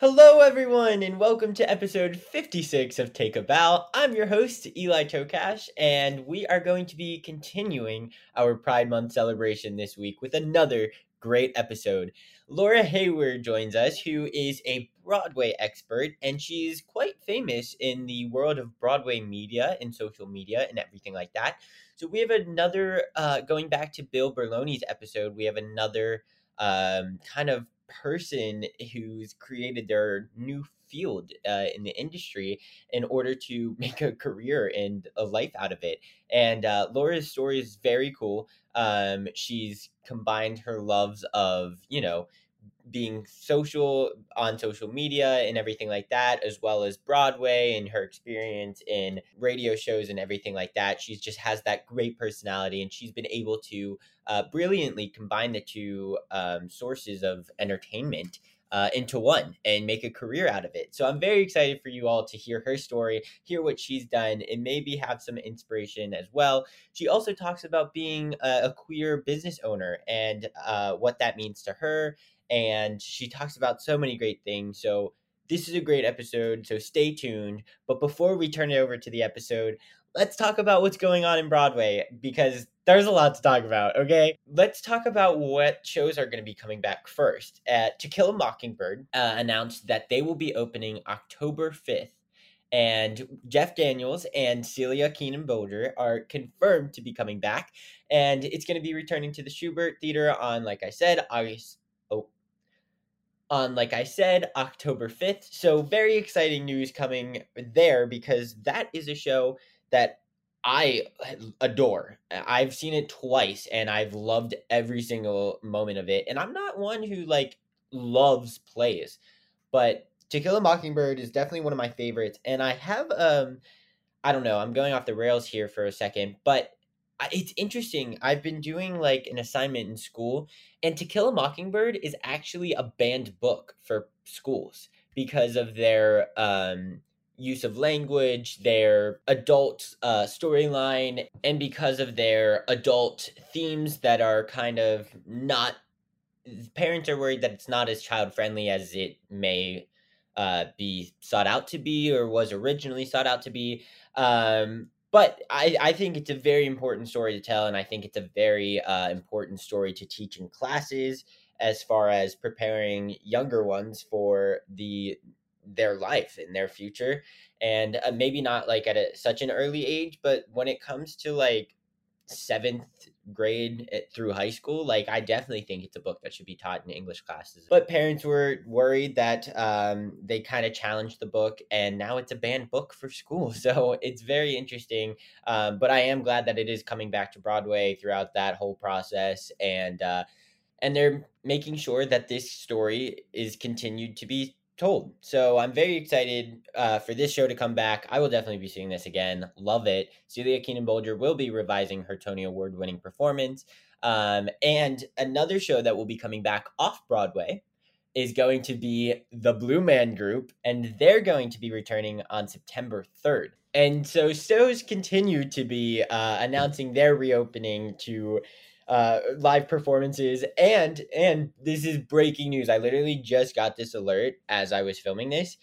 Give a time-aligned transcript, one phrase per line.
[0.00, 3.86] Hello, everyone, and welcome to episode 56 of Take a Bow.
[3.92, 9.10] I'm your host, Eli Tokash, and we are going to be continuing our Pride Month
[9.10, 12.12] celebration this week with another great episode.
[12.46, 18.28] Laura Hayward joins us, who is a Broadway expert, and she's quite famous in the
[18.28, 21.56] world of Broadway media and social media and everything like that.
[21.96, 26.22] So, we have another, uh, going back to Bill Berloni's episode, we have another
[26.56, 33.34] um, kind of person who's created their new field uh, in the industry in order
[33.34, 35.98] to make a career and a life out of it.
[36.30, 38.48] And uh, Laura's story is very cool.
[38.74, 42.28] Um, she's combined her loves of, you know,
[42.90, 48.02] being social on social media and everything like that, as well as Broadway and her
[48.02, 51.00] experience in radio shows and everything like that.
[51.00, 55.60] She just has that great personality, and she's been able to uh, brilliantly combine the
[55.60, 58.38] two um, sources of entertainment
[58.70, 60.94] uh, into one and make a career out of it.
[60.94, 64.42] So I'm very excited for you all to hear her story, hear what she's done,
[64.50, 66.66] and maybe have some inspiration as well.
[66.92, 71.62] She also talks about being a, a queer business owner and uh, what that means
[71.62, 72.16] to her
[72.50, 74.80] and she talks about so many great things.
[74.80, 75.12] So
[75.48, 77.62] this is a great episode, so stay tuned.
[77.86, 79.78] But before we turn it over to the episode,
[80.14, 83.96] let's talk about what's going on in Broadway because there's a lot to talk about,
[83.96, 84.36] okay?
[84.46, 87.60] Let's talk about what shows are going to be coming back first.
[87.70, 92.12] Uh, to Kill a Mockingbird uh, announced that they will be opening October 5th.
[92.70, 97.72] And Jeff Daniels and Celia Keenan Bolger are confirmed to be coming back.
[98.10, 101.78] And it's going to be returning to the Shubert Theater on, like I said, August
[103.50, 105.44] on, like I said, October 5th.
[105.50, 109.58] So, very exciting news coming there because that is a show
[109.90, 110.20] that
[110.64, 111.06] I
[111.60, 112.18] adore.
[112.30, 116.26] I've seen it twice and I've loved every single moment of it.
[116.28, 117.58] And I'm not one who like
[117.92, 119.18] loves plays,
[119.72, 122.38] but To Kill a Mockingbird is definitely one of my favorites.
[122.44, 123.58] And I have um
[124.24, 126.72] I don't know, I'm going off the rails here for a second, but
[127.32, 128.18] it's interesting.
[128.22, 130.48] I've been doing like an assignment in school,
[130.82, 136.28] and To Kill a Mockingbird is actually a banned book for schools because of their
[136.36, 137.00] um,
[137.36, 144.44] use of language, their adult uh, storyline, and because of their adult themes that are
[144.44, 145.74] kind of not.
[146.74, 149.86] Parents are worried that it's not as child friendly as it may
[150.34, 153.84] uh, be sought out to be or was originally sought out to be.
[154.14, 158.04] Um, but I, I think it's a very important story to tell, and I think
[158.04, 161.24] it's a very uh, important story to teach in classes
[161.60, 165.18] as far as preparing younger ones for the
[165.74, 167.22] their life and their future,
[167.60, 171.16] and uh, maybe not like at a, such an early age, but when it comes
[171.16, 171.74] to like
[172.26, 176.56] seventh grade through high school like i definitely think it's a book that should be
[176.56, 177.66] taught in english classes.
[177.68, 182.32] But parents were worried that um, they kind of challenged the book and now it's
[182.32, 183.54] a banned book for school.
[183.68, 185.14] So it's very interesting
[185.46, 188.74] um, but i am glad that it is coming back to broadway throughout that whole
[188.74, 190.24] process and uh,
[190.80, 195.12] and they're making sure that this story is continued to be told.
[195.20, 198.06] So I'm very excited uh, for this show to come back.
[198.10, 199.50] I will definitely be seeing this again.
[199.58, 200.10] Love it.
[200.28, 203.64] Celia Keenan Bolger will be revising her Tony Award winning performance.
[204.02, 207.62] Um, and another show that will be coming back off Broadway
[208.14, 212.48] is going to be the Blue Man Group, and they're going to be returning on
[212.48, 213.50] September 3rd.
[213.74, 218.40] And so shows continue to be uh, announcing their reopening to
[218.88, 222.68] uh, live performances and and this is breaking news.
[222.68, 225.58] I literally just got this alert as i was filming this.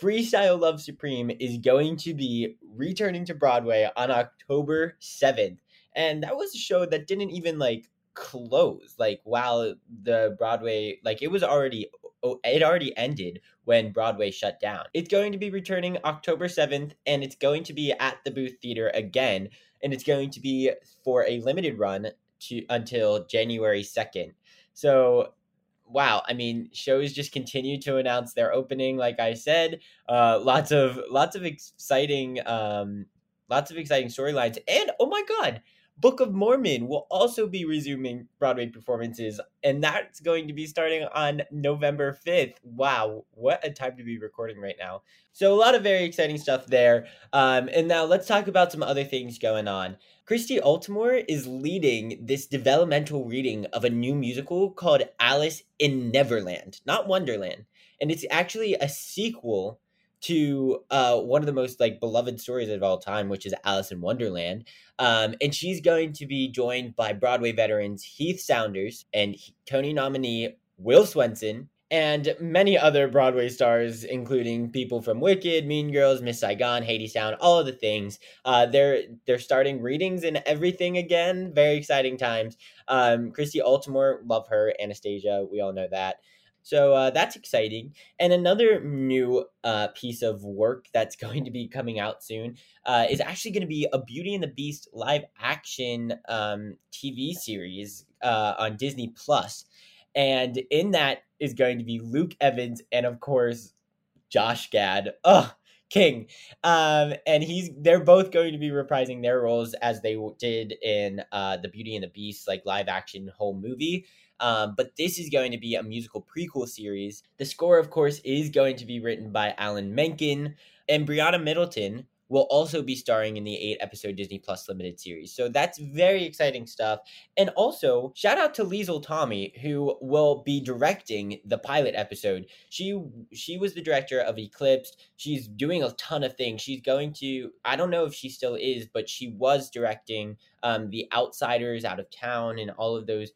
[0.00, 5.58] Freestyle love supreme is going to be returning to broadway on october 7th
[5.94, 8.94] and that was a show that didn't even like close.
[8.98, 11.88] Like while the broadway like it was already
[12.22, 14.84] it already ended when broadway shut down.
[14.92, 18.56] It's going to be returning october 7th and it's going to be at the booth
[18.60, 19.48] theater again
[19.82, 20.70] and it's going to be
[21.02, 22.08] for a limited run
[22.40, 24.32] to until january 2nd
[24.72, 25.32] so
[25.86, 29.80] wow i mean shows just continue to announce their opening like i said.
[30.08, 33.06] Uh lots of lots of exciting um
[33.48, 34.58] lots of exciting storylines.
[34.68, 35.60] And oh my god
[36.00, 41.04] Book of Mormon will also be resuming Broadway performances, and that's going to be starting
[41.14, 42.54] on November 5th.
[42.62, 45.02] Wow, what a time to be recording right now.
[45.32, 47.06] So, a lot of very exciting stuff there.
[47.34, 49.98] Um, and now let's talk about some other things going on.
[50.24, 56.80] Christy Altomare is leading this developmental reading of a new musical called Alice in Neverland,
[56.86, 57.66] not Wonderland.
[58.00, 59.79] And it's actually a sequel
[60.22, 63.92] to uh, one of the most like beloved stories of all time, which is Alice
[63.92, 64.66] in Wonderland.
[64.98, 69.36] Um, and she's going to be joined by Broadway veterans Heath Saunders and
[69.66, 76.22] Tony nominee Will Swenson and many other Broadway stars, including people from Wicked, Mean Girls,
[76.22, 78.18] Miss Saigon, Hadestown, all of the things.
[78.44, 81.52] Uh, they're they're starting readings and everything again.
[81.52, 82.56] Very exciting times.
[82.86, 84.72] Um, Christy Altomare, love her.
[84.80, 86.16] Anastasia, we all know that.
[86.62, 87.94] So uh, that's exciting.
[88.18, 93.06] And another new uh, piece of work that's going to be coming out soon uh,
[93.08, 98.06] is actually going to be a Beauty and the Beast live action um, TV series
[98.22, 99.64] uh, on Disney Plus.
[100.14, 103.72] And in that is going to be Luke Evans and, of course,
[104.28, 105.12] Josh Gad.
[105.90, 106.28] King.
[106.62, 111.22] Um, and he's they're both going to be reprising their roles as they did in
[111.32, 114.06] uh, the Beauty and the Beast like live action whole movie.
[114.40, 117.22] Um, but this is going to be a musical prequel series.
[117.38, 120.54] The score, of course, is going to be written by Alan Menken.
[120.88, 125.34] And Brianna Middleton will also be starring in the eight episode Disney Plus limited series.
[125.34, 127.00] So that's very exciting stuff.
[127.36, 132.46] And also, shout out to Liesl Tommy, who will be directing the pilot episode.
[132.70, 132.98] She
[133.32, 134.96] she was the director of Eclipsed.
[135.16, 136.62] She's doing a ton of things.
[136.62, 140.90] She's going to I don't know if she still is, but she was directing um,
[140.90, 143.32] the Outsiders out of town and all of those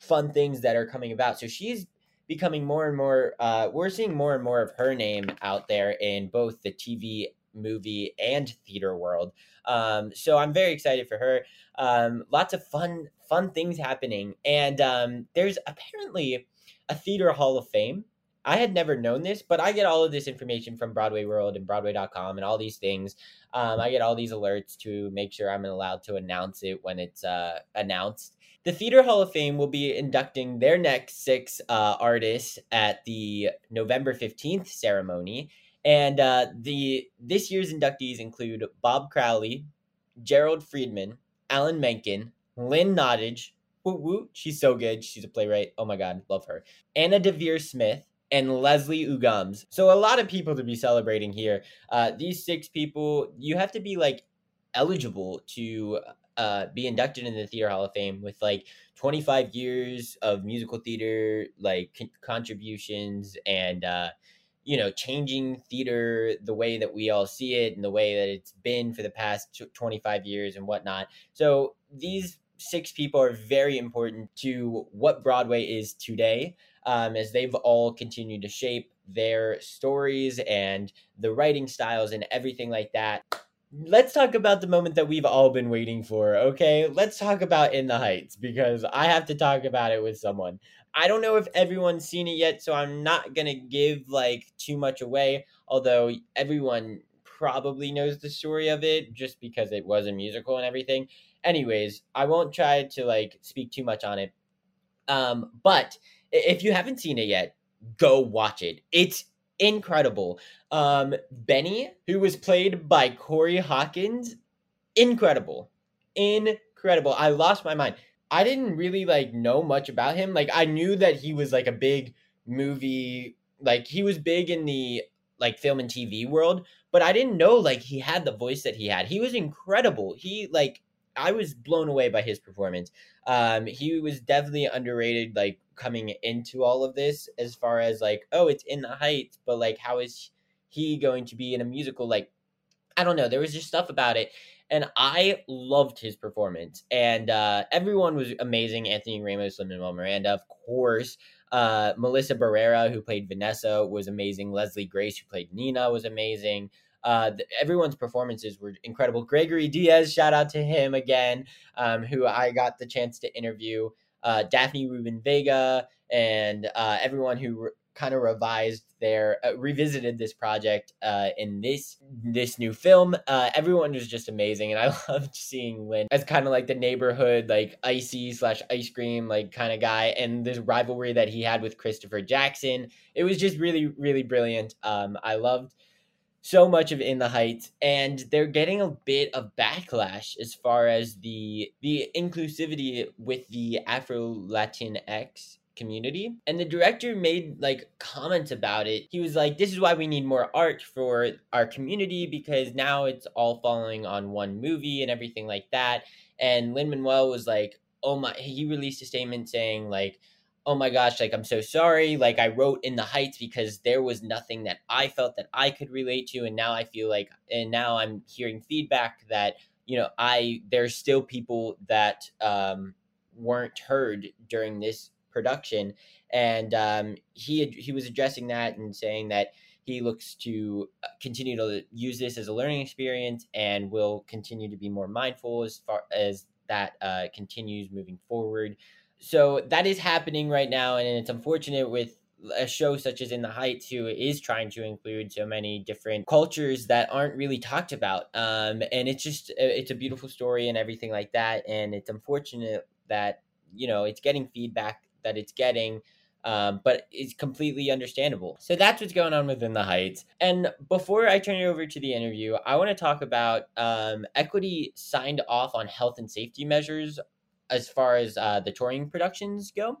[0.00, 1.38] fun things that are coming about.
[1.38, 1.86] So she's
[2.26, 5.92] becoming more and more uh, we're seeing more and more of her name out there
[6.00, 9.32] in both the TV movie and theater world.
[9.66, 11.40] Um, so I'm very excited for her.
[11.78, 16.48] Um, lots of fun fun things happening and um, there's apparently
[16.88, 18.04] a theater hall of fame
[18.44, 21.56] I had never known this, but I get all of this information from Broadway World
[21.56, 23.16] and Broadway.com and all these things.
[23.52, 26.98] Um, I get all these alerts to make sure I'm allowed to announce it when
[26.98, 28.36] it's uh, announced.
[28.64, 33.50] The Theater Hall of Fame will be inducting their next six uh, artists at the
[33.70, 35.48] November 15th ceremony.
[35.84, 39.64] And uh, the this year's inductees include Bob Crowley,
[40.22, 41.16] Gerald Freedman,
[41.48, 43.52] Alan Menken, Lynn Nottage,
[43.82, 45.02] woo woo, she's so good.
[45.02, 45.72] She's a playwright.
[45.78, 46.62] Oh my god, love her.
[46.94, 49.66] Anna Deavere Smith, and Leslie Uggams.
[49.70, 51.62] So a lot of people to be celebrating here.
[51.90, 54.22] Uh, these six people, you have to be like
[54.74, 56.00] eligible to
[56.40, 58.66] uh, be inducted in the Theater Hall of Fame with like
[58.96, 64.08] 25 years of musical theater like con- contributions and uh,
[64.64, 68.30] you know changing theater the way that we all see it and the way that
[68.30, 71.08] it's been for the past 25 years and whatnot.
[71.34, 76.56] So these six people are very important to what Broadway is today,
[76.86, 82.70] um, as they've all continued to shape their stories and the writing styles and everything
[82.70, 83.24] like that
[83.72, 86.88] let's talk about the moment that we've all been waiting for, okay?
[86.88, 90.58] Let's talk about In the Heights because I have to talk about it with someone.
[90.92, 94.46] I don't know if everyone's seen it yet, so I'm not going to give like
[94.58, 100.06] too much away, although everyone probably knows the story of it just because it was
[100.06, 101.06] a musical and everything.
[101.44, 104.32] Anyways, I won't try to like speak too much on it.
[105.06, 105.96] Um, but
[106.32, 107.54] if you haven't seen it yet,
[107.98, 108.80] go watch it.
[108.90, 109.26] It's
[109.60, 110.40] incredible.
[110.72, 114.34] Um, Benny, who was played by Corey Hawkins,
[114.96, 115.70] incredible,
[116.16, 117.14] incredible.
[117.16, 117.94] I lost my mind.
[118.30, 120.34] I didn't really like know much about him.
[120.34, 122.14] Like I knew that he was like a big
[122.46, 125.02] movie, like he was big in the
[125.38, 128.76] like film and TV world, but I didn't know like he had the voice that
[128.76, 129.06] he had.
[129.06, 130.14] He was incredible.
[130.16, 130.82] He like
[131.20, 132.90] I was blown away by his performance.
[133.26, 138.22] Um, he was definitely underrated, like coming into all of this, as far as like,
[138.32, 140.30] oh, it's in the Heights, but like, how is
[140.68, 142.08] he going to be in a musical?
[142.08, 142.30] Like,
[142.96, 143.28] I don't know.
[143.28, 144.32] There was just stuff about it,
[144.70, 146.84] and I loved his performance.
[146.90, 148.88] And uh, everyone was amazing.
[148.88, 151.18] Anthony Ramos, Lin Manuel Miranda, of course.
[151.52, 154.52] Uh, Melissa Barrera, who played Vanessa, was amazing.
[154.52, 156.70] Leslie Grace, who played Nina, was amazing.
[157.04, 159.24] Uh, the, everyone's performances were incredible.
[159.24, 161.44] Gregory Diaz, shout out to him again,
[161.76, 163.90] um, who I got the chance to interview
[164.22, 170.16] uh, Daphne Rubin Vega and uh, everyone who re- kind of revised their uh, revisited
[170.16, 173.14] this project uh, in this this new film.
[173.26, 176.74] Uh, everyone was just amazing, and I loved seeing Lin as kind of like the
[176.74, 181.42] neighborhood like icy slash ice cream like kind of guy, and this rivalry that he
[181.42, 182.88] had with Christopher Jackson.
[183.14, 184.74] It was just really really brilliant.
[184.82, 185.74] Um, I loved
[186.42, 190.88] so much of in the heights and they're getting a bit of backlash as far
[190.88, 196.34] as the the inclusivity with the afro latinx community.
[196.46, 199.04] And the director made like comments about it.
[199.10, 203.04] He was like this is why we need more art for our community because now
[203.04, 206.04] it's all falling on one movie and everything like that.
[206.38, 210.18] And lin manuel was like oh my he released a statement saying like
[210.66, 212.16] oh my gosh, like I'm so sorry.
[212.16, 215.70] Like I wrote in the heights because there was nothing that I felt that I
[215.70, 216.44] could relate to.
[216.44, 219.54] And now I feel like, and now I'm hearing feedback that,
[219.86, 222.94] you know, I, there's still people that um,
[223.34, 225.94] weren't heard during this production.
[226.32, 229.48] And um, he, he was addressing that and saying that
[229.84, 234.68] he looks to uh, continue to use this as a learning experience and will continue
[234.68, 238.76] to be more mindful as far as that uh, continues moving forward
[239.20, 242.16] so that is happening right now, and it's unfortunate with
[242.56, 246.26] a show such as In the Heights, who is trying to include so many different
[246.26, 248.24] cultures that aren't really talked about.
[248.34, 251.64] Um, and it's just it's a beautiful story and everything like that.
[251.68, 253.42] And it's unfortunate that
[253.74, 256.00] you know it's getting feedback that it's getting.
[256.42, 258.56] Um, but it's completely understandable.
[258.60, 260.24] So that's what's going on within the Heights.
[260.40, 264.24] And before I turn it over to the interview, I want to talk about um,
[264.34, 267.18] Equity signed off on health and safety measures
[267.70, 269.98] as far as uh, the touring productions go.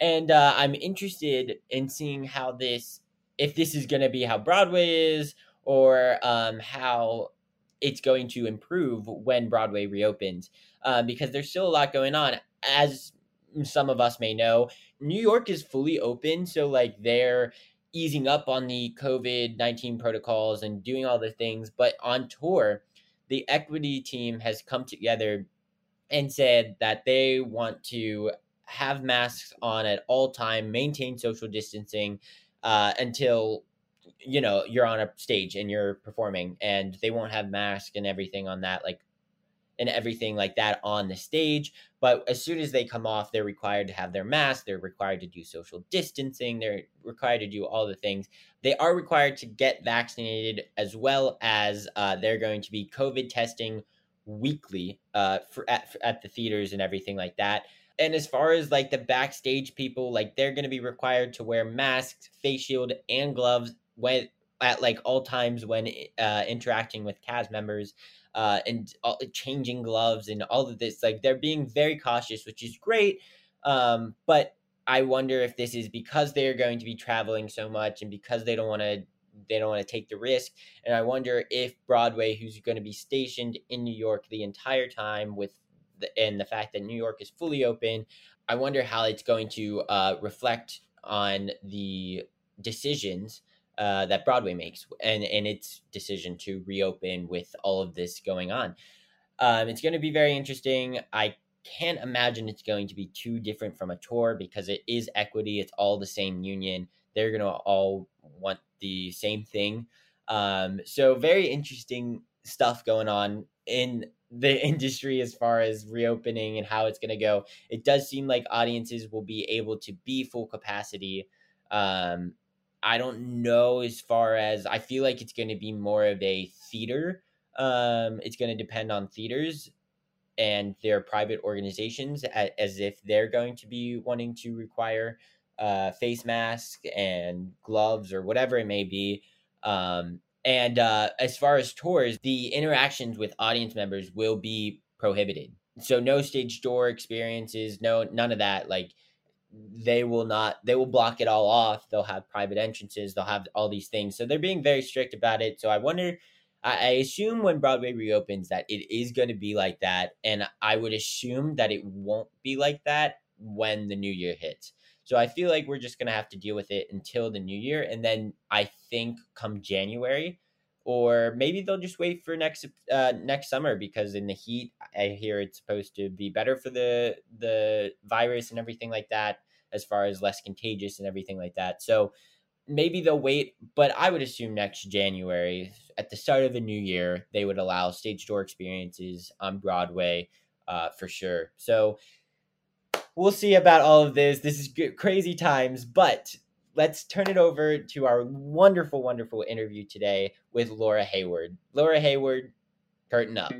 [0.00, 3.00] And uh, I'm interested in seeing how this,
[3.38, 5.34] if this is going to be how Broadway is,
[5.64, 7.28] or um, how
[7.80, 10.50] it's going to improve when Broadway reopens,
[10.84, 12.34] uh, because there's still a lot going on.
[12.62, 13.12] As
[13.62, 14.68] some of us may know,
[15.00, 17.52] New York is fully open, so like they're
[17.92, 22.82] easing up on the COVID 19 protocols and doing all the things, but on tour,
[23.28, 25.46] the equity team has come together
[26.10, 28.30] and said that they want to
[28.64, 32.18] have masks on at all time, maintain social distancing
[32.62, 33.64] uh, until
[34.18, 38.06] you know you're on a stage and you're performing, and they won't have masks and
[38.06, 39.00] everything on that, like
[39.78, 41.72] and everything like that on the stage.
[42.00, 44.64] But as soon as they come off, they're required to have their mask.
[44.64, 46.58] They're required to do social distancing.
[46.58, 48.28] They're required to do all the things.
[48.62, 53.28] They are required to get vaccinated as well as uh, they're going to be COVID
[53.28, 53.82] testing
[54.26, 57.64] weekly uh for at, at the theaters and everything like that.
[57.98, 61.44] And as far as like the backstage people like they're going to be required to
[61.44, 64.28] wear masks face shield and gloves when
[64.60, 67.94] at like all times when uh interacting with cast members
[68.34, 72.62] uh and all, changing gloves and all of this like they're being very cautious which
[72.62, 73.20] is great
[73.64, 74.56] um but
[74.86, 78.44] i wonder if this is because they're going to be traveling so much and because
[78.44, 79.02] they don't want to
[79.48, 80.52] they don't want to take the risk.
[80.84, 84.88] And I wonder if Broadway, who's going to be stationed in New York the entire
[84.88, 85.54] time, with
[85.98, 88.06] the, and the fact that New York is fully open,
[88.48, 92.24] I wonder how it's going to uh, reflect on the
[92.60, 93.42] decisions
[93.78, 98.50] uh, that Broadway makes and and its decision to reopen with all of this going
[98.50, 98.74] on.
[99.38, 101.00] Um, it's going to be very interesting.
[101.12, 105.10] I can't imagine it's going to be too different from a tour because it is
[105.14, 105.60] equity.
[105.60, 106.88] It's all the same union.
[107.14, 109.86] They're going to all want the same thing.
[110.28, 116.66] Um, so very interesting stuff going on in the industry as far as reopening and
[116.66, 117.44] how it's going to go.
[117.70, 121.28] It does seem like audiences will be able to be full capacity.
[121.70, 122.32] Um,
[122.82, 126.22] I don't know as far as I feel like it's going to be more of
[126.22, 127.22] a theater.
[127.58, 129.70] Um, it's going to depend on theaters
[130.38, 135.18] and their private organizations as if they're going to be wanting to require
[135.58, 139.22] uh, face mask and gloves or whatever it may be.
[139.62, 145.52] Um, and uh, as far as tours, the interactions with audience members will be prohibited.
[145.80, 148.68] So no stage door experiences, no none of that.
[148.68, 148.92] Like
[149.84, 151.88] they will not they will block it all off.
[151.90, 154.16] They'll have private entrances, they'll have all these things.
[154.16, 155.60] So they're being very strict about it.
[155.60, 156.16] So I wonder
[156.62, 160.12] I, I assume when Broadway reopens that it is going to be like that.
[160.24, 164.72] And I would assume that it won't be like that when the new year hits.
[165.06, 167.38] So I feel like we're just going to have to deal with it until the
[167.38, 167.86] new year.
[167.88, 170.40] And then I think come January,
[170.84, 175.16] or maybe they'll just wait for next uh, next summer because in the heat, I
[175.20, 179.38] hear it's supposed to be better for the the virus and everything like that,
[179.72, 181.82] as far as less contagious and everything like that.
[181.82, 182.12] So
[182.66, 186.80] maybe they'll wait, but I would assume next January, at the start of the new
[186.80, 190.30] year, they would allow stage door experiences on Broadway
[190.66, 191.52] uh, for sure.
[191.56, 192.00] So
[193.16, 194.40] we'll see about all of this.
[194.40, 196.36] This is crazy times, but
[196.74, 201.56] let's turn it over to our wonderful, wonderful interview today with Laura Hayward.
[201.72, 202.52] Laura Hayward,
[203.10, 203.52] curtain up.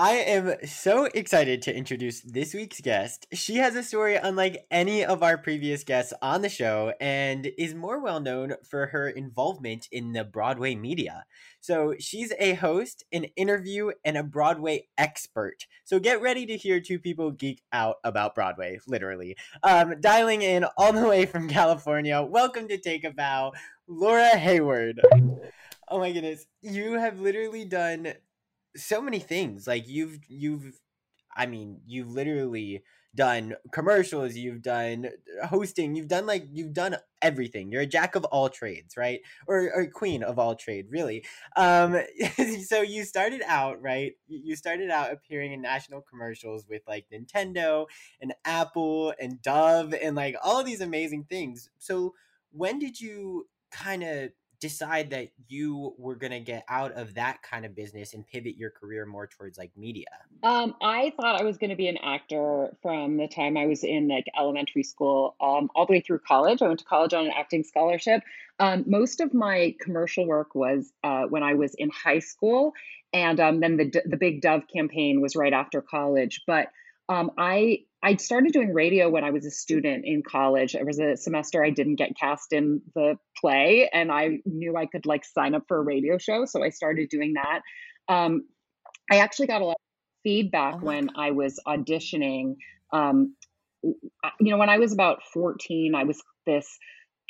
[0.00, 3.26] I am so excited to introduce this week's guest.
[3.32, 7.74] She has a story unlike any of our previous guests on the show and is
[7.74, 11.24] more well known for her involvement in the Broadway media.
[11.60, 15.66] So she's a host, an interview, and a Broadway expert.
[15.82, 19.36] So get ready to hear two people geek out about Broadway, literally.
[19.64, 23.50] Um, dialing in all the way from California, welcome to Take a Bow,
[23.88, 25.00] Laura Hayward.
[25.90, 26.46] Oh my goodness.
[26.60, 28.12] You have literally done
[28.78, 29.66] so many things.
[29.66, 30.80] Like you've you've
[31.36, 32.82] I mean, you've literally
[33.14, 35.08] done commercials, you've done
[35.44, 37.70] hosting, you've done like you've done everything.
[37.70, 39.20] You're a jack of all trades, right?
[39.46, 41.24] Or or queen of all trade, really.
[41.56, 41.98] Um
[42.66, 44.12] so you started out, right?
[44.26, 47.86] You started out appearing in national commercials with like Nintendo
[48.20, 51.70] and Apple and Dove and like all these amazing things.
[51.78, 52.14] So
[52.50, 54.30] when did you kind of
[54.60, 58.56] decide that you were going to get out of that kind of business and pivot
[58.56, 60.06] your career more towards like media?
[60.42, 63.84] Um, I thought I was going to be an actor from the time I was
[63.84, 66.62] in like elementary school, um, all the way through college.
[66.62, 68.22] I went to college on an acting scholarship.
[68.58, 72.72] Um, most of my commercial work was uh, when I was in high school,
[73.12, 76.42] and um, then the the Big Dove campaign was right after college.
[76.46, 76.68] But
[77.08, 80.74] um, I I started doing radio when I was a student in college.
[80.74, 84.86] It was a semester I didn't get cast in the play, and I knew I
[84.86, 87.62] could like sign up for a radio show, so I started doing that.
[88.12, 88.46] Um,
[89.10, 92.56] I actually got a lot of feedback oh when I was auditioning.
[92.92, 93.34] Um,
[93.82, 96.78] you know, when I was about 14, I was this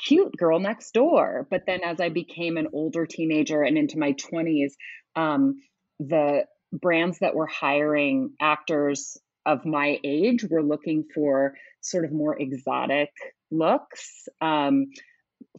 [0.07, 1.47] cute girl next door.
[1.51, 4.73] But then as I became an older teenager and into my 20s,
[5.17, 5.61] um,
[5.99, 12.39] the brands that were hiring actors of my age were looking for sort of more
[12.39, 13.11] exotic
[13.51, 14.87] looks, um,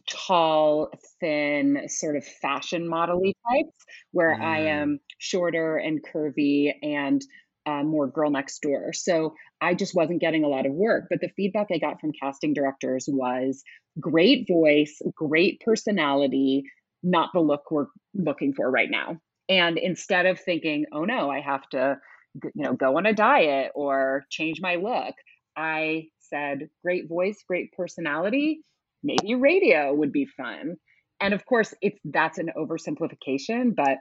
[0.08, 0.90] tall,
[1.20, 4.42] thin, sort of fashion modelly types, where mm.
[4.42, 7.22] I am shorter and curvy and
[7.66, 8.92] uh, more girl next door.
[8.92, 11.06] So I just wasn't getting a lot of work.
[11.10, 13.62] But the feedback I got from casting directors was
[13.98, 16.64] great voice, great personality,
[17.02, 19.18] not the look we're looking for right now.
[19.48, 21.98] And instead of thinking, oh no, I have to
[22.34, 25.14] you know, go on a diet or change my look.
[25.56, 28.60] I said, great voice, great personality,
[29.02, 30.76] maybe radio would be fun.
[31.20, 33.98] And of course, it's that's an oversimplification, but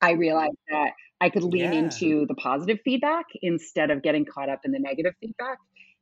[0.00, 1.78] I realized that I could lean yeah.
[1.78, 5.58] into the positive feedback instead of getting caught up in the negative feedback.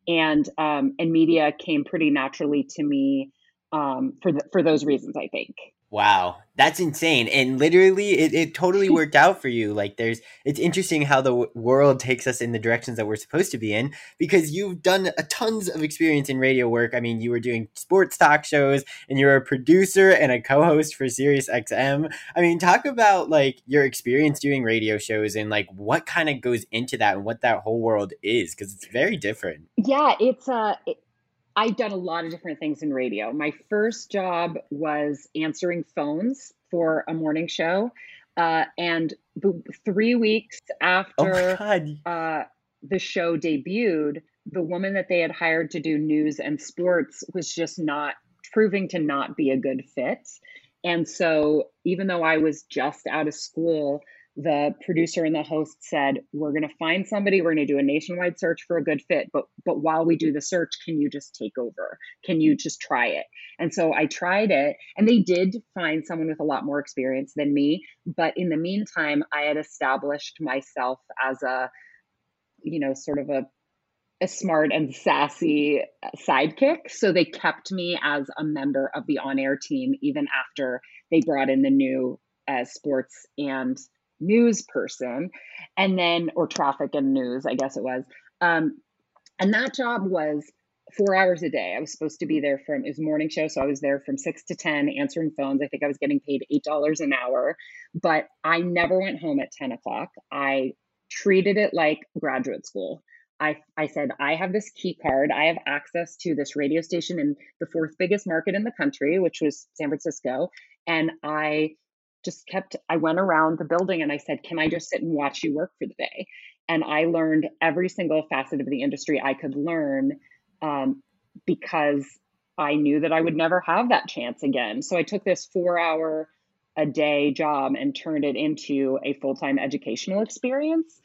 [0.09, 3.31] And um, and media came pretty naturally to me
[3.73, 5.55] um, for the, for those reasons, I think.
[5.93, 7.27] Wow, that's insane.
[7.27, 9.75] And literally it, it totally worked out for you.
[9.75, 13.17] Like there's it's interesting how the w- world takes us in the directions that we're
[13.17, 16.95] supposed to be in because you've done a tons of experience in radio work.
[16.95, 20.95] I mean, you were doing sports talk shows and you're a producer and a co-host
[20.95, 22.13] for Sirius XM.
[22.37, 26.41] I mean, talk about like your experience doing radio shows and like what kind of
[26.41, 29.63] goes into that and what that whole world is because it's very different.
[29.77, 31.03] Yeah, it's uh it-
[31.57, 33.33] I've done a lot of different things in radio.
[33.33, 37.91] My first job was answering phones for a morning show.
[38.37, 41.57] Uh, and the, three weeks oh after
[42.07, 42.45] oh uh,
[42.83, 47.53] the show debuted, the woman that they had hired to do news and sports was
[47.53, 48.15] just not
[48.53, 50.27] proving to not be a good fit.
[50.83, 54.01] And so, even though I was just out of school,
[54.37, 57.79] the producer and the host said we're going to find somebody we're going to do
[57.79, 61.01] a nationwide search for a good fit but but while we do the search can
[61.01, 63.27] you just take over can you just try it
[63.59, 67.33] and so i tried it and they did find someone with a lot more experience
[67.35, 71.69] than me but in the meantime i had established myself as a
[72.63, 73.43] you know sort of a
[74.23, 75.83] a smart and sassy
[76.29, 76.91] sidekick.
[76.91, 81.23] So they kept me as a member of the on air team even after they
[81.25, 83.79] brought in the new uh, sports and
[84.21, 85.31] news person,
[85.77, 88.05] and then, or traffic and news, I guess it was.
[88.41, 88.79] Um,
[89.39, 90.45] and that job was
[90.97, 91.75] four hours a day.
[91.77, 93.49] I was supposed to be there from, it was morning show.
[93.49, 95.63] So I was there from six to 10 answering phones.
[95.63, 97.57] I think I was getting paid $8 an hour,
[97.95, 100.11] but I never went home at 10 o'clock.
[100.33, 100.73] I
[101.11, 103.03] treated it like graduate school.
[103.39, 105.31] I, I said, I have this key card.
[105.33, 109.19] I have access to this radio station in the fourth biggest market in the country,
[109.19, 110.51] which was San Francisco.
[110.87, 111.71] And I
[112.25, 115.13] just kept, I went around the building and I said, Can I just sit and
[115.13, 116.27] watch you work for the day?
[116.69, 120.13] And I learned every single facet of the industry I could learn
[120.63, 121.03] um,
[121.47, 122.07] because
[122.57, 124.83] I knew that I would never have that chance again.
[124.83, 126.29] So I took this four hour
[126.77, 131.01] a day job and turned it into a full time educational experience.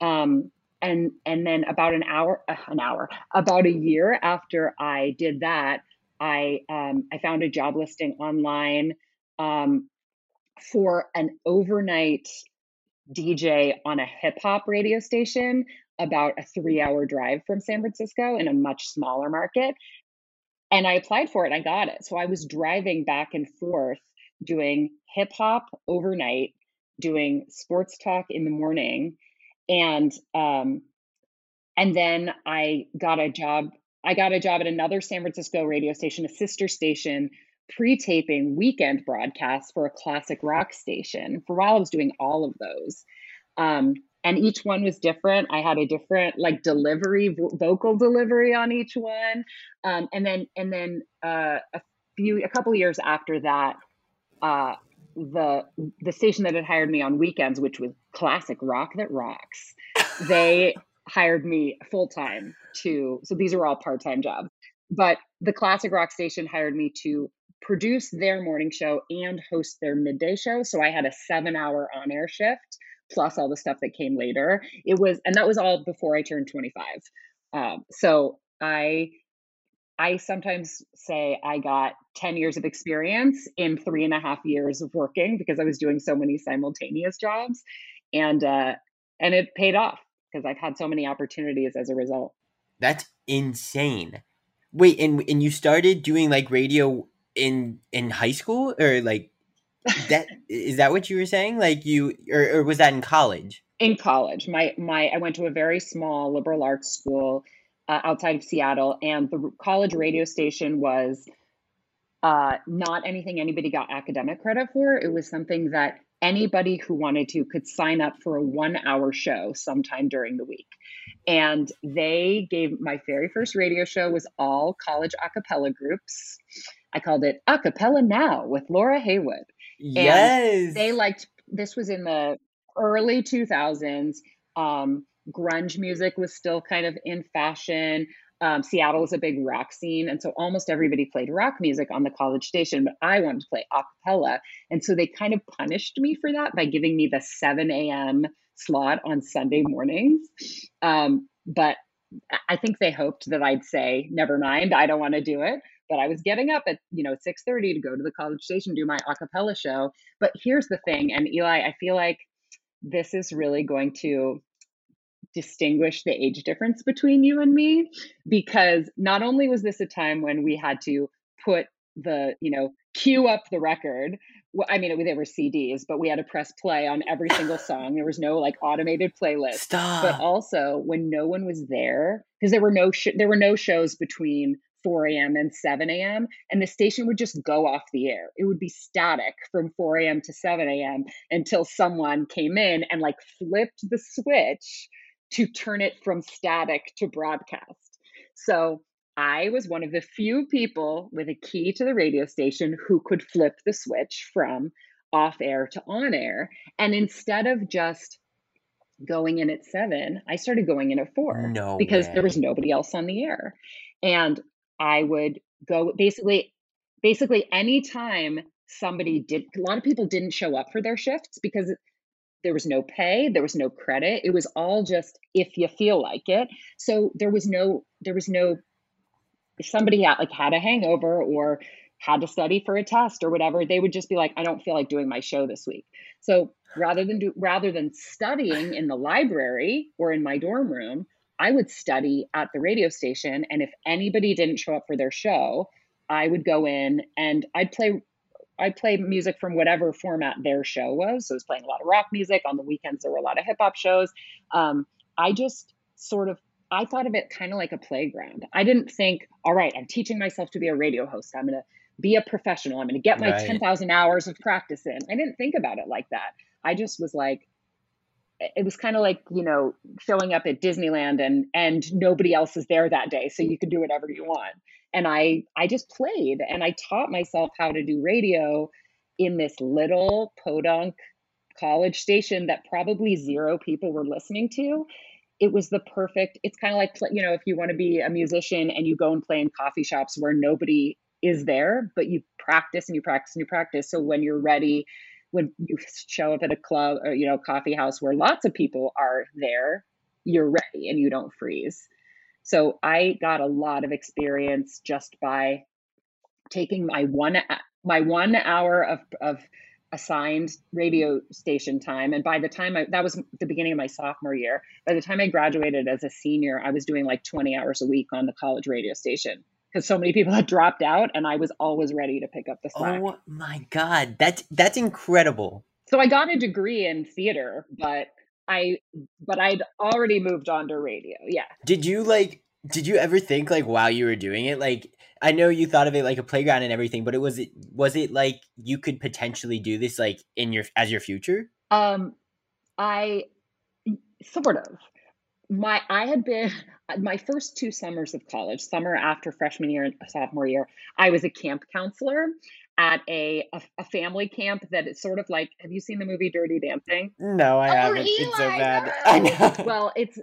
[0.00, 0.50] Um,
[0.82, 5.40] and and then about an hour, uh, an hour, about a year after I did
[5.40, 5.82] that,
[6.18, 8.94] I um, I found a job listing online
[9.38, 9.88] um,
[10.62, 12.28] for an overnight
[13.12, 15.64] DJ on a hip hop radio station
[15.98, 19.74] about a three hour drive from San Francisco in a much smaller market.
[20.70, 21.52] And I applied for it.
[21.52, 22.04] I got it.
[22.04, 23.98] So I was driving back and forth
[24.42, 26.54] doing hip hop overnight,
[27.00, 29.16] doing sports talk in the morning,
[29.68, 30.82] and um,
[31.76, 33.70] and then I got a job.
[34.04, 37.30] I got a job at another San Francisco radio station, a sister station,
[37.76, 41.42] pre-taping weekend broadcasts for a classic rock station.
[41.46, 43.04] For a while, I was doing all of those.
[43.56, 45.48] Um, and each one was different.
[45.50, 49.44] I had a different like delivery, vo- vocal delivery on each one,
[49.84, 51.80] um, and then and then uh, a
[52.16, 53.76] few, a couple years after that,
[54.42, 54.74] uh,
[55.16, 55.64] the
[56.00, 59.74] the station that had hired me on weekends, which was classic rock that rocks,
[60.28, 60.74] they
[61.08, 63.20] hired me full time to.
[63.24, 64.50] So these are all part time jobs,
[64.90, 67.30] but the classic rock station hired me to
[67.62, 70.62] produce their morning show and host their midday show.
[70.62, 72.78] So I had a seven hour on air shift
[73.12, 74.62] plus all the stuff that came later.
[74.84, 76.84] It was, and that was all before I turned 25.
[77.52, 79.10] Um, so I,
[79.98, 84.80] I sometimes say I got 10 years of experience in three and a half years
[84.80, 87.62] of working because I was doing so many simultaneous jobs.
[88.12, 88.74] And, uh,
[89.20, 89.98] and it paid off
[90.32, 92.32] because I've had so many opportunities as a result.
[92.78, 94.22] That's insane.
[94.72, 99.30] Wait, and and you started doing like radio in in high school or like
[100.08, 101.58] that is that what you were saying?
[101.58, 103.62] Like you or, or was that in college?
[103.78, 107.44] In college, my my I went to a very small liberal arts school
[107.88, 111.28] uh, outside of Seattle, and the college radio station was
[112.22, 114.96] uh, not anything anybody got academic credit for.
[114.96, 119.12] It was something that anybody who wanted to could sign up for a one hour
[119.12, 120.68] show sometime during the week.
[121.26, 126.38] And they gave my very first radio show was all college a cappella groups.
[126.92, 129.44] I called it A Cappella Now with Laura Hayward.
[129.78, 130.68] Yes.
[130.68, 132.38] And they liked this was in the
[132.76, 134.16] early 2000s.
[134.56, 138.06] Um, grunge music was still kind of in fashion.
[138.40, 142.04] Um, Seattle was a big rock scene, and so almost everybody played rock music on
[142.04, 142.84] the college station.
[142.84, 146.32] But I wanted to play a cappella, and so they kind of punished me for
[146.32, 148.24] that by giving me the 7 a.m.
[148.54, 150.26] slot on Sunday mornings.
[150.80, 151.76] Um, but
[152.48, 155.60] I think they hoped that I'd say, "Never mind, I don't want to do it."
[155.90, 158.74] But I was getting up at, you know, 6:30 to go to the college station
[158.74, 159.92] do my a cappella show.
[160.20, 162.18] But here's the thing, and Eli, I feel like
[162.82, 164.42] this is really going to
[165.34, 167.90] distinguish the age difference between you and me
[168.26, 171.10] because not only was this a time when we had to
[171.44, 174.18] put the, you know, cue up the record
[174.52, 177.58] well, I mean, they were CDs, but we had to press play on every single
[177.70, 177.94] song.
[177.94, 179.60] There was no like automated playlist.
[179.60, 180.02] Stop.
[180.02, 183.54] But also, when no one was there, because there were no sh- there were no
[183.54, 185.36] shows between 4 a.m.
[185.36, 186.26] and 7 a.m.
[186.50, 188.30] And the station would just go off the air.
[188.36, 190.20] It would be static from 4 a.m.
[190.22, 191.04] to 7 a.m.
[191.30, 194.88] until someone came in and like flipped the switch
[195.32, 197.98] to turn it from static to broadcast.
[198.34, 198.82] So
[199.16, 203.02] I was one of the few people with a key to the radio station who
[203.04, 204.72] could flip the switch from
[205.12, 206.50] off air to on air.
[206.78, 208.18] And instead of just
[209.06, 212.14] going in at seven, I started going in at four no because way.
[212.14, 213.54] there was nobody else on the air.
[214.02, 214.40] And
[214.80, 216.52] I would go basically
[217.02, 219.26] basically anytime somebody mm.
[219.26, 221.72] did a lot of people didn't show up for their shifts because
[222.42, 226.00] there was no pay there was no credit it was all just if you feel
[226.00, 226.48] like it.
[226.78, 228.56] So there was no there was no
[229.58, 231.60] if somebody had like had a hangover or
[231.98, 234.62] had to study for a test or whatever they would just be like i don't
[234.62, 235.84] feel like doing my show this week.
[236.20, 241.06] So rather than do rather than studying in the library or in my dorm room
[241.40, 243.46] I would study at the radio station.
[243.50, 245.70] And if anybody didn't show up for their show,
[246.08, 248.02] I would go in and I'd play
[248.58, 251.26] I'd play music from whatever format their show was.
[251.28, 252.42] So I was playing a lot of rock music.
[252.44, 254.12] On the weekends, there were a lot of hip hop shows.
[254.52, 256.38] Um, I just sort of
[256.70, 258.46] I thought of it kind of like a playground.
[258.52, 261.34] I didn't think, all right, I'm teaching myself to be a radio host.
[261.34, 261.64] I'm gonna
[261.98, 262.80] be a professional.
[262.80, 263.46] I'm gonna get my Right.
[263.46, 264.98] 10,000 hours of practice in.
[265.10, 266.34] I didn't think about it like that.
[266.62, 267.48] I just was like,
[268.40, 272.56] it was kind of like you know showing up at disneyland and and nobody else
[272.56, 274.54] is there that day so you can do whatever you want.
[274.92, 278.70] And i i just played and i taught myself how to do radio
[279.18, 280.94] in this little podunk
[281.58, 284.86] college station that probably zero people were listening to.
[285.38, 288.00] It was the perfect it's kind of like you know if you want to be
[288.00, 292.08] a musician and you go and play in coffee shops where nobody is there but
[292.08, 294.84] you practice and you practice and you practice so when you're ready
[295.30, 298.54] when you show up at a club or you know coffee house where lots of
[298.54, 299.84] people are there
[300.24, 301.88] you're ready and you don't freeze.
[302.42, 305.64] So i got a lot of experience just by
[306.50, 309.38] taking my one uh, my one hour of of
[309.92, 313.88] assigned radio station time and by the time I, that was the beginning of my
[313.88, 317.56] sophomore year by the time i graduated as a senior i was doing like 20
[317.56, 321.10] hours a week on the college radio station because so many people had dropped out
[321.14, 323.00] and i was always ready to pick up the slack.
[323.02, 324.16] Oh my god.
[324.18, 325.64] That's that's incredible.
[325.88, 328.08] So i got a degree in theater but
[328.48, 328.78] i
[329.26, 331.16] but i'd already moved on to radio.
[331.26, 331.44] Yeah.
[331.66, 334.90] Did you like did you ever think like while you were doing it like
[335.22, 337.50] I know you thought of it like a playground and everything, but it was it
[337.72, 341.50] was it like you could potentially do this like in your as your future?
[341.70, 342.14] Um,
[342.78, 343.24] I
[344.22, 344.78] sort of
[345.50, 346.50] my I had been
[346.98, 351.24] my first two summers of college, summer after freshman year and sophomore year, I was
[351.24, 352.28] a camp counselor
[352.78, 356.06] at a, a, a family camp that is sort of like have you seen the
[356.06, 357.12] movie Dirty Dancing?
[357.18, 358.06] No, I oh, haven't.
[358.06, 358.92] Eli, it's so bad.
[359.04, 359.64] I know.
[359.64, 360.18] Well, it's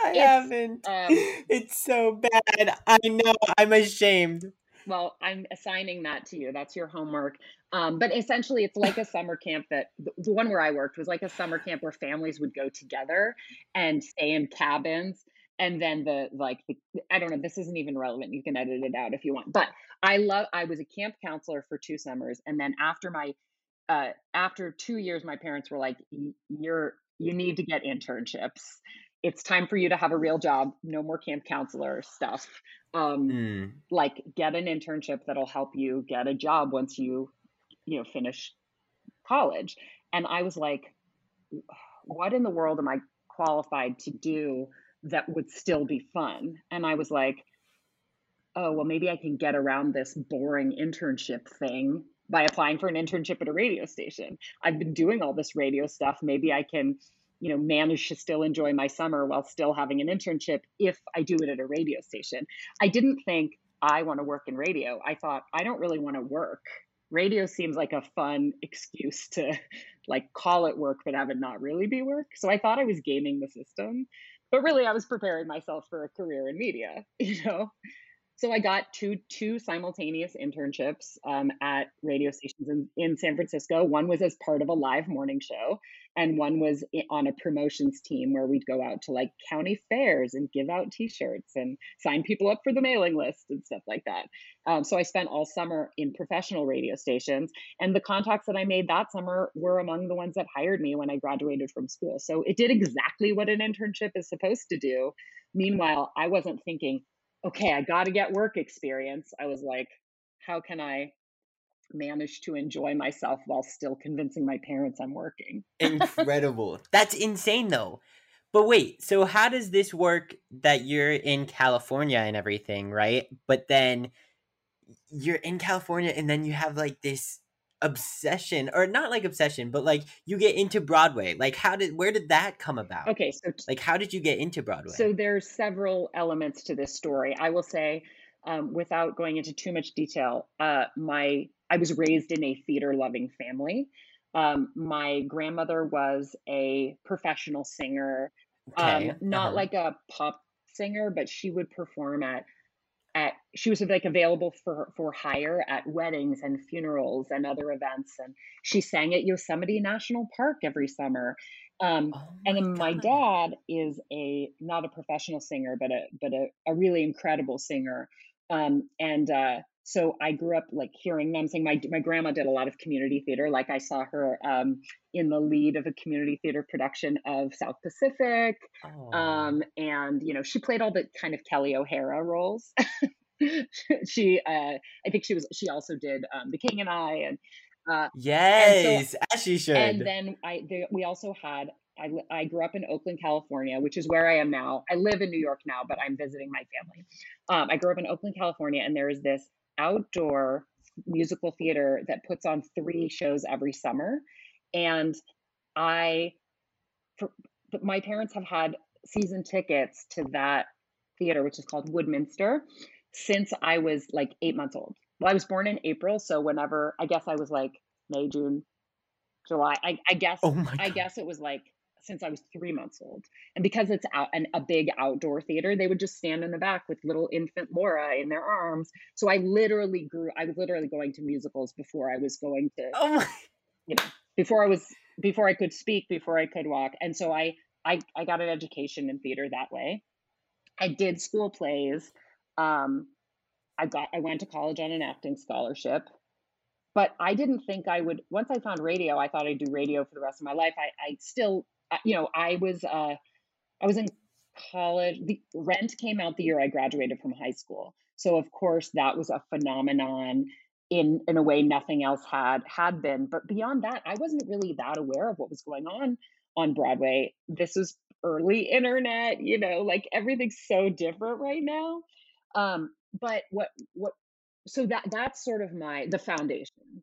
[0.00, 0.86] I it's, haven't.
[0.86, 1.06] Um,
[1.48, 2.78] it's so bad.
[2.86, 3.34] I know.
[3.58, 4.44] I'm ashamed.
[4.86, 6.52] Well, I'm assigning that to you.
[6.52, 7.36] That's your homework.
[7.72, 11.08] Um, but essentially, it's like a summer camp that the one where I worked was
[11.08, 13.34] like a summer camp where families would go together
[13.74, 15.24] and stay in cabins.
[15.58, 16.76] And then the like, the,
[17.10, 18.32] I don't know, this isn't even relevant.
[18.32, 19.52] You can edit it out if you want.
[19.52, 19.68] But
[20.02, 22.40] I love, I was a camp counselor for two summers.
[22.46, 23.34] And then after my,
[23.88, 25.96] uh, after two years, my parents were like,
[26.48, 28.76] you're, you need to get internships
[29.22, 32.46] it's time for you to have a real job no more camp counselor stuff
[32.96, 33.72] um, mm.
[33.90, 37.30] like get an internship that'll help you get a job once you
[37.84, 38.54] you know finish
[39.26, 39.76] college.
[40.12, 40.94] And i was like
[42.04, 42.98] what in the world am i
[43.28, 44.68] qualified to do
[45.04, 46.56] that would still be fun?
[46.70, 47.44] And i was like
[48.54, 52.94] oh well maybe i can get around this boring internship thing by applying for an
[52.94, 54.38] internship at a radio station.
[54.62, 56.18] I've been doing all this radio stuff.
[56.22, 56.96] Maybe i can
[57.40, 61.22] you know manage to still enjoy my summer while still having an internship if i
[61.22, 62.46] do it at a radio station.
[62.80, 65.00] I didn't think i want to work in radio.
[65.04, 66.62] I thought i don't really want to work.
[67.10, 69.52] Radio seems like a fun excuse to
[70.08, 72.28] like call it work but have it not really be work.
[72.34, 74.06] So i thought i was gaming the system
[74.50, 77.70] but really i was preparing myself for a career in media you know
[78.36, 83.82] so I got two two simultaneous internships um, at radio stations in, in San Francisco.
[83.82, 85.80] One was as part of a live morning show,
[86.16, 90.34] and one was on a promotions team where we'd go out to like county fairs
[90.34, 94.02] and give out T-shirts and sign people up for the mailing list and stuff like
[94.04, 94.26] that.
[94.66, 98.64] Um, so I spent all summer in professional radio stations, and the contacts that I
[98.64, 102.18] made that summer were among the ones that hired me when I graduated from school.
[102.18, 105.12] So it did exactly what an internship is supposed to do.
[105.54, 107.00] Meanwhile, I wasn't thinking
[107.44, 109.32] okay, I got to get work experience.
[109.40, 109.88] I was like,
[110.46, 111.12] how can I
[111.92, 115.64] manage to enjoy myself while still convincing my parents I'm working?
[115.80, 116.80] Incredible.
[116.92, 118.00] That's insane though.
[118.52, 123.26] But wait, so how does this work that you're in California and everything, right?
[123.46, 124.10] But then
[125.10, 127.40] you're in California and then you have like this
[127.82, 132.10] obsession or not like obsession but like you get into broadway like how did where
[132.10, 135.12] did that come about okay so t- like how did you get into broadway so
[135.12, 138.02] there's several elements to this story i will say
[138.46, 142.94] um, without going into too much detail uh, my i was raised in a theater
[142.94, 143.88] loving family
[144.34, 148.32] um, my grandmother was a professional singer
[148.78, 149.10] okay.
[149.10, 149.54] um, not uh-huh.
[149.54, 150.40] like a pop
[150.72, 152.46] singer but she would perform at
[153.16, 158.14] at she was like available for for hire at weddings and funerals and other events
[158.18, 161.34] and she sang at yosemite national park every summer
[161.80, 162.78] um, oh and then God.
[162.78, 167.58] my dad is a not a professional singer but a but a, a really incredible
[167.58, 168.08] singer
[168.50, 169.56] um, and uh,
[169.88, 172.76] so I grew up like hearing them saying My my grandma did a lot of
[172.76, 173.48] community theater.
[173.48, 174.82] Like I saw her um,
[175.14, 179.16] in the lead of a community theater production of South Pacific, oh.
[179.16, 182.72] um, and you know she played all the kind of Kelly O'Hara roles.
[184.08, 184.50] she, uh,
[185.06, 185.46] I think she was.
[185.52, 187.38] She also did um, The King and I, and
[187.88, 189.76] uh, yes, so, as she should.
[189.76, 193.96] And then I, they, we also had I, I grew up in Oakland, California, which
[193.96, 194.82] is where I am now.
[194.90, 197.06] I live in New York now, but I'm visiting my family.
[197.48, 200.64] Um, I grew up in Oakland, California, and there is this outdoor
[201.06, 204.18] musical theater that puts on three shows every summer.
[204.72, 205.14] And
[205.74, 206.32] I,
[207.18, 207.30] for,
[207.82, 210.66] my parents have had season tickets to that
[211.18, 212.60] theater, which is called Woodminster,
[213.12, 214.94] since I was like eight months old.
[215.20, 217.72] Well, I was born in April, so whenever I guess I was like
[218.10, 218.62] May, June,
[219.48, 219.74] July.
[219.82, 221.62] I, I guess Oh I guess it was like
[222.06, 223.24] since I was three months old.
[223.54, 226.58] And because it's out and a big outdoor theater, they would just stand in the
[226.58, 228.90] back with little infant Laura in their arms.
[229.14, 232.90] So I literally grew I was literally going to musicals before I was going to
[232.94, 233.26] Oh
[233.86, 234.04] you know,
[234.36, 234.86] before I was
[235.20, 236.92] before I could speak, before I could walk.
[237.00, 240.02] And so I I, I got an education in theater that way.
[240.78, 242.10] I did school plays.
[242.58, 243.06] Um,
[243.78, 246.02] I got I went to college on an acting scholarship,
[246.94, 248.22] but I didn't think I would.
[248.30, 250.74] Once I found radio, I thought I'd do radio for the rest of my life.
[250.78, 251.64] I I still,
[252.04, 253.14] you know, I was uh,
[253.82, 254.08] I was in
[254.72, 255.18] college.
[255.24, 259.16] The Rent came out the year I graduated from high school, so of course that
[259.16, 260.46] was a phenomenon
[260.90, 263.26] in in a way nothing else had had been.
[263.26, 266.18] But beyond that, I wasn't really that aware of what was going on
[266.56, 267.34] on Broadway.
[267.48, 272.02] This was early internet, you know, like everything's so different right now.
[272.54, 274.12] Um, but what what
[274.66, 277.02] so that that's sort of my the foundation.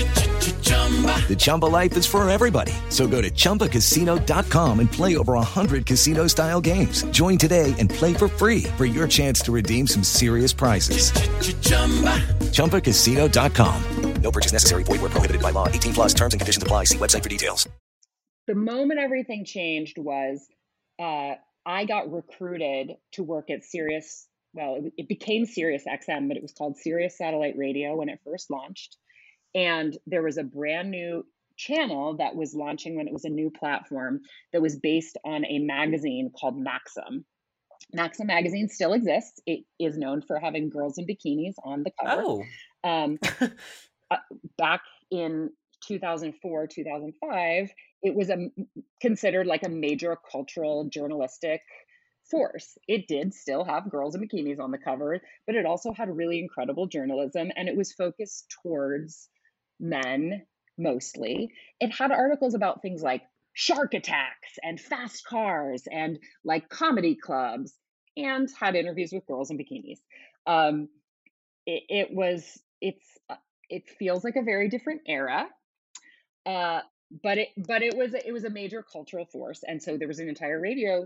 [1.27, 2.73] The Chumba life is for everybody.
[2.89, 7.03] So go to ChumbaCasino.com and play over 100 casino style games.
[7.11, 11.13] Join today and play for free for your chance to redeem some serious prizes.
[12.51, 13.83] ChumbaCasino.com.
[14.21, 14.83] No purchase necessary.
[14.83, 15.67] Void where prohibited by law.
[15.67, 16.85] 18 plus terms and conditions apply.
[16.85, 17.67] See website for details.
[18.47, 20.47] The moment everything changed was
[20.99, 24.27] uh, I got recruited to work at Sirius.
[24.53, 28.19] Well, it, it became Sirius XM, but it was called Sirius Satellite Radio when it
[28.25, 28.97] first launched.
[29.53, 31.25] And there was a brand new
[31.57, 35.59] channel that was launching when it was a new platform that was based on a
[35.59, 37.25] magazine called Maxim.
[37.93, 39.41] Maxim magazine still exists.
[39.45, 42.23] It is known for having girls in bikinis on the cover.
[42.25, 42.43] Oh.
[42.83, 43.19] Um,
[44.11, 44.17] uh,
[44.57, 45.49] back in
[45.87, 47.69] 2004, 2005,
[48.03, 48.49] it was a
[48.99, 51.61] considered like a major cultural journalistic
[52.29, 52.77] force.
[52.87, 56.39] It did still have girls in bikinis on the cover, but it also had really
[56.39, 59.29] incredible journalism and it was focused towards
[59.81, 60.43] men
[60.77, 61.51] mostly.
[61.79, 67.73] It had articles about things like shark attacks and fast cars and like comedy clubs
[68.15, 69.99] and had interviews with girls in bikinis.
[70.47, 70.87] Um,
[71.65, 73.35] it, it was it's uh,
[73.69, 75.47] it feels like a very different era
[76.45, 76.81] uh,
[77.23, 80.19] but it but it was it was a major cultural force and so there was
[80.19, 81.05] an entire radio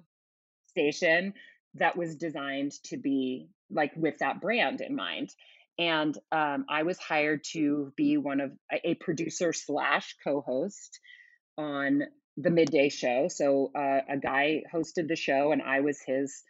[0.67, 1.33] station
[1.75, 5.33] that was designed to be like with that brand in mind
[5.77, 10.99] and um, i was hired to be one of a, a producer slash co-host
[11.57, 12.03] on
[12.37, 16.43] the midday show so uh, a guy hosted the show and i was his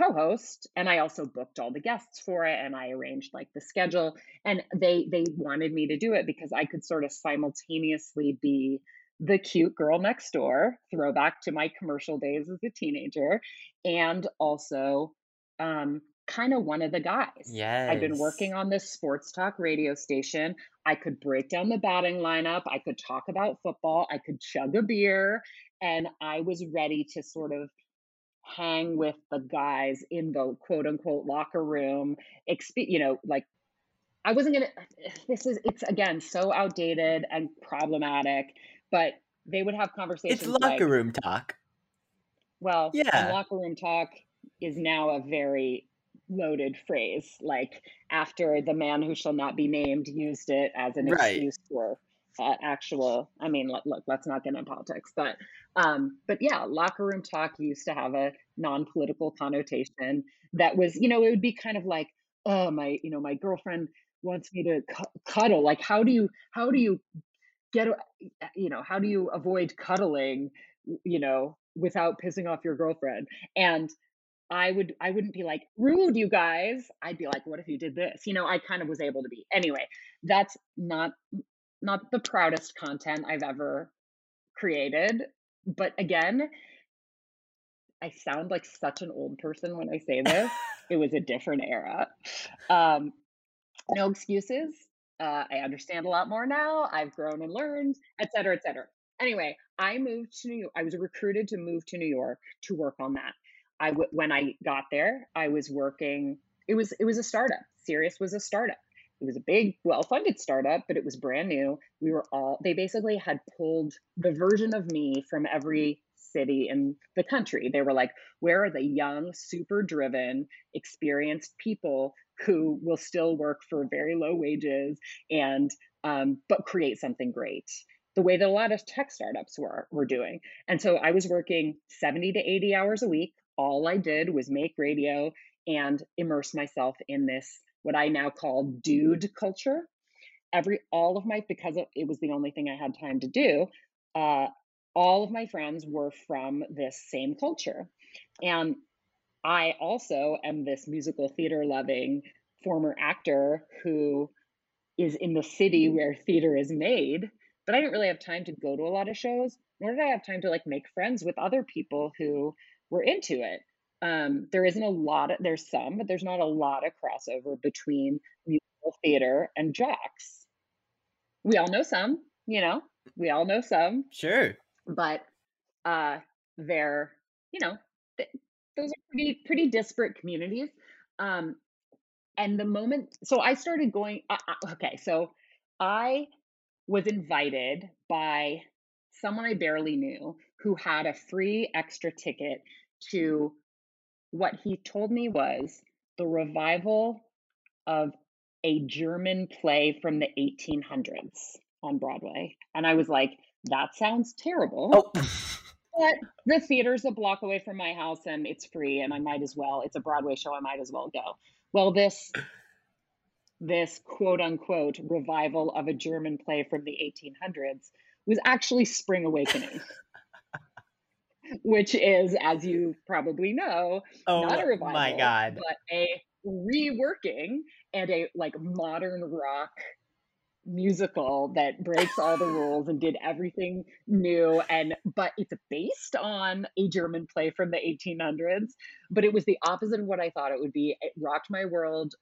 [0.00, 3.60] co-host and i also booked all the guests for it and i arranged like the
[3.60, 8.38] schedule and they they wanted me to do it because i could sort of simultaneously
[8.40, 8.80] be
[9.18, 13.40] the cute girl next door throwback to my commercial days as a teenager
[13.84, 15.12] and also
[15.58, 17.90] um, kind of one of the guys Yes.
[17.90, 20.54] i've been working on this sports talk radio station
[20.86, 24.74] i could break down the batting lineup i could talk about football i could chug
[24.76, 25.42] a beer
[25.82, 27.68] and i was ready to sort of
[28.42, 32.16] hang with the guys in the quote unquote locker room
[32.76, 33.44] you know like
[34.24, 34.66] i wasn't gonna
[35.28, 38.46] this is it's again so outdated and problematic
[38.90, 39.12] but
[39.46, 41.54] they would have conversations It's locker like, room talk.
[42.60, 43.30] well Yeah.
[43.32, 44.10] locker room talk
[44.60, 45.86] is now a very
[46.30, 51.08] loaded phrase like after the man who shall not be named used it as an
[51.08, 51.36] Right.
[51.36, 51.98] excuse for
[52.38, 55.36] uh, actual i mean look, look let's not get into politics but
[55.76, 60.22] um but yeah locker room talk used to have a non-political connotation
[60.52, 62.06] that was you know it would be kind of like
[62.46, 63.88] oh my you know my girlfriend
[64.22, 67.00] wants me to cu- cuddle like how do you how do you
[67.72, 67.96] get a-
[68.54, 70.50] you know how do you avoid cuddling
[71.04, 73.26] you know without pissing off your girlfriend
[73.56, 73.90] and
[74.50, 76.84] i would i wouldn't be like rude you guys.
[77.02, 78.22] I'd be like what if you did this?
[78.26, 79.44] You know i kind of was able to be.
[79.52, 79.86] Anyway
[80.22, 81.12] that's not
[81.82, 83.90] not the proudest content i've ever
[84.56, 85.22] created
[85.66, 86.50] but again
[88.02, 90.50] i sound like such an old person when i say this.
[90.90, 92.08] It was a different era.
[92.68, 93.12] Um
[93.94, 94.74] no excuses.
[95.20, 96.88] Uh, i understand a lot more now.
[96.92, 98.86] I've grown and learned et cetera et cetera.
[99.20, 100.72] Anyway, I moved to New York.
[100.74, 103.34] I was recruited to move to New York to work on that.
[103.80, 106.38] I w- when I got there, I was working.
[106.68, 107.60] It was it was a startup.
[107.84, 108.78] Sirius was a startup.
[109.20, 111.78] It was a big, well-funded startup, but it was brand new.
[112.00, 116.96] We were all they basically had pulled the version of me from every city in
[117.16, 117.70] the country.
[117.72, 122.14] They were like, where are the young, super driven, experienced people
[122.46, 124.98] who will still work for very low wages
[125.30, 125.70] and
[126.04, 127.70] um, but create something great?
[128.16, 130.40] The way that a lot of tech startups were were doing.
[130.68, 133.34] And so I was working 70 to 80 hours a week.
[133.60, 135.34] All I did was make radio
[135.66, 139.86] and immerse myself in this what I now call dude culture.
[140.50, 143.66] Every all of my because it was the only thing I had time to do.
[144.14, 144.46] Uh,
[144.94, 147.86] all of my friends were from this same culture.
[148.42, 148.76] And
[149.44, 152.22] I also am this musical theater loving
[152.64, 154.30] former actor who
[154.96, 157.30] is in the city where theater is made.
[157.66, 160.00] But I didn't really have time to go to a lot of shows, nor did
[160.00, 162.54] I have time to like make friends with other people who
[162.90, 163.60] were into it.
[164.02, 167.60] Um, there isn't a lot of, there's some, but there's not a lot of crossover
[167.60, 170.46] between musical theater and jocks.
[171.44, 172.82] We all know some, you know,
[173.16, 174.04] we all know some.
[174.10, 174.54] Sure
[174.86, 175.24] but
[175.84, 176.18] uh,
[176.58, 177.12] they're
[177.52, 177.76] you know
[178.16, 178.28] th-
[178.76, 180.68] those are pretty pretty disparate communities.
[181.18, 181.56] Um,
[182.36, 184.22] and the moment, so I started going.
[184.30, 185.32] Uh, uh, okay, so
[185.78, 186.28] I
[186.86, 188.62] was invited by
[189.20, 193.16] someone I barely knew who had a free extra ticket mm-hmm.
[193.16, 193.52] to
[194.30, 195.82] what he told me was
[196.18, 197.20] the revival
[197.86, 198.12] of
[198.62, 202.56] a German play from the 1800s on Broadway.
[202.74, 204.90] And I was like, that sounds terrible.
[204.92, 205.10] Oh.
[205.98, 206.14] but
[206.46, 209.54] the theater's a block away from my house and it's free and I might as
[209.56, 209.82] well.
[209.84, 210.54] It's a Broadway show.
[210.54, 211.36] I might as well go.
[211.72, 212.32] Well, this
[213.60, 217.90] this quote unquote revival of a German play from the 1800s
[218.30, 219.80] was actually Spring Awakening.
[221.62, 225.56] which is, as you probably know, oh, not a revival, my God.
[225.56, 226.08] but a
[226.46, 227.58] reworking
[227.92, 229.72] and a like modern rock
[230.64, 236.66] musical that breaks all the rules and did everything new and but it's based on
[236.78, 238.72] a german play from the 1800s
[239.10, 241.64] but it was the opposite of what i thought it would be it rocked my
[241.64, 242.14] world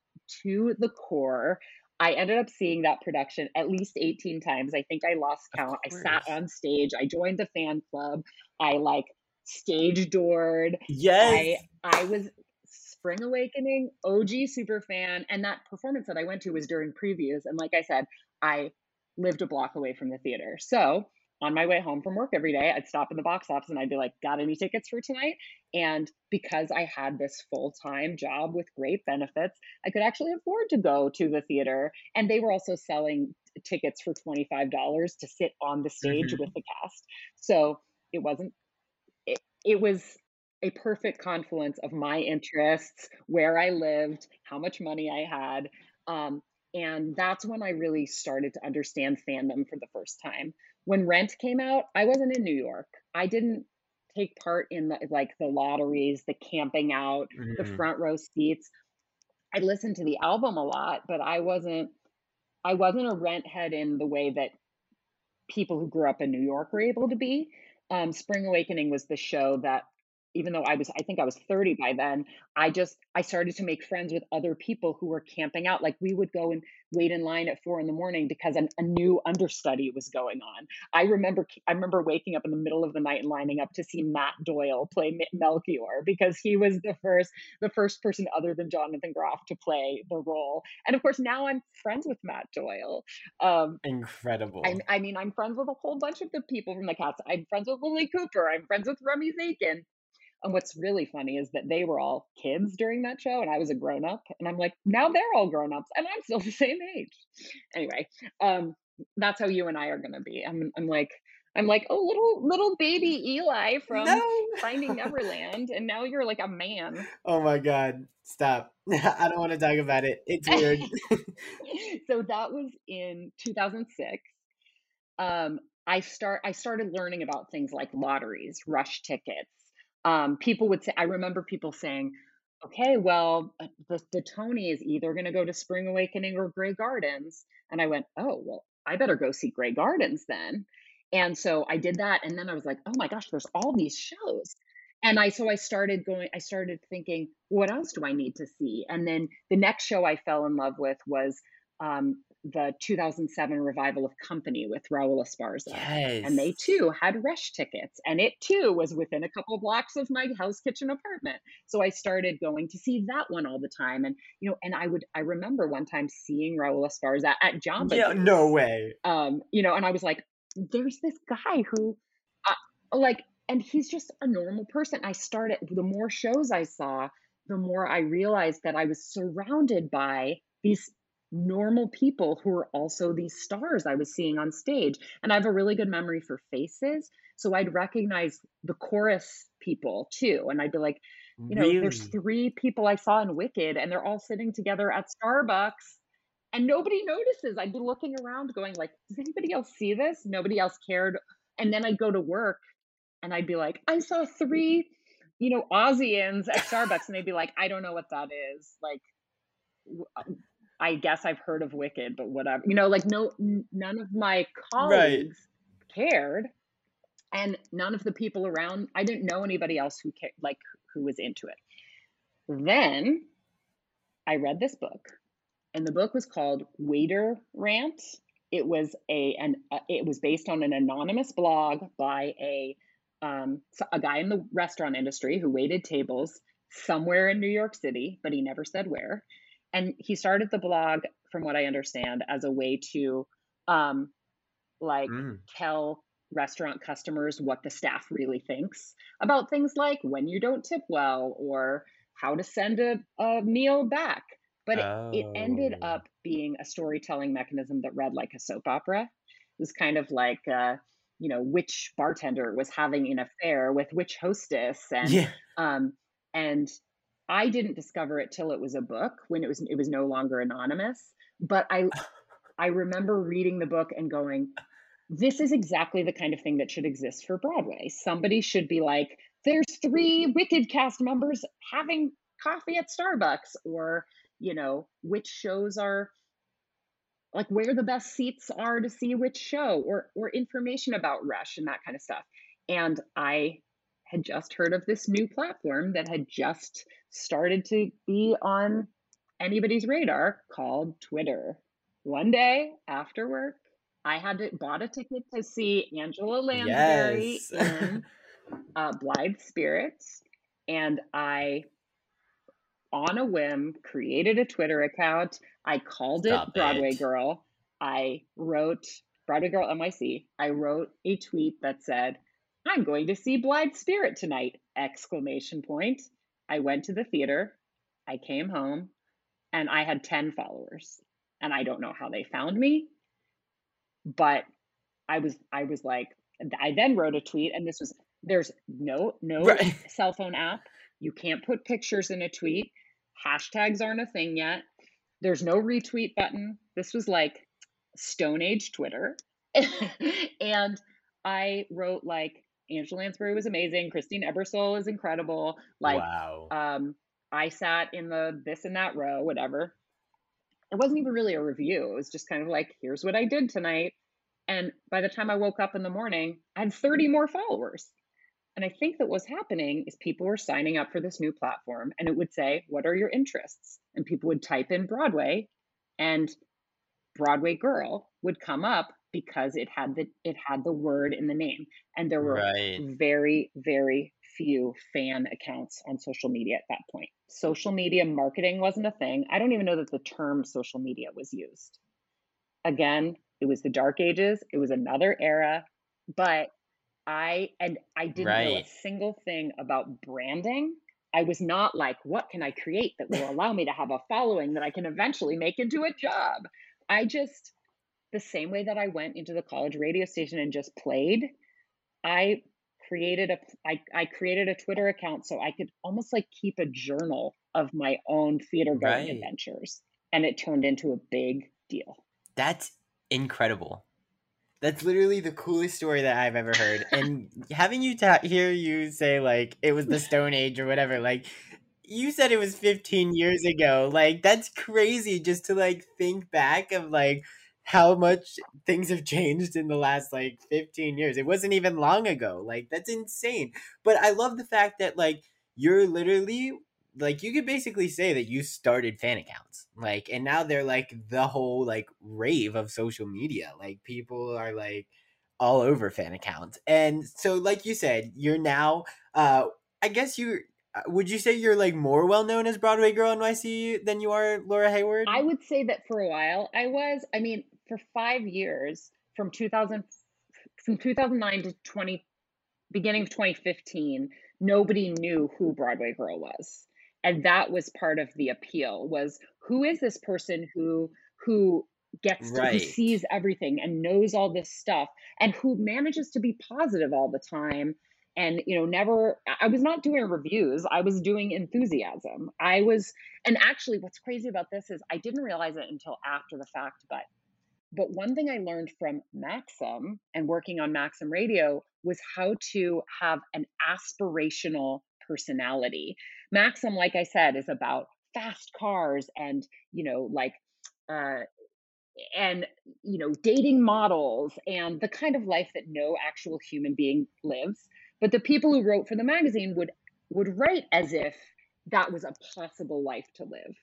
[0.43, 1.59] to the core
[2.01, 5.79] i ended up seeing that production at least 18 times i think i lost count
[5.85, 8.23] i sat on stage i joined the fan club
[8.61, 9.07] i like
[9.45, 12.29] stage doored yes i, I was
[12.99, 17.43] Spring Awakening, OG super fan, and that performance that I went to was during previews.
[17.45, 18.07] And like I said,
[18.43, 18.73] I
[19.17, 20.59] lived a block away from the theater.
[20.61, 21.07] So
[21.41, 23.79] on my way home from work every day, I'd stop in the box office and
[23.79, 25.35] I'd be like, Got any tickets for tonight?
[25.75, 30.69] And because I had this full time job with great benefits, I could actually afford
[30.71, 31.93] to go to the theater.
[32.15, 33.35] And they were also selling
[33.65, 34.71] tickets for $25
[35.21, 36.43] to sit on the stage mm-hmm.
[36.43, 37.05] with the cast.
[37.37, 37.81] So
[38.13, 38.53] it wasn't,
[39.27, 40.03] it, it was
[40.63, 45.71] a perfect confluence of my interests, where I lived, how much money I had.
[46.07, 46.43] Um,
[46.75, 50.53] and that's when I really started to understand fandom for the first time.
[50.89, 52.87] When Rent came out, I wasn't in New York.
[53.15, 53.67] I didn't
[54.17, 57.63] take part in the like the lotteries, the camping out, mm-hmm.
[57.63, 58.71] the front row seats.
[59.55, 61.91] I listened to the album a lot, but I wasn't
[62.65, 64.53] I wasn't a rent head in the way that
[65.47, 67.51] people who grew up in New York were able to be.
[67.91, 69.83] Um, Spring Awakening was the show that
[70.35, 72.25] even though I was, I think I was 30 by then,
[72.57, 75.83] I just, I started to make friends with other people who were camping out.
[75.83, 76.63] Like we would go and
[76.93, 80.41] wait in line at four in the morning because an, a new understudy was going
[80.41, 80.67] on.
[80.93, 83.73] I remember, I remember waking up in the middle of the night and lining up
[83.75, 88.55] to see Matt Doyle play Melchior because he was the first, the first person other
[88.55, 90.63] than Jonathan Groff to play the role.
[90.87, 93.05] And of course, now I'm friends with Matt Doyle.
[93.41, 94.63] Um, Incredible.
[94.65, 97.21] I, I mean, I'm friends with a whole bunch of the people from the cast.
[97.29, 98.49] I'm friends with Lilli Cooper.
[98.49, 99.83] I'm friends with Remy Zaken.
[100.43, 103.59] And what's really funny is that they were all kids during that show, and I
[103.59, 104.23] was a grown up.
[104.39, 107.13] And I'm like, now they're all grown ups, and I'm still the same age.
[107.75, 108.09] Anyway,
[108.41, 108.75] um,
[109.17, 110.45] that's how you and I are gonna be.
[110.47, 111.11] I'm, I'm like,
[111.57, 114.23] I'm like, oh, little little baby Eli from no.
[114.59, 117.05] Finding Neverland, and now you're like a man.
[117.25, 118.73] Oh my god, stop!
[118.93, 120.23] I don't want to talk about it.
[120.27, 120.81] It's weird.
[122.07, 124.23] so that was in 2006.
[125.19, 125.59] Um,
[125.89, 129.51] I start I started learning about things like lotteries, rush tickets,
[130.05, 132.13] um, people would say, I remember people saying,
[132.65, 136.49] okay, well, uh, the, the Tony is either going to go to Spring Awakening or
[136.49, 137.45] Grey Gardens.
[137.71, 140.65] And I went, oh, well, I better go see Grey Gardens then.
[141.13, 142.21] And so I did that.
[142.25, 144.57] And then I was like, oh my gosh, there's all these shows.
[145.03, 148.47] And I, so I started going, I started thinking, what else do I need to
[148.59, 148.85] see?
[148.89, 151.41] And then the next show I fell in love with was
[151.81, 155.69] um, the 2007 revival of Company with Raul Esparza.
[155.69, 156.23] Yes.
[156.25, 158.01] And they too had rush tickets.
[158.07, 161.39] And it too was within a couple blocks of my Hell's Kitchen apartment.
[161.67, 164.05] So I started going to see that one all the time.
[164.05, 167.97] And, you know, and I would, I remember one time seeing Raul Esparza at Jamba.
[167.97, 168.95] Yeah, no way.
[169.05, 170.25] Um, you know, and I was like,
[170.57, 171.97] there's this guy who,
[172.49, 175.01] uh, like, and he's just a normal person.
[175.05, 177.09] I started, the more shows I saw,
[177.47, 180.91] the more I realized that I was surrounded by these
[181.31, 184.99] normal people who were also these stars I was seeing on stage.
[185.23, 187.11] And I have a really good memory for faces.
[187.37, 190.47] So I'd recognize the chorus people too.
[190.51, 191.01] And I'd be like,
[191.49, 195.07] you know, there's three people I saw in Wicked and they're all sitting together at
[195.23, 195.71] Starbucks
[196.53, 197.59] and nobody notices.
[197.59, 200.23] I'd be looking around going like, does anybody else see this?
[200.25, 201.19] Nobody else cared.
[201.57, 202.59] And then I'd go to work
[203.23, 204.89] and I'd be like, I saw three,
[205.39, 207.07] you know, Ozians at Starbucks.
[207.07, 208.69] And they'd be like, I don't know what that is.
[208.83, 209.03] Like,
[210.81, 212.63] I guess I've heard of Wicked, but whatever.
[212.67, 215.37] You know, like no, n- none of my colleagues
[215.95, 216.49] cared,
[217.33, 218.89] and none of the people around.
[218.95, 220.59] I didn't know anybody else who cared, like
[220.95, 221.57] who was into it.
[222.49, 223.25] Then
[224.27, 225.09] I read this book,
[225.75, 228.01] and the book was called Waiter Rant.
[228.51, 232.77] It was a and uh, it was based on an anonymous blog by a
[233.21, 233.63] um,
[233.93, 238.33] a guy in the restaurant industry who waited tables somewhere in New York City, but
[238.33, 239.25] he never said where.
[239.73, 243.27] And he started the blog, from what I understand, as a way to
[243.69, 244.13] um,
[244.81, 245.49] like Mm.
[245.57, 250.83] tell restaurant customers what the staff really thinks about things like when you don't tip
[250.89, 254.25] well or how to send a, a meal back.
[254.67, 255.83] But it, it ended Oh.
[255.83, 259.03] up being a storytelling mechanism that read like a soap opera.
[259.05, 259.09] It
[259.59, 260.77] was kind of like, uh,
[261.19, 265.33] you know, which bartender was having an affair with which hostess, and Yeah.
[265.57, 265.95] um,
[266.35, 266.69] and
[267.29, 270.07] I didn't discover it till it was a book when it was it was no
[270.07, 271.03] longer anonymous.
[271.41, 271.89] But I
[272.59, 274.49] I remember reading the book and going,
[275.09, 277.89] this is exactly the kind of thing that should exist for Broadway.
[277.89, 279.09] Somebody should be like,
[279.45, 282.13] there's three Wicked cast members having
[282.43, 284.05] coffee at Starbucks, or,
[284.41, 286.11] you know, which shows are
[287.33, 291.59] like where the best seats are to see which show, or or information about Rush
[291.59, 292.25] and that kind of stuff.
[292.69, 293.59] And I
[294.11, 298.89] had just heard of this new platform that had just started to be on
[299.41, 301.59] anybody's radar called Twitter.
[302.05, 303.57] One day after work,
[304.05, 307.51] I had to bought a ticket to see Angela Lansbury Yes.
[307.53, 308.05] in
[308.75, 310.23] uh, Blithe Spirits,
[310.67, 311.65] and I,
[312.93, 315.39] on a whim, created a Twitter account.
[315.65, 316.99] I called Stop it Broadway it.
[316.99, 317.45] Girl.
[317.81, 318.87] I wrote
[319.27, 320.25] Broadway Girl NYC.
[320.39, 322.19] I wrote a tweet that said,
[322.69, 326.03] "I'm going to see Blithe Spirit tonight!" Exclamation point.
[326.49, 327.55] I went to the theater.
[328.07, 328.91] I came home,
[329.53, 331.01] and I had ten followers.
[331.41, 332.89] And I don't know how they found me,
[334.05, 334.45] but
[335.09, 336.09] I was I was like
[336.61, 339.75] I then wrote a tweet and this was there's no no Right.
[339.89, 340.61] cell phone app.
[341.01, 342.73] You can't put pictures in a tweet.
[343.25, 344.63] Hashtags aren't a thing yet.
[345.21, 346.59] There's no retweet button.
[346.77, 347.47] This was like
[347.97, 349.17] Stone Age Twitter.
[350.41, 350.81] and
[351.25, 353.91] I wrote like Angela Lansbury was amazing.
[353.91, 355.57] Christine Ebersole is incredible.
[355.81, 356.49] Like wow.
[356.51, 356.95] um,
[357.33, 359.75] I sat in the this and that row, whatever.
[360.71, 361.93] It wasn't even really a review.
[361.93, 363.95] It was just kind of like, here's what I did tonight.
[364.47, 367.87] And by the time I woke up in the morning, I had 30 more followers.
[368.57, 371.93] And I think that what's happening is people were signing up for this new platform
[371.99, 373.79] and it would say, What are your interests?
[373.95, 375.49] And people would type in Broadway
[375.99, 376.29] and
[377.15, 381.35] Broadway Girl would come up because it had the it had the word in the
[381.35, 381.67] name.
[381.97, 382.75] And there were Right.
[382.79, 387.11] very, very few fan accounts on social media at that point.
[387.29, 389.27] Social media marketing wasn't a thing.
[389.31, 391.79] I don't even know that the term social media was used.
[392.65, 395.65] Again, it was the dark ages, it was another era,
[396.17, 396.51] but
[397.07, 400.77] I and I didn't know a single thing about branding.
[401.15, 404.01] I was not like, what can I create that will allow me to have a
[404.09, 406.49] following that I can eventually make into a job?
[406.89, 407.53] I just
[408.13, 411.31] the same way that I went into the college radio station and just played,
[412.05, 412.43] I
[412.89, 416.67] created a I, I created a Twitter account so I could almost like keep a
[416.67, 419.11] journal of my own theater going Right.
[419.11, 419.83] adventures.
[420.13, 421.97] And it turned into a big deal.
[422.37, 422.73] That's
[423.11, 423.85] incredible.
[424.61, 426.87] That's literally the coolest story that I've ever heard.
[426.93, 430.99] And having you ta- hear you say like it was the Stone Age or whatever,
[431.01, 431.27] like
[431.85, 433.91] you said it was 15 years ago.
[433.93, 437.25] Like that's crazy just to like think back of like
[437.69, 441.19] how much things have changed in the last like 15 years.
[441.19, 442.43] It wasn't even long ago.
[442.45, 443.53] Like that's insane.
[443.85, 446.53] But I love the fact that like you're literally
[446.97, 450.95] like you could basically say that you started fan accounts like and now they're like
[451.11, 454.87] the whole like rave of social media like people are like
[455.39, 459.45] all over fan accounts and so like you said you're now uh
[459.83, 460.41] i guess you
[460.75, 464.11] uh, would you say you're like more well known as broadway girl nyc than you
[464.11, 467.79] are laura hayward i would say that for a while i was i mean for
[467.95, 469.85] five years from 2000
[470.65, 472.05] from 2009 to 20
[472.71, 474.11] beginning of 2015
[474.41, 476.67] nobody knew who broadway girl was.
[477.05, 480.91] And that was part of the appeal was who is this person who
[481.25, 481.67] who
[482.03, 484.89] gets to, who sees everything and knows all this stuff
[485.21, 487.75] and who manages to be positive all the time
[488.17, 492.31] and you know never i was not doing reviews i was doing enthusiasm.
[492.39, 492.93] I was
[493.25, 496.85] and actually what's crazy about this is i didn't realize it until after the fact
[496.91, 497.03] but
[497.73, 502.83] but one thing i learned from maxim and working on maxim radio was how to
[503.01, 505.97] have an aspirational personality.
[506.31, 510.35] Maxim, like I said, is about fast cars and, you know, like,
[510.89, 511.21] uh,
[512.17, 512.47] and
[512.85, 517.69] you know dating models and the kind of life that no actual human being lives
[518.01, 519.73] but the people who wrote for the magazine would
[520.09, 521.17] would write as if
[521.73, 523.57] that was a possible life to live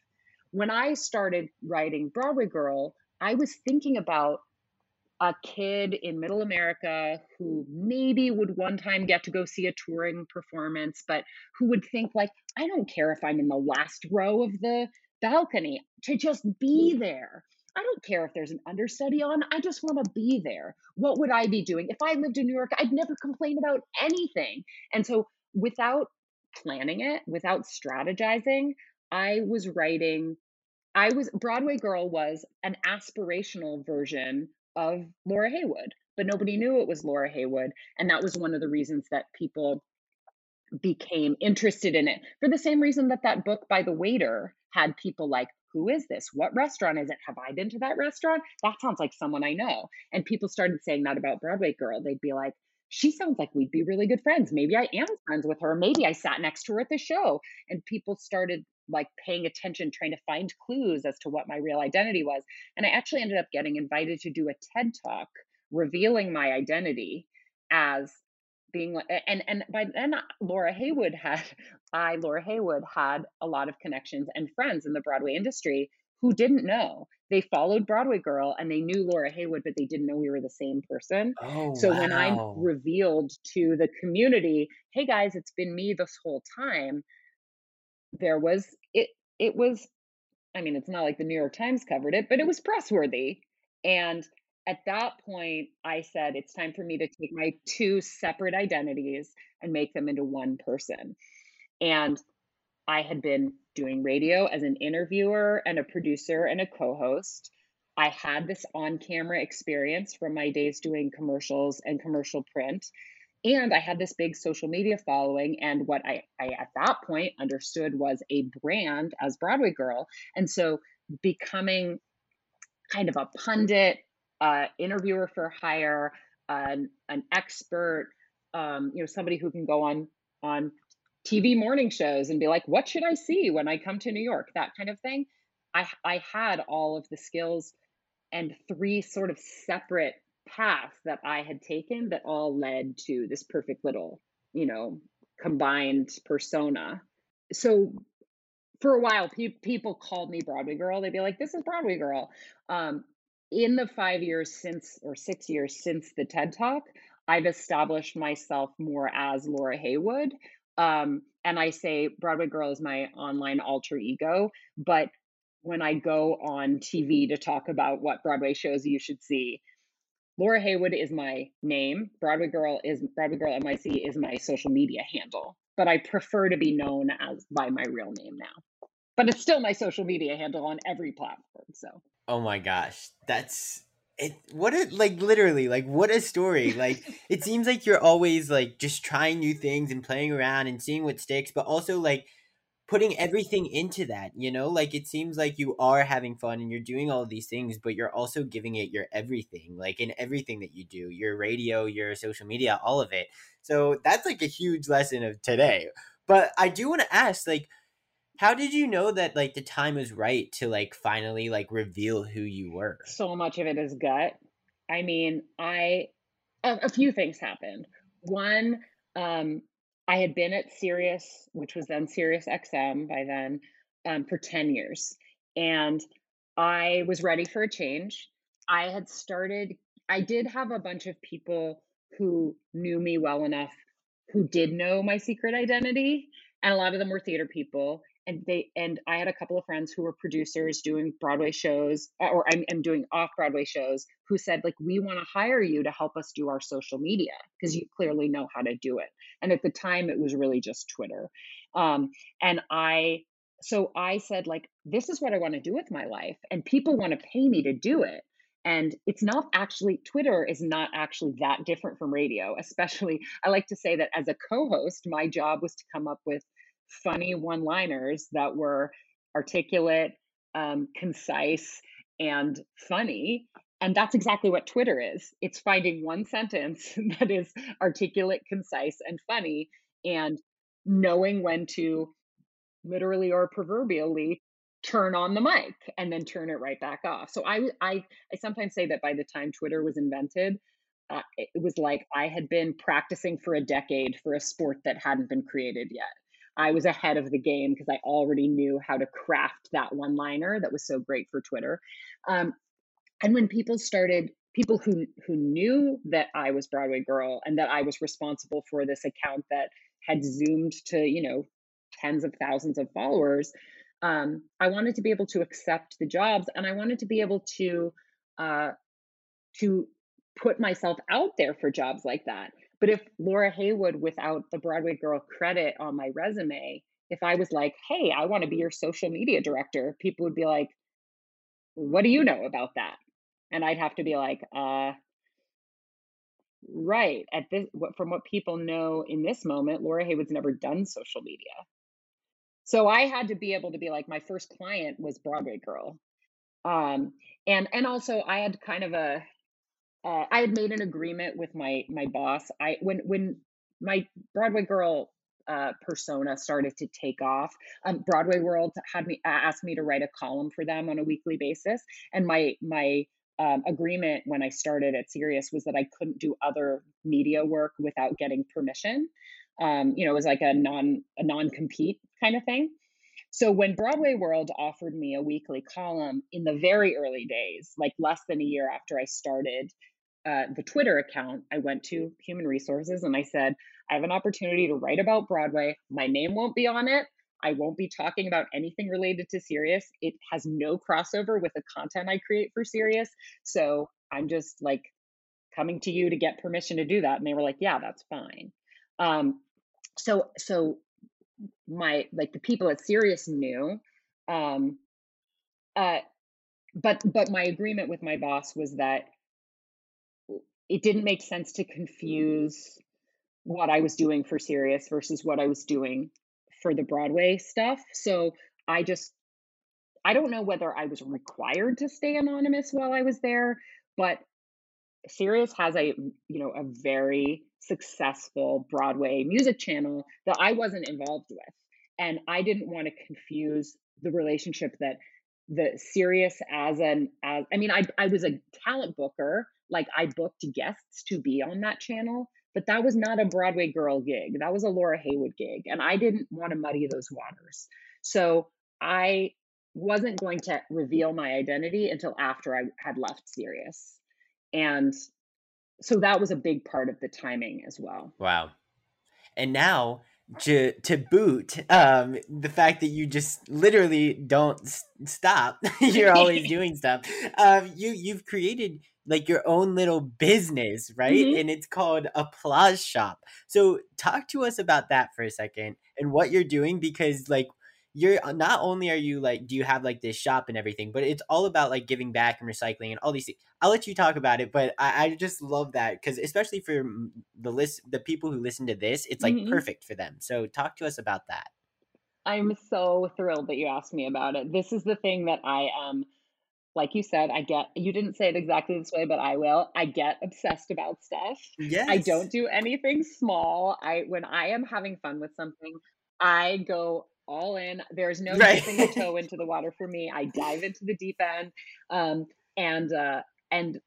[0.52, 4.40] when i started writing broadway girl i was thinking about
[5.22, 7.66] a kid in middle America who mm.
[7.70, 11.24] maybe would one time get to go see a touring performance, but
[11.58, 14.88] who would think, like, I don't care if I'm in the last row of the
[15.22, 17.00] balcony to just be mm.
[17.00, 17.44] there.
[17.78, 19.44] I don't care if there's an understudy on.
[19.52, 20.76] I just want to be there.
[20.96, 21.88] What would I be doing?
[21.90, 24.64] If I lived in New York, I'd never complain about anything.
[24.94, 26.08] And so, without
[26.62, 28.76] planning it, without strategizing,
[29.12, 30.38] I was writing.
[30.96, 36.62] I was Broadway Girl was an aspirational version of Laura Haywood, but nobody mm-hmm.
[36.62, 37.72] knew it was Laura Haywood.
[38.00, 39.84] And that was one of the reasons that people
[40.82, 44.98] became interested in it for the same reason that that book by the waiter had
[44.98, 46.30] people like who is this?
[46.34, 47.18] What restaurant is it?
[47.28, 48.42] Have i been to that restaurant?
[48.64, 49.90] That sounds like someone i know.
[50.14, 52.02] And people started saying that about broadway girl.
[52.02, 52.54] They'd be like
[52.88, 54.54] she sounds like we'd be really good friends.
[54.54, 55.76] Maybe i am friends with her.
[55.76, 57.42] Maybe i sat next to her at the show.
[57.70, 61.80] And people started like paying attention, trying to find clues as to what my real
[61.80, 62.44] identity was.
[62.78, 65.28] And I actually ended up getting invited to do a TED talk
[65.72, 67.28] revealing my identity
[67.72, 68.12] as
[68.72, 71.42] being and and by then uh, Laura Haywood had
[71.94, 75.90] I Laura Haywood had a lot of connections and friends in the Broadway industry
[76.22, 77.08] who didn't know.
[77.30, 80.42] They followed Broadway Girl and they knew Laura Haywood, but they didn't know we were
[80.42, 81.34] the same person.
[81.42, 82.00] Oh, so wow.
[82.00, 87.04] when I revealed to the community, hey guys, it's been me this whole time,
[88.20, 89.10] there was it
[89.40, 89.88] it was
[90.56, 93.40] I mean, it's not like the New York Times covered it, but it was pressworthy.
[93.84, 94.26] And
[94.66, 99.30] at that point, I said, it's time for me to take my two separate identities
[99.62, 101.16] and make them into one person.
[101.82, 102.18] And
[102.88, 107.52] I had been doing radio as an interviewer and a producer and a co host.
[107.98, 112.86] I had this on camera experience from my days doing commercials and commercial print
[113.46, 117.34] and i had this big social media following and what I, I at that point
[117.40, 120.08] understood was a brand as broadway girl.
[120.36, 120.80] And so
[121.22, 122.00] becoming
[122.92, 124.00] kind of a pundit
[124.42, 126.12] uh, interviewer for hire
[126.50, 128.10] an, an expert
[128.54, 130.08] um, you know somebody who can go on
[130.44, 130.72] on
[131.28, 134.22] tv morning shows and be like what should i see when i come to new
[134.24, 134.50] york?
[134.56, 135.26] that kind of thing.
[135.74, 137.74] I i had all of the skills
[138.32, 140.16] and three sort of separate
[140.48, 144.20] paths that I had taken that all led to this perfect little,
[144.54, 145.00] you know,
[145.42, 147.02] combined persona.
[147.54, 147.94] So
[148.82, 151.02] for a while, pe- people called me Broadway Girl.
[151.02, 152.32] They'd be like, "This is Broadway Girl."
[152.70, 153.04] Um,
[153.52, 156.84] in the five years since, or six years since the TED Talk,
[157.28, 160.34] I've established myself more as Laura Haywood.
[160.78, 164.52] Um, and I say Broadway Girl is my online alter ego.
[164.78, 165.10] But
[165.62, 169.62] when I go on TV to talk about what Broadway shows you should see,
[170.38, 172.10] Laura Haywood is my name.
[172.20, 176.58] Broadway Girl is Broadway Girl NYC is my social media handle, but I prefer to
[176.58, 178.88] be known as by my real name now.
[179.16, 181.66] But it's still my social media handle on every platform.
[181.74, 181.88] So.
[182.28, 183.84] Oh my gosh, that's
[184.18, 184.34] it.
[184.52, 186.74] What a like literally like what a story.
[186.74, 190.82] Like it seems like you're always like just trying new things and playing around and
[190.82, 192.26] seeing what sticks, but also like
[192.88, 194.70] putting everything into that you know?
[194.70, 197.96] Like it seems like you are having fun and you're doing all these things but
[197.96, 202.16] you're also giving it your everything like in everything that you do your radio your
[202.16, 203.28] social media all of it.
[203.62, 205.88] So that's like a huge lesson of today.
[206.28, 207.70] But i do want to ask like
[208.38, 212.24] how did you know that like the time was right to like finally like reveal
[212.24, 213.00] who you were?
[213.06, 214.34] So much of it is gut.
[214.90, 216.08] I mean i
[216.64, 217.88] a, a few things happened.
[218.22, 218.82] One
[219.16, 219.62] um
[220.08, 223.62] I had been at Sirius, which was then Sirius XM by then,
[224.06, 225.16] um, for 10 years.
[225.56, 226.02] And
[226.58, 228.30] I was ready for a change.
[228.70, 229.76] I had started,
[230.08, 231.82] I did have a bunch of people
[232.18, 233.74] who knew me well enough
[234.32, 236.30] who did know my secret identity.
[236.62, 239.58] And a lot of them were theater people and they and I had a couple
[239.58, 243.66] of friends who were producers doing Broadway shows, uh, or I'm, I'm doing off Broadway
[243.66, 246.98] shows, who said like, we want to hire you to help us do our social
[246.98, 249.10] media because you clearly know how to do it.
[249.42, 251.30] And at the time, it was really just Twitter.
[251.76, 252.12] Um,
[252.42, 253.24] and I,
[253.62, 256.64] so I said like, this is what I want to do with my life, and
[256.64, 258.22] people want to pay me to do it.
[258.64, 263.68] And it's not actually, Twitter is not actually that different from radio, especially, I like
[263.68, 266.44] to say that as a co host, my job was to come up with
[267.04, 268.92] funny one liners that were
[269.36, 270.14] articulate,
[270.54, 271.82] um, concise,
[272.20, 273.48] and funny.
[273.82, 279.20] And that's exactly what Twitter is it's finding one sentence that is articulate, concise, and
[279.28, 279.70] funny,
[280.04, 280.40] and
[280.86, 282.14] knowing when to
[282.84, 284.42] literally or proverbially
[284.84, 287.30] turn on the mic and then turn it right back off.
[287.32, 290.58] So I I I sometimes say that by the time Twitter was invented,
[291.10, 294.98] uh, it was like I had been practicing for a decade for a sport that
[295.04, 296.06] hadn't been created yet.
[296.58, 300.16] I was ahead of the game because I already knew how to craft that one
[300.16, 301.82] liner that was so great for Twitter.
[302.28, 302.54] Um,
[303.22, 307.70] and when people started, people who who knew that I was Broadway Girl and that
[307.70, 309.70] I was responsible for this account that
[310.08, 311.48] had zoomed to you know
[312.00, 313.52] tens of thousands of followers,
[314.02, 317.22] um, I wanted to be able to accept the jobs and I wanted to be
[317.22, 317.94] able to
[318.38, 318.72] uh,
[319.60, 319.88] to
[320.42, 322.52] put myself out there for jobs like that.
[322.80, 327.52] But if Laura Haywood, without the Broadway Girl credit on my resume, if I was
[327.52, 330.70] like, hey, I want to be your social media director, people would be like,
[331.76, 332.96] what do you know about that?
[333.52, 334.94] And I'd have to be like, uh,
[336.74, 337.26] right.
[337.32, 341.54] At this, from what people know in this moment, Laura Haywood's never done social media.
[342.64, 345.98] So I had to be able to be like, my first client was Broadway Girl.
[346.66, 347.14] Um,
[347.46, 349.24] and and also I had kind of a
[350.06, 352.44] uh, I had made an agreement with my my boss.
[352.62, 353.38] I when when
[353.82, 355.12] my Broadway girl
[355.48, 357.54] uh, persona started to take off,
[357.86, 361.04] um, Broadway World had me asked me to write a column for them on a
[361.04, 361.82] weekly basis,
[362.14, 363.06] and my my
[363.40, 367.74] um, agreement when I started at Sirius was that I couldn't do other media work
[367.80, 369.10] without getting permission.
[369.62, 372.70] Um, you know, it was like a non a non compete kind of thing.
[373.32, 377.94] So when Broadway World offered me a weekly column in the very early days, like
[378.00, 379.72] less than a year after I started
[380.26, 383.56] uh, the Twitter account, I went to human resources and I said,
[383.90, 385.78] I have an opportunity to write about Broadway.
[385.92, 387.06] My name won't be on it.
[387.44, 389.86] I won't be talking about anything related to Sirius.
[390.02, 393.10] It has no crossover with the content I create for Sirius.
[393.44, 394.82] So I'm just like
[395.56, 397.20] coming to you to get permission to do that.
[397.20, 398.52] And they were like, yeah, that's fine.
[398.98, 399.42] Um,
[399.98, 400.78] so, so
[401.68, 403.80] my, like the people at Sirius knew,
[404.28, 404.80] um,
[405.76, 406.00] uh,
[406.74, 409.10] but, but my agreement with my boss was that
[410.70, 412.78] it didn't make sense to confuse
[413.44, 416.10] what I was doing for Sirius versus what I was doing
[416.62, 417.80] for the Broadway stuff.
[417.94, 418.34] So
[418.68, 419.14] I just
[420.04, 423.60] I don't know whether I was required to stay anonymous while I was there,
[423.98, 424.20] but
[425.08, 425.94] Sirius has a
[426.28, 431.54] you know a very successful Broadway music channel that I wasn't involved with.
[431.98, 434.98] And I didn't want to confuse the relationship that
[435.48, 440.08] the Sirius as an as I mean I I was a talent booker like I
[440.08, 444.40] booked guests to be on that channel, but that was not a Broadway girl gig.
[444.40, 445.64] That was a Laura Haywood gig.
[445.66, 447.68] And I didn't want to muddy those waters.
[448.02, 448.48] So
[448.82, 449.32] I
[449.74, 454.00] wasn't going to reveal my identity until after I had left Sirius.
[454.54, 454.94] And
[455.82, 458.14] so that was a big part of the timing as well.
[458.18, 458.52] Wow.
[459.36, 460.02] And now
[460.40, 466.48] to to boot um the fact that you just literally don't s- stop you're always
[466.50, 467.02] doing stuff
[467.38, 471.14] um you you've created like your own little business, right?
[471.14, 471.40] Mm-hmm.
[471.40, 473.24] And it's called Applause Shop.
[473.48, 477.48] So talk to us about that for a second and what you're doing because like
[477.94, 480.92] you're uh, not only are you like do you have like this shop and everything,
[480.92, 483.40] but it's all about like giving back and recycling and all these things.
[483.62, 486.84] I'll let you talk about it, but I, I just love that because especially for
[487.40, 489.50] the list, the people who listen to this, it's like mm-hmm.
[489.50, 490.18] perfect for them.
[490.20, 491.48] So talk to us about that.
[492.26, 494.52] I'm so thrilled that you asked me about it.
[494.52, 496.06] This is the thing that I um
[496.76, 499.70] like you said, I get you didn't say it exactly this way, but I will.
[499.76, 501.40] I get obsessed about stuff.
[501.58, 501.88] Yes.
[501.90, 503.78] I don't do anything small.
[503.82, 505.74] I when I am having fun with something,
[506.20, 507.82] I go all in.
[507.92, 508.64] There's no right.
[508.64, 510.12] dipping a toe into the water for me.
[510.14, 511.52] I dive into the deep end.
[511.90, 512.26] Um,
[512.58, 513.22] and uh,
[513.52, 513.80] and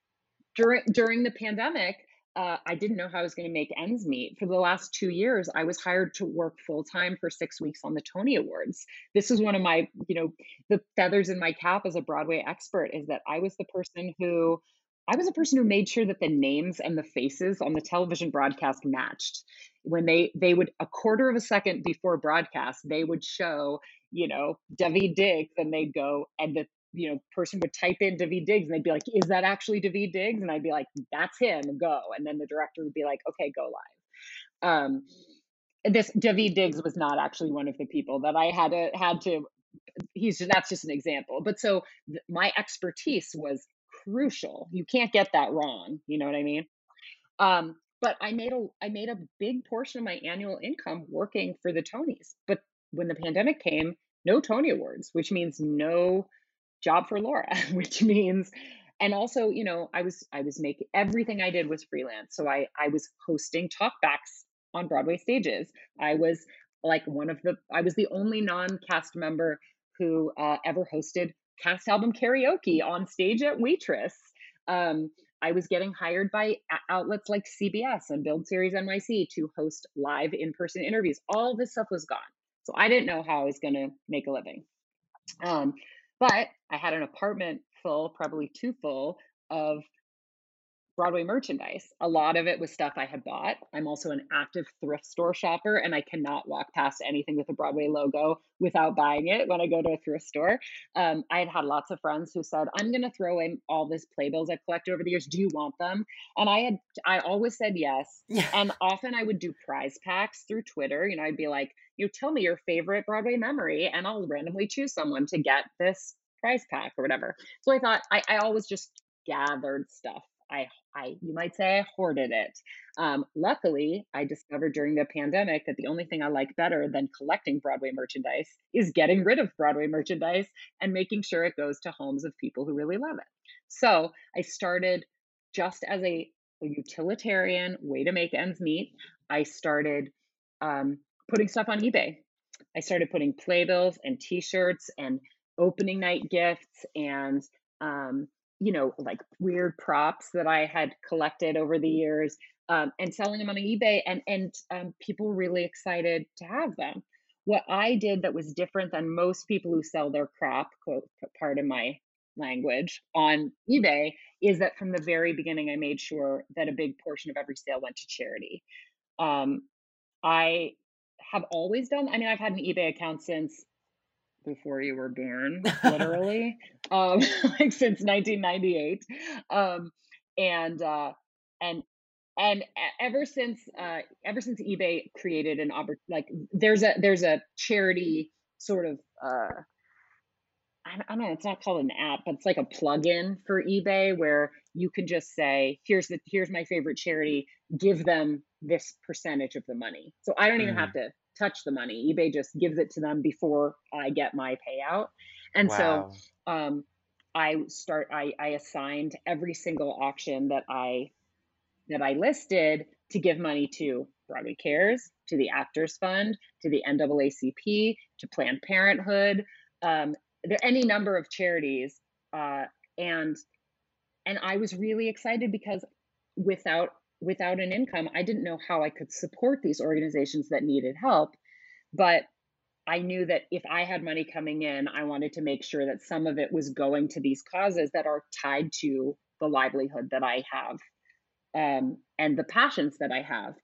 [0.57, 1.97] during during the pandemic,
[2.39, 4.39] uh, I didn't know how I was going to make ends meet.
[4.39, 7.81] For the last two years, I was hired to work full time for six weeks
[7.83, 8.87] on the Tony Awards.
[9.13, 10.33] This is one of my, you know,
[10.71, 14.15] the feathers in my cap as a Broadway expert is that I was the person
[14.21, 14.63] who,
[15.09, 17.81] I was a person who made sure that the names and the faces on the
[17.81, 19.43] television broadcast matched.
[19.83, 23.81] When they they would a quarter of a second before broadcast, they would show,
[24.13, 28.17] you know, Daveed Diggs, and they'd go, and the you know, person would type in
[28.17, 30.41] Daveed Diggs and they'd be like, is that actually Daveed Diggs?
[30.41, 32.01] And I'd be like, that's him, go.
[32.17, 34.71] And then the director would be like, okay, go live.
[34.71, 35.03] Um,
[35.85, 39.21] this Daveed Diggs was not actually one of the people that I had to, had
[39.23, 39.47] to,
[40.15, 41.41] he's, just, that's just an example.
[41.45, 43.67] But so th- my expertise was
[44.05, 44.69] crucial.
[44.73, 46.01] You can't get that wrong.
[46.07, 46.67] You know what I mean?
[47.39, 51.55] Um, but I made a, I made a big portion of my annual income working
[51.63, 52.35] for the Tonys.
[52.47, 52.61] But
[52.93, 56.27] when the pandemic came, no Tony Awards, which means no
[56.83, 58.51] job for Laura, which means
[59.01, 62.35] and also, you know, I was I was making everything I did was freelance.
[62.35, 65.69] So I I was hosting talkbacks on Broadway stages.
[66.01, 66.45] I was
[66.83, 69.61] like one of the I was the only non-cast member
[69.99, 74.15] who uh, ever hosted cast album karaoke on stage at Waitress.
[74.67, 75.11] Um,
[75.41, 76.57] I was getting hired by
[76.89, 81.21] outlets like CBS and Build Series NYC to host live in person interviews.
[81.29, 82.19] All this stuff was gone.
[82.65, 84.65] So I didn't know how I was going to make a living.
[85.43, 85.75] Um,
[86.19, 89.19] but I had an apartment full, probably too full,
[89.51, 89.83] of
[90.99, 91.87] Broadway merchandise.
[92.01, 93.55] A lot of it was stuff I had bought.
[93.73, 97.53] I'm also an active thrift store shopper, and I cannot walk past anything with a
[97.53, 100.59] Broadway logo without buying it when I go to a thrift store.
[100.97, 103.89] Um, I had had lots of friends who said, "I'm going to throw in all
[103.89, 105.27] these playbills I've collected over the years.
[105.27, 106.05] Do you want them?"
[106.37, 108.25] And I had, I always said yes.
[108.29, 108.49] Yeah.
[108.53, 111.07] And often I would do prize packs through Twitter.
[111.07, 114.67] You know, I'd be like, "You tell me your favorite Broadway memory, and I'll randomly
[114.67, 118.67] choose someone to get this prize pack or whatever." So I thought I, I always
[118.67, 118.91] just
[119.27, 122.59] gathered stuff I, I, you might say I hoarded it.
[122.97, 127.11] Um, luckily, I discovered during the pandemic that the only thing I like better than
[127.17, 130.47] collecting Broadway merchandise is getting rid of Broadway merchandise
[130.81, 133.27] and making sure it goes to homes of people who really love it.
[133.69, 135.05] So I started
[135.55, 136.29] just as a,
[136.63, 138.93] a utilitarian way to make ends meet.
[139.29, 140.11] I started
[140.61, 142.17] um, putting stuff on eBay.
[142.77, 145.21] I started putting playbills and T-shirts and
[145.59, 147.43] opening night gifts and
[147.81, 148.29] um,
[148.61, 152.37] you know, like weird props that I had collected over the years
[152.69, 154.01] um, and selling them on eBay.
[154.05, 157.03] And, and um, people were really excited to have them.
[157.45, 161.59] What I did that was different than most people who sell their crap, quote, part
[161.59, 161.99] of my
[162.37, 166.99] language, on eBay is that from the very beginning, I made sure that a big
[166.99, 168.63] portion of every sale went to charity.
[169.19, 169.63] Um,
[170.23, 170.73] I
[171.33, 173.65] have always done, I mean, I've had an eBay account since
[174.49, 176.59] before you were born, literally,
[176.91, 177.21] um,
[177.61, 179.05] like since 1998,
[179.51, 179.93] um,
[180.37, 181.13] and uh,
[181.61, 181.83] and
[182.39, 182.65] and
[183.01, 188.33] ever since uh, ever since eBay created an opportunity, like there's a there's a charity
[188.59, 189.63] sort of uh,
[191.09, 194.17] I don't know, it's not called an app, but it's like a plugin for eBay
[194.17, 197.47] where you can just say, here's the here's my favorite charity,
[197.77, 200.15] give them this percentage of the money.
[200.23, 200.79] So I don't even mm.
[200.79, 201.09] have to
[201.39, 202.13] touch the money.
[202.13, 205.09] eBay just gives it to them before I get my payout.
[205.55, 206.11] And wow.
[206.47, 206.85] so um,
[207.35, 211.11] I start I, I assigned every single auction that I
[211.89, 216.83] that I listed to give money to Broadway Cares, to the Actors Fund, to the
[216.87, 219.47] NAACP, to Planned Parenthood,
[219.81, 220.15] um,
[220.45, 221.99] there any number of charities,
[222.33, 222.65] uh,
[222.97, 223.37] and
[224.27, 225.85] and I was really excited because
[226.37, 230.95] without without an income, I didn't know how I could support these organizations that needed
[231.01, 231.31] help.
[231.93, 232.23] But
[232.87, 236.03] I knew that if I had money coming in, I wanted to make sure that
[236.03, 240.23] some of it was going to these causes that are tied to the livelihood that
[240.23, 240.79] I have
[241.55, 243.55] um, and the passions that I have.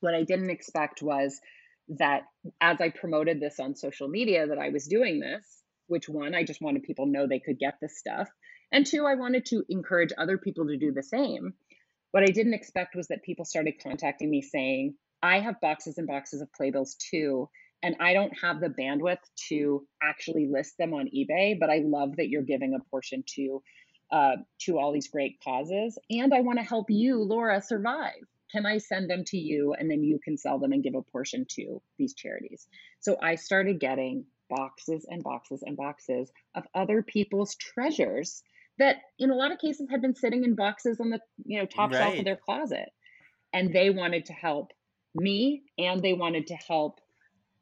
[0.00, 1.40] What I didn't expect was
[1.88, 2.22] that
[2.60, 6.44] as I promoted this on social media, that I was doing this, which one, I
[6.44, 8.28] just wanted people to know they could get this stuff.
[8.72, 11.54] And two, I wanted to encourage other people to do the same.
[12.12, 16.06] What I didn't expect was that people started contacting me saying, I have boxes and
[16.06, 17.48] boxes of playbills too,
[17.82, 22.16] and I don't have the bandwidth to actually list them on eBay, but I love
[22.16, 23.62] that you're giving a portion to
[24.12, 28.22] uh, to all these great causes, and I want to help you, Laura, survive.
[28.52, 31.02] Can I send them to you, and then you can sell them and give a
[31.02, 32.68] portion to these charities?
[33.00, 38.44] So I started getting boxes and boxes and boxes of other people's treasures
[38.78, 41.66] that in a lot of cases had been sitting in boxes on the you know
[41.66, 41.98] top right.
[41.98, 42.90] shelf of their closet
[43.52, 44.72] and they wanted to help
[45.14, 47.00] me and they wanted to help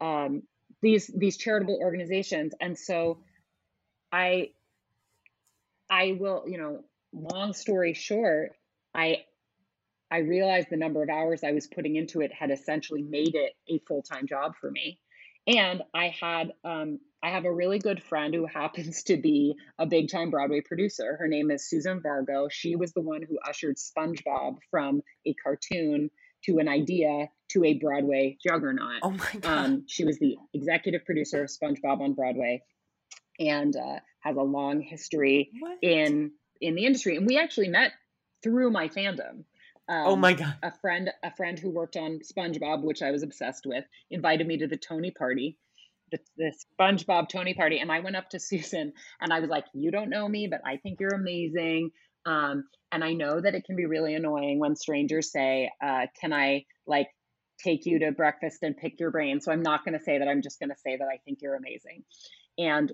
[0.01, 0.43] um,
[0.83, 3.19] these these charitable organizations and so
[4.13, 4.49] i
[5.91, 6.81] i will you know
[7.13, 8.53] long story short
[8.95, 9.25] i
[10.15, 13.53] I realized the number of hours I was putting into it had essentially made it
[13.69, 15.01] a full time job for me.
[15.49, 19.87] And I had um, I have a really good friend who happens to be a
[19.87, 21.17] big time Broadway producer.
[21.19, 22.51] Her name is Susan Vargo.
[22.51, 26.11] She was the one who ushered SpongeBob from a cartoon
[26.45, 29.01] to an idea to a Broadway juggernaut.
[29.03, 29.65] Oh my god!
[29.65, 32.63] Um, she was the executive producer of SpongeBob on Broadway,
[33.41, 35.79] and uh, has a long history What?
[35.81, 37.17] in in the industry.
[37.17, 37.93] And we actually met
[38.43, 39.45] through my fandom.
[39.89, 40.57] Um, oh my god!
[40.63, 44.59] a friend a friend who worked on SpongeBob, which I was obsessed with, invited me
[44.59, 45.57] to the Tony party,
[46.11, 49.65] the, the SpongeBob Tony party, and I went up to Susan and I was like,
[49.73, 51.91] "You don't know me, but I think you're amazing."
[52.27, 56.33] Um, and I know that it can be really annoying when strangers say, uh, "Can
[56.33, 57.09] I like
[57.63, 60.29] take you to breakfast and pick your brain?" So I'm not going to say that.
[60.29, 62.05] I'm just going to say that I think you're amazing.
[62.59, 62.93] And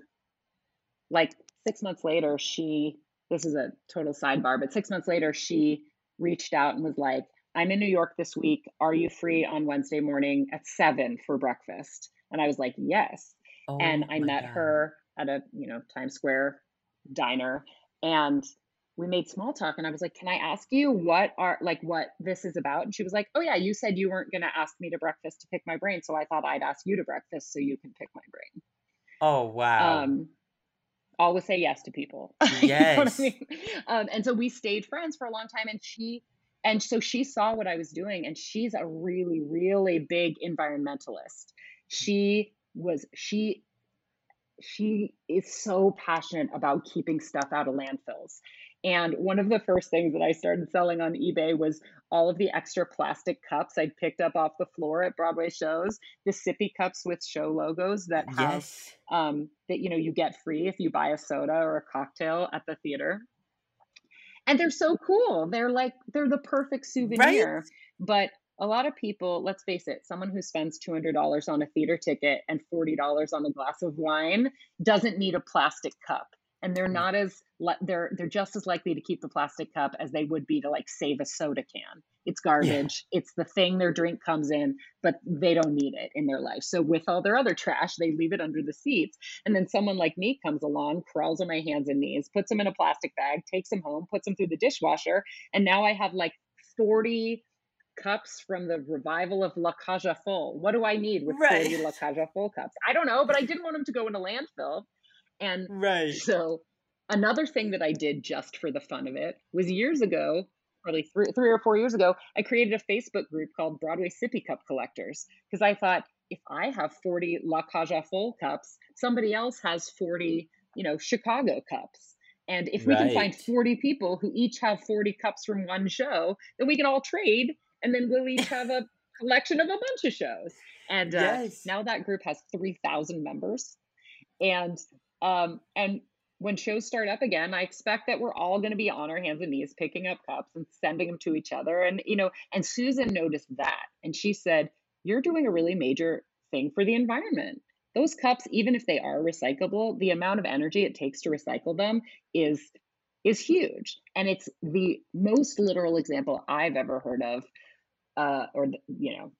[1.09, 1.31] like
[1.67, 2.97] six months later, she
[3.29, 5.83] this is a total sidebar, but six months later, she
[6.19, 7.23] reached out and was like,
[7.55, 8.63] I'm in New York this week.
[8.79, 12.09] Are you free on Wednesday morning at seven for breakfast?
[12.31, 13.35] And I was like, yes.
[13.67, 14.51] Oh and I met God.
[14.53, 16.61] her at a, you know, Times Square
[17.13, 17.65] diner
[18.03, 18.43] and
[18.97, 21.81] we made small talk and I was like, "Can I ask you what are like
[21.81, 24.41] what this is about?" And she was like, "Oh yeah, you said you weren't going
[24.41, 26.97] to ask me to breakfast to pick my brain, so I thought I'd ask you
[26.97, 28.61] to breakfast so you can pick my brain."
[29.21, 30.03] Oh wow!
[30.03, 30.29] Um,
[31.19, 32.35] always say yes to people.
[32.51, 33.21] You know I Yes.
[33.21, 33.47] mean?
[33.87, 35.67] Um, and so we stayed friends for a long time.
[35.69, 36.23] And she,
[36.63, 41.53] and so she saw what I was doing, and she's a really, really big environmentalist.
[41.91, 43.63] She was she
[44.61, 48.39] she is so passionate about keeping stuff out of landfills.
[48.83, 52.37] And one of the first things that I started selling on eBay was all of
[52.37, 56.71] the extra plastic cups I'd picked up off the floor at Broadway shows, the sippy
[56.73, 58.93] cups with show logos that have yes.
[59.11, 62.47] um, that you know you get free if you buy a soda or a cocktail
[62.53, 63.21] at the theater.
[64.47, 65.47] And they're so cool.
[65.51, 67.65] They're like they're the perfect souvenir.
[67.99, 68.31] But
[68.61, 72.41] a lot of people, let's face it, someone who spends $200 on a theater ticket
[72.47, 72.95] and $40
[73.33, 74.51] on a glass of wine
[74.81, 76.27] doesn't need a plastic cup.
[76.61, 76.93] And they're mm.
[76.93, 77.41] not as
[77.81, 80.69] they're they're just as likely to keep the plastic cup as they would be to
[80.69, 82.03] like save a soda can.
[82.27, 83.03] It's garbage.
[83.11, 86.61] It's the thing their drink comes in, but they don't need it in their life.
[86.61, 89.17] So with all their other trash, they leave it under the seats.
[89.43, 92.61] And then someone like me comes along, crawls on my hands and knees, puts them
[92.61, 95.93] in a plastic bag, takes them home, puts them through the dishwasher, and now I
[95.93, 96.33] have like
[96.77, 97.43] 40
[98.01, 100.57] cups from the revival of La Cage aux Folles.
[100.59, 101.83] What do I need with 40 Right.
[101.83, 102.73] La Cage aux Folles cups?
[102.87, 104.83] I don't know, but I didn't want them to go in a landfill.
[105.39, 106.13] And Right.
[106.13, 106.61] so
[107.09, 110.43] another thing that I did just for the fun of it was years ago,
[110.83, 114.45] probably three, three or four years ago, I created a Facebook group called Broadway Sippy
[114.45, 119.33] Cup Collectors because I thought if I have 40 La Cage aux Folles cups, somebody
[119.33, 122.15] else has 40, you know, Chicago cups.
[122.47, 126.37] And if we can find 40 people who each have 40 cups from one show,
[126.57, 127.53] then we can all trade
[127.83, 128.85] and then we'll each have a
[129.19, 130.53] collection of a bunch of shows.
[130.89, 131.65] And uh, Yes.
[131.65, 133.77] now that group has 3,000 members.
[134.39, 134.77] And
[135.21, 136.01] um, and
[136.39, 139.21] when shows start up again, I expect that we're all going to be on our
[139.21, 141.81] hands and knees picking up cups and sending them to each other.
[141.81, 144.71] And you know, and Susan noticed that, and she said,
[145.03, 147.61] "You're doing a really major thing for the environment.
[147.93, 151.77] Those cups, even if they are recyclable, the amount of energy it takes to recycle
[151.77, 152.01] them
[152.33, 152.59] is
[153.23, 157.45] is huge, and it's the most literal example I've ever heard of,
[158.21, 159.31] uh, or you know,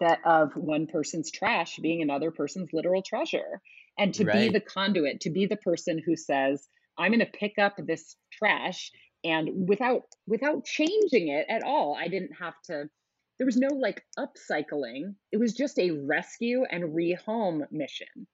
[0.00, 3.60] that of one person's trash being another person's literal treasure.
[3.98, 6.66] And to be the conduit to be the person who says
[6.96, 8.92] i'm going to pick up this trash
[9.24, 12.88] and without without changing it at all i didn't have to
[13.40, 15.14] there was no like upcycling.
[15.32, 18.26] It was just a rescue and rehome mission.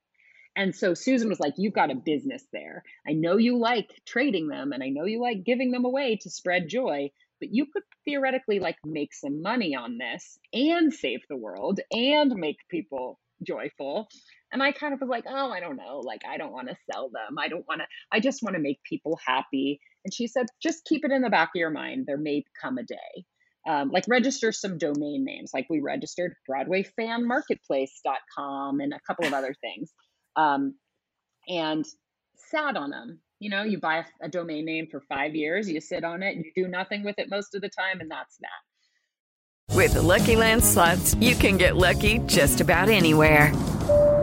[0.56, 2.82] And so Susan was like, You've got a business there.
[3.08, 6.28] I know you like trading them and I know you like giving them away to
[6.28, 11.36] spread joy, but you could theoretically like make some money on this and save the
[11.36, 14.08] world and make people joyful.
[14.52, 16.00] And I kind of was like, Oh, I don't know.
[16.02, 17.38] Like, I don't want to sell them.
[17.38, 19.80] I don't want to, I just want to make people happy.
[20.04, 22.04] And she said, Just keep it in the back of your mind.
[22.06, 23.24] There may come a day.
[23.68, 25.50] Um, like register some domain names.
[25.52, 29.92] Like we registered BroadwayFanMarketplace.com and a couple of other things
[30.36, 30.76] um,
[31.48, 31.84] and
[32.50, 33.20] sat on them.
[33.38, 36.36] You know, you buy a, a domain name for five years, you sit on it,
[36.36, 39.74] you do nothing with it most of the time, and that's that.
[39.74, 43.54] With the Lucky Land slots, you can get lucky just about anywhere.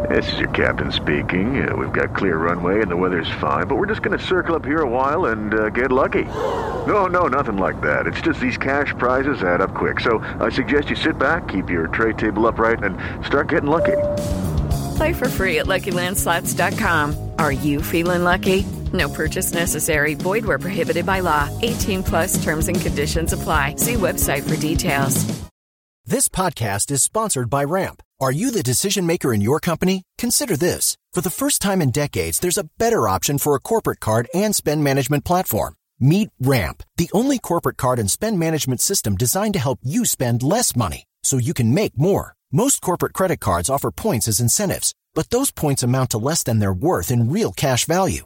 [0.10, 1.68] This is your captain speaking.
[1.68, 4.56] Uh, we've got clear runway and the weather's fine, but we're just going to circle
[4.56, 6.26] up here a while and uh, get lucky.
[6.88, 8.08] No, no, nothing like that.
[8.08, 10.00] It's just these cash prizes add up quick.
[10.00, 13.98] So I suggest you sit back, keep your tray table upright, and start getting lucky.
[14.98, 17.32] Play for free at LuckyLandSlots.com.
[17.40, 18.66] Are you feeling lucky?
[18.94, 20.14] No purchase necessary.
[20.14, 21.50] Void where prohibited by law.
[21.62, 23.76] 18 plus terms and conditions apply.
[23.78, 25.44] See website for details.
[26.06, 28.04] This podcast is sponsored by Ramp.
[28.20, 30.04] Are you the decision maker in your company?
[30.18, 30.98] Consider this.
[31.14, 34.54] For the first time in decades, there's a better option for a corporate card and
[34.54, 35.76] spend management platform.
[36.02, 40.44] Meet Ramp, the only corporate card and spend management system designed to help you spend
[40.44, 42.34] less money so you can make more.
[42.52, 46.60] Most corporate credit cards offer points as incentives, but those points amount to less than
[46.60, 48.26] their worth in real cash value.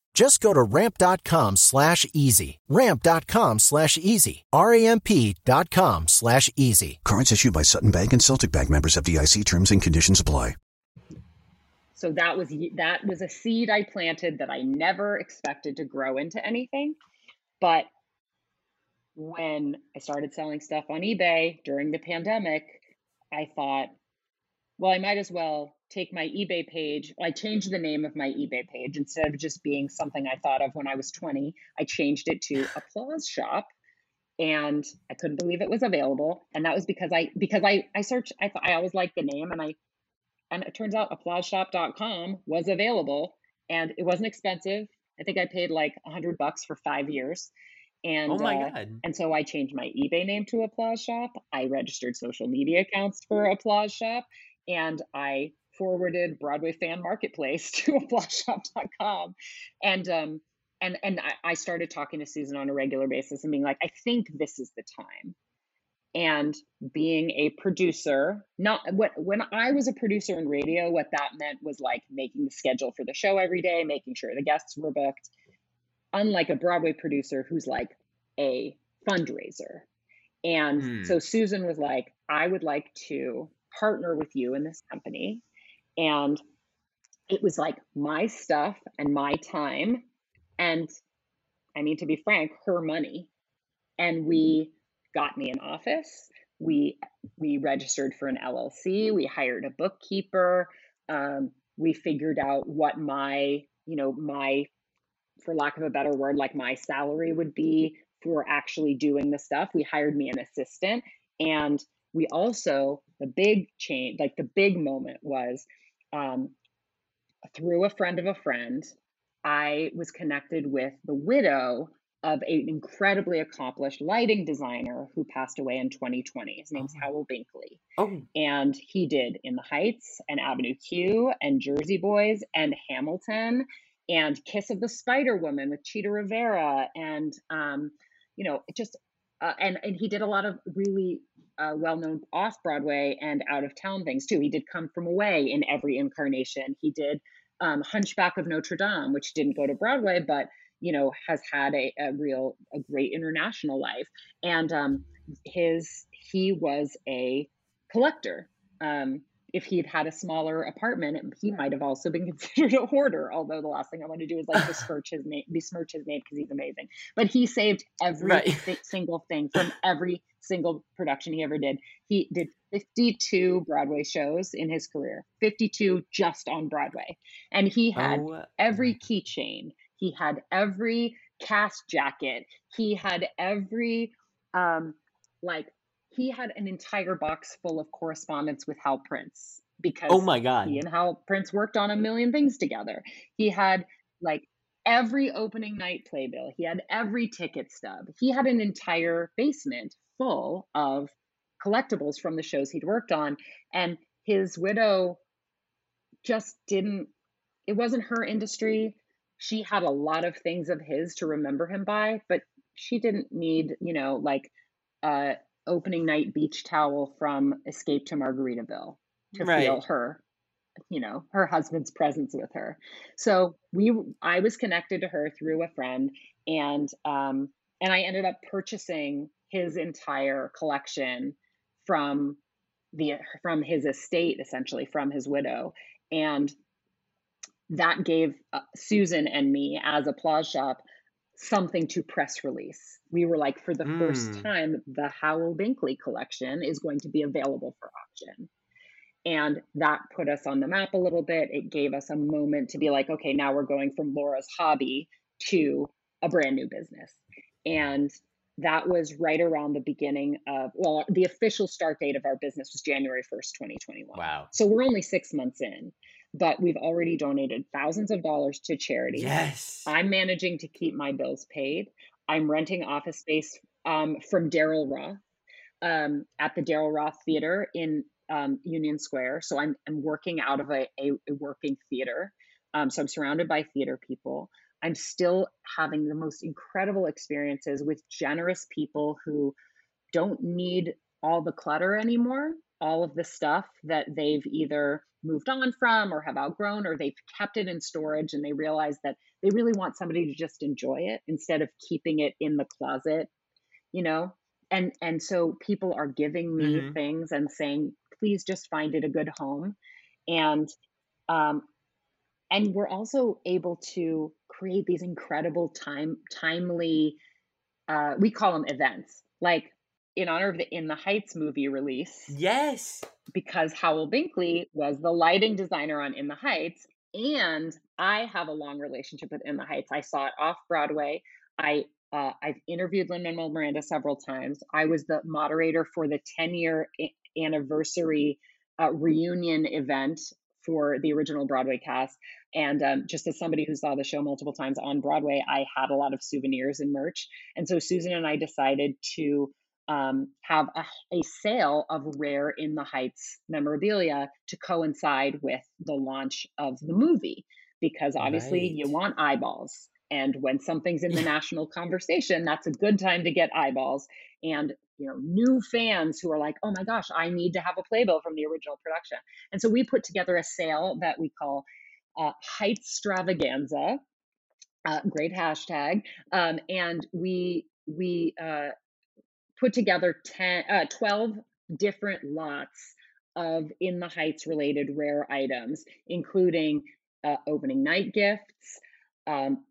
[0.13, 2.59] Just go to ramp.com slash easy.
[2.67, 4.45] Ramp.com slash easy.
[4.51, 6.99] R-A-M-P.com slash easy.
[7.03, 10.55] Cards issued by Sutton Bank and Celtic Bank members FDIC terms and conditions apply.
[11.93, 16.17] So that was that was a seed I planted that I never expected to grow
[16.17, 16.95] into anything.
[17.59, 17.85] But
[19.15, 22.65] when I started selling stuff on eBay during the pandemic,
[23.31, 23.89] I thought,
[24.79, 27.13] well, I might as well take my eBay page.
[27.21, 30.61] I changed the name of my eBay page instead of just being something I thought
[30.61, 31.53] of when I was 20.
[31.79, 33.67] I changed it to Applause Shop
[34.39, 36.47] and I couldn't believe it was available.
[36.53, 39.23] And that was because I because I I searched I thought I always liked the
[39.23, 39.75] name and I
[40.49, 43.35] and it turns out applaushop.com was available
[43.69, 44.87] and it wasn't expensive.
[45.19, 47.51] I think I paid like a hundred bucks for five years.
[48.03, 48.99] And oh my uh, god.
[49.03, 51.31] and so I changed my eBay name to Applause Shop.
[51.53, 54.25] I registered social media accounts for Applause Shop
[54.67, 55.51] and I
[55.81, 59.33] forwarded Broadway Fan Marketplace to applaushop.com.
[59.81, 60.41] And um
[60.79, 63.79] and and I, I started talking to Susan on a regular basis and being like,
[63.83, 65.33] I think this is the time.
[66.13, 66.53] And
[66.93, 71.59] being a producer, not what when I was a producer in radio, what that meant
[71.63, 74.91] was like making the schedule for the show every day, making sure the guests were
[74.91, 75.29] booked.
[76.13, 77.89] Unlike a Broadway producer who's like
[78.39, 78.75] a
[79.09, 79.81] fundraiser.
[80.43, 81.03] And Hmm.
[81.05, 85.41] so Susan was like, I would like to partner with you in this company.
[85.97, 86.41] And
[87.29, 90.03] it was like my stuff and my time.
[90.59, 90.89] And
[91.75, 93.29] I mean, to be frank, her money.
[93.97, 94.71] And we
[95.13, 96.29] got me an office.
[96.59, 96.97] We
[97.37, 99.13] we registered for an LLC.
[99.13, 100.67] We hired a bookkeeper.
[101.09, 104.65] Um, we figured out what my, you know, my,
[105.43, 109.39] for lack of a better word, like my salary would be for actually doing the
[109.39, 109.69] stuff.
[109.73, 111.03] We hired me an assistant.
[111.39, 111.83] And
[112.13, 115.65] we also, the big change, like the big moment was
[116.11, 116.49] um,
[117.55, 118.83] through a friend of a friend,
[119.43, 121.89] I was connected with the widow
[122.23, 126.57] of an incredibly accomplished lighting designer who passed away in 2020.
[126.59, 127.79] His name's Howell Binkley.
[127.97, 133.65] Oh, And he did In the Heights and Avenue Q and Jersey Boys and Hamilton
[134.07, 137.91] and Kiss of the Spider Woman with Chita Rivera and um,
[138.35, 138.97] you know, it just
[139.41, 141.21] uh, and and he did a lot of really
[141.61, 144.39] uh, well-known off-Broadway and out-of-town things too.
[144.39, 146.75] He did Come From Away in every incarnation.
[146.81, 147.21] He did
[147.61, 150.47] um, Hunchback of Notre Dame, which didn't go to Broadway, but
[150.79, 154.07] you know has had a, a real a great international life.
[154.41, 155.05] And um,
[155.45, 157.47] his he was a
[157.91, 158.49] collector.
[158.81, 159.21] Um,
[159.53, 163.31] if he had had a smaller apartment, he might have also been considered a hoarder.
[163.31, 166.07] Although the last thing I want to do is like besmirch his name, besmirch his
[166.07, 166.87] name because he's amazing.
[167.15, 168.47] But he saved every Right.
[168.53, 171.79] thi- single thing from every single production he ever did.
[172.07, 177.17] He did 52 Broadway shows in his career, 52 just on Broadway,
[177.51, 179.71] and he had Oh, every keychain.
[179.97, 182.45] He had every cast jacket.
[182.75, 184.13] He had every
[184.53, 184.93] um
[185.43, 185.67] like
[186.11, 190.67] he had an entire box full of correspondence with Hal Prince because oh my god.
[190.67, 193.03] he and Hal Prince worked on a million things together.
[193.37, 193.85] He had
[194.21, 194.47] like
[194.85, 196.53] every opening night playbill.
[196.57, 198.05] He had every ticket stub.
[198.19, 201.09] He had an entire basement full of
[201.65, 203.37] collectibles from the shows he'd worked on.
[203.73, 205.17] And his widow
[206.23, 207.07] just didn't,
[207.67, 208.95] it wasn't her industry.
[209.37, 212.41] She had a lot of things of his to remember him by, but
[212.75, 214.51] she didn't need, you know, like
[215.03, 215.33] uh
[215.67, 218.97] opening night beach towel from Escape to Margaritaville
[219.35, 219.63] to Right.
[219.63, 220.23] feel her
[220.89, 222.77] you know her husband's presence with her
[223.15, 223.91] so we
[224.21, 226.11] i was connected to her through a friend
[226.47, 227.49] and um
[227.81, 231.33] and i ended up purchasing his entire collection
[231.85, 232.37] from
[232.93, 235.73] the from his estate essentially from his widow
[236.11, 236.51] and
[237.69, 240.81] that gave uh, susan and me as applause shop
[241.41, 242.99] something to press release.
[243.11, 243.99] We were like, for the mm.
[243.99, 248.47] first time, the Howell Binkley collection is going to be available for auction.
[249.25, 251.49] And that put us on the map a little bit.
[251.51, 255.07] It gave us a moment to be like, okay, now we're going from Laura's hobby
[255.49, 255.87] to
[256.21, 257.11] a brand new business.
[257.65, 258.11] And
[258.57, 262.71] that was right around the beginning of, well, the official start date of our business
[262.73, 264.17] was January 1st, 2021.
[264.17, 264.47] Wow.
[264.51, 265.91] So we're only six months in,
[266.33, 269.21] but we've already donated thousands of dollars to charity.
[269.21, 269.83] Yes.
[269.87, 271.87] I'm managing to keep my bills paid.
[272.27, 275.17] I'm renting office space um, from Daryl Roth
[275.81, 279.41] um, at the Daryl Roth Theater in um, Union Square.
[279.43, 282.31] So I'm, I'm working out of a, a, a working theater.
[282.73, 284.49] Um, so I'm surrounded by theater people.
[284.83, 285.47] I'm still
[285.77, 289.53] having the most incredible experiences with generous people who
[290.13, 295.71] don't need all the clutter anymore, all of the stuff that they've either moved on
[295.77, 299.49] from or have outgrown or they've kept it in storage and they realize that they
[299.51, 303.27] really want somebody to just enjoy it instead of keeping it in the closet,
[303.91, 304.33] you know?
[304.71, 306.93] And and so people are giving me mm-hmm.
[306.93, 309.75] things and saying, please just find it a good home.
[310.27, 310.69] And
[311.27, 311.63] um,
[312.51, 317.15] and we're also able to create these incredible time timely
[317.87, 319.71] uh, we call them events like
[320.15, 323.01] in honor of the in the heights movie release yes
[323.33, 328.53] because howell binkley was the lighting designer on in the heights and i have a
[328.53, 331.21] long relationship with in the heights i saw it off broadway
[331.57, 334.61] i uh, I've interviewed Lin Manuel Miranda several times.
[334.73, 336.89] I was the moderator for the 10 year
[337.37, 338.39] anniversary
[338.81, 340.19] uh, reunion event
[340.65, 342.17] for the original Broadway cast.
[342.53, 345.89] And um, just as somebody who saw the show multiple times on Broadway, I had
[345.89, 347.27] a lot of souvenirs and merch.
[347.55, 349.51] And so Susan and I decided to
[349.87, 350.85] um, have a,
[351.15, 356.93] a, sale of rare in the Heights memorabilia to coincide with the launch of the
[356.93, 357.45] movie,
[357.81, 358.71] because obviously right.
[358.71, 359.89] you want eyeballs.
[360.09, 364.07] And when something's in the national conversation, that's a good time to get eyeballs.
[364.43, 367.75] And you know new fans who are like oh my gosh i need to have
[367.79, 369.17] a playbill from the original production.
[369.51, 371.65] And so we put together a sale that we call
[372.17, 373.99] uh, heights extravaganza
[374.85, 378.69] uh, great hashtag um, and we we uh,
[379.59, 381.37] put together 10 uh, 12
[381.77, 382.95] different lots
[383.35, 386.83] of in the heights related rare items including
[387.23, 388.79] uh, opening night gifts
[389.27, 389.63] um,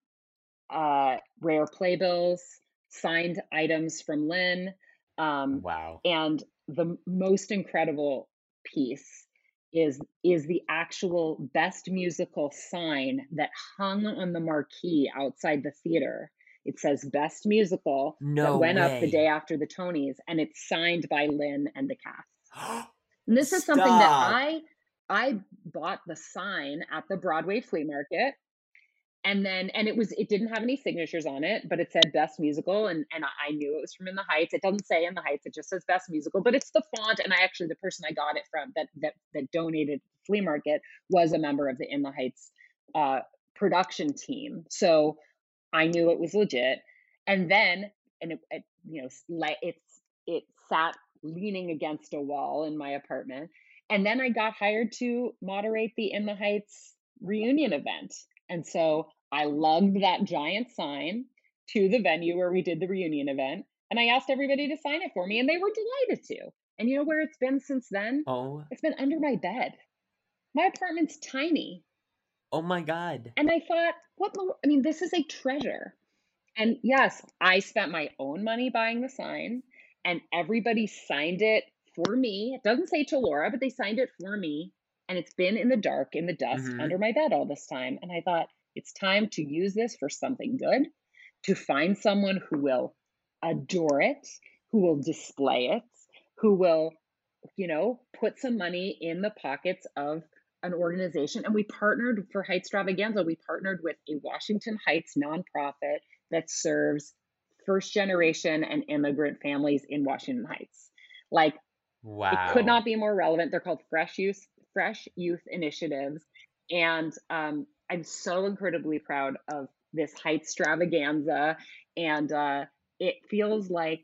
[0.70, 2.40] uh, rare playbills
[2.90, 4.74] signed items from lin
[5.20, 6.00] um, wow.
[6.04, 8.28] And the most incredible
[8.64, 9.26] piece
[9.72, 16.30] is is the actual best musical sign that hung on the marquee outside the theater.
[16.64, 18.84] It says best musical no that went way.
[18.84, 22.88] up the day after the Tonys, and it's signed by Lin and the cast.
[23.26, 24.60] and this is something that I
[25.08, 28.34] I bought the sign at the Broadway flea market
[29.24, 32.10] and then and it was it didn't have any signatures on it but it said
[32.12, 34.54] best musical and and i knew it was from in the heights.
[34.54, 37.20] It doesn't say in the heights it just says best musical but it's the font
[37.22, 40.80] and i actually the person i got it from that that that donated flea market
[41.10, 42.50] was a member of the in the heights
[42.94, 43.20] uh,
[43.54, 44.64] production team.
[44.70, 45.16] So
[45.72, 46.78] i knew it was legit.
[47.26, 47.90] And then
[48.22, 52.90] and it, it you know like it's it sat leaning against a wall in my
[52.90, 53.50] apartment.
[53.90, 58.14] And then i got hired to moderate the in the heights reunion event
[58.50, 61.26] and so I lugged that giant sign
[61.70, 63.64] to the venue where we did the reunion event.
[63.90, 66.50] And I asked everybody to sign it for me, and they were delighted to.
[66.78, 68.24] And you know where it's been since then?
[68.26, 68.64] Oh.
[68.70, 69.74] It's been under my bed.
[70.54, 71.84] My apartment's tiny.
[72.52, 73.32] Oh my God.
[73.36, 74.34] And I thought, what?
[74.64, 75.94] I mean, this is a treasure.
[76.56, 79.62] And yes, I spent my own money buying the sign,
[80.04, 81.64] and everybody signed it
[81.94, 82.56] for me.
[82.56, 84.72] It doesn't say to Laura, but they signed it for me
[85.10, 86.80] and it's been in the dark, in the dust, mm-hmm.
[86.80, 87.98] under my bed all this time.
[88.00, 88.46] And I thought,
[88.76, 90.86] it's time to use this for something good,
[91.46, 92.94] to find someone who will
[93.42, 94.24] adore it,
[94.70, 95.82] who will display it,
[96.38, 96.92] who will,
[97.56, 100.22] you know, put some money in the pockets of
[100.62, 101.44] an organization.
[101.44, 105.98] And we partnered for Heights Extravaganza, we partnered with a Washington Heights nonprofit
[106.30, 107.14] that serves
[107.66, 110.88] first generation and immigrant families in Washington Heights.
[111.32, 111.56] Like,
[112.04, 112.30] wow.
[112.30, 113.50] it could not be more relevant.
[113.50, 116.24] They're called Fresh Youth fresh youth initiatives.
[116.70, 121.56] And um, I'm so incredibly proud of this Heights extravaganza.
[121.96, 122.64] And uh,
[122.98, 124.02] it feels like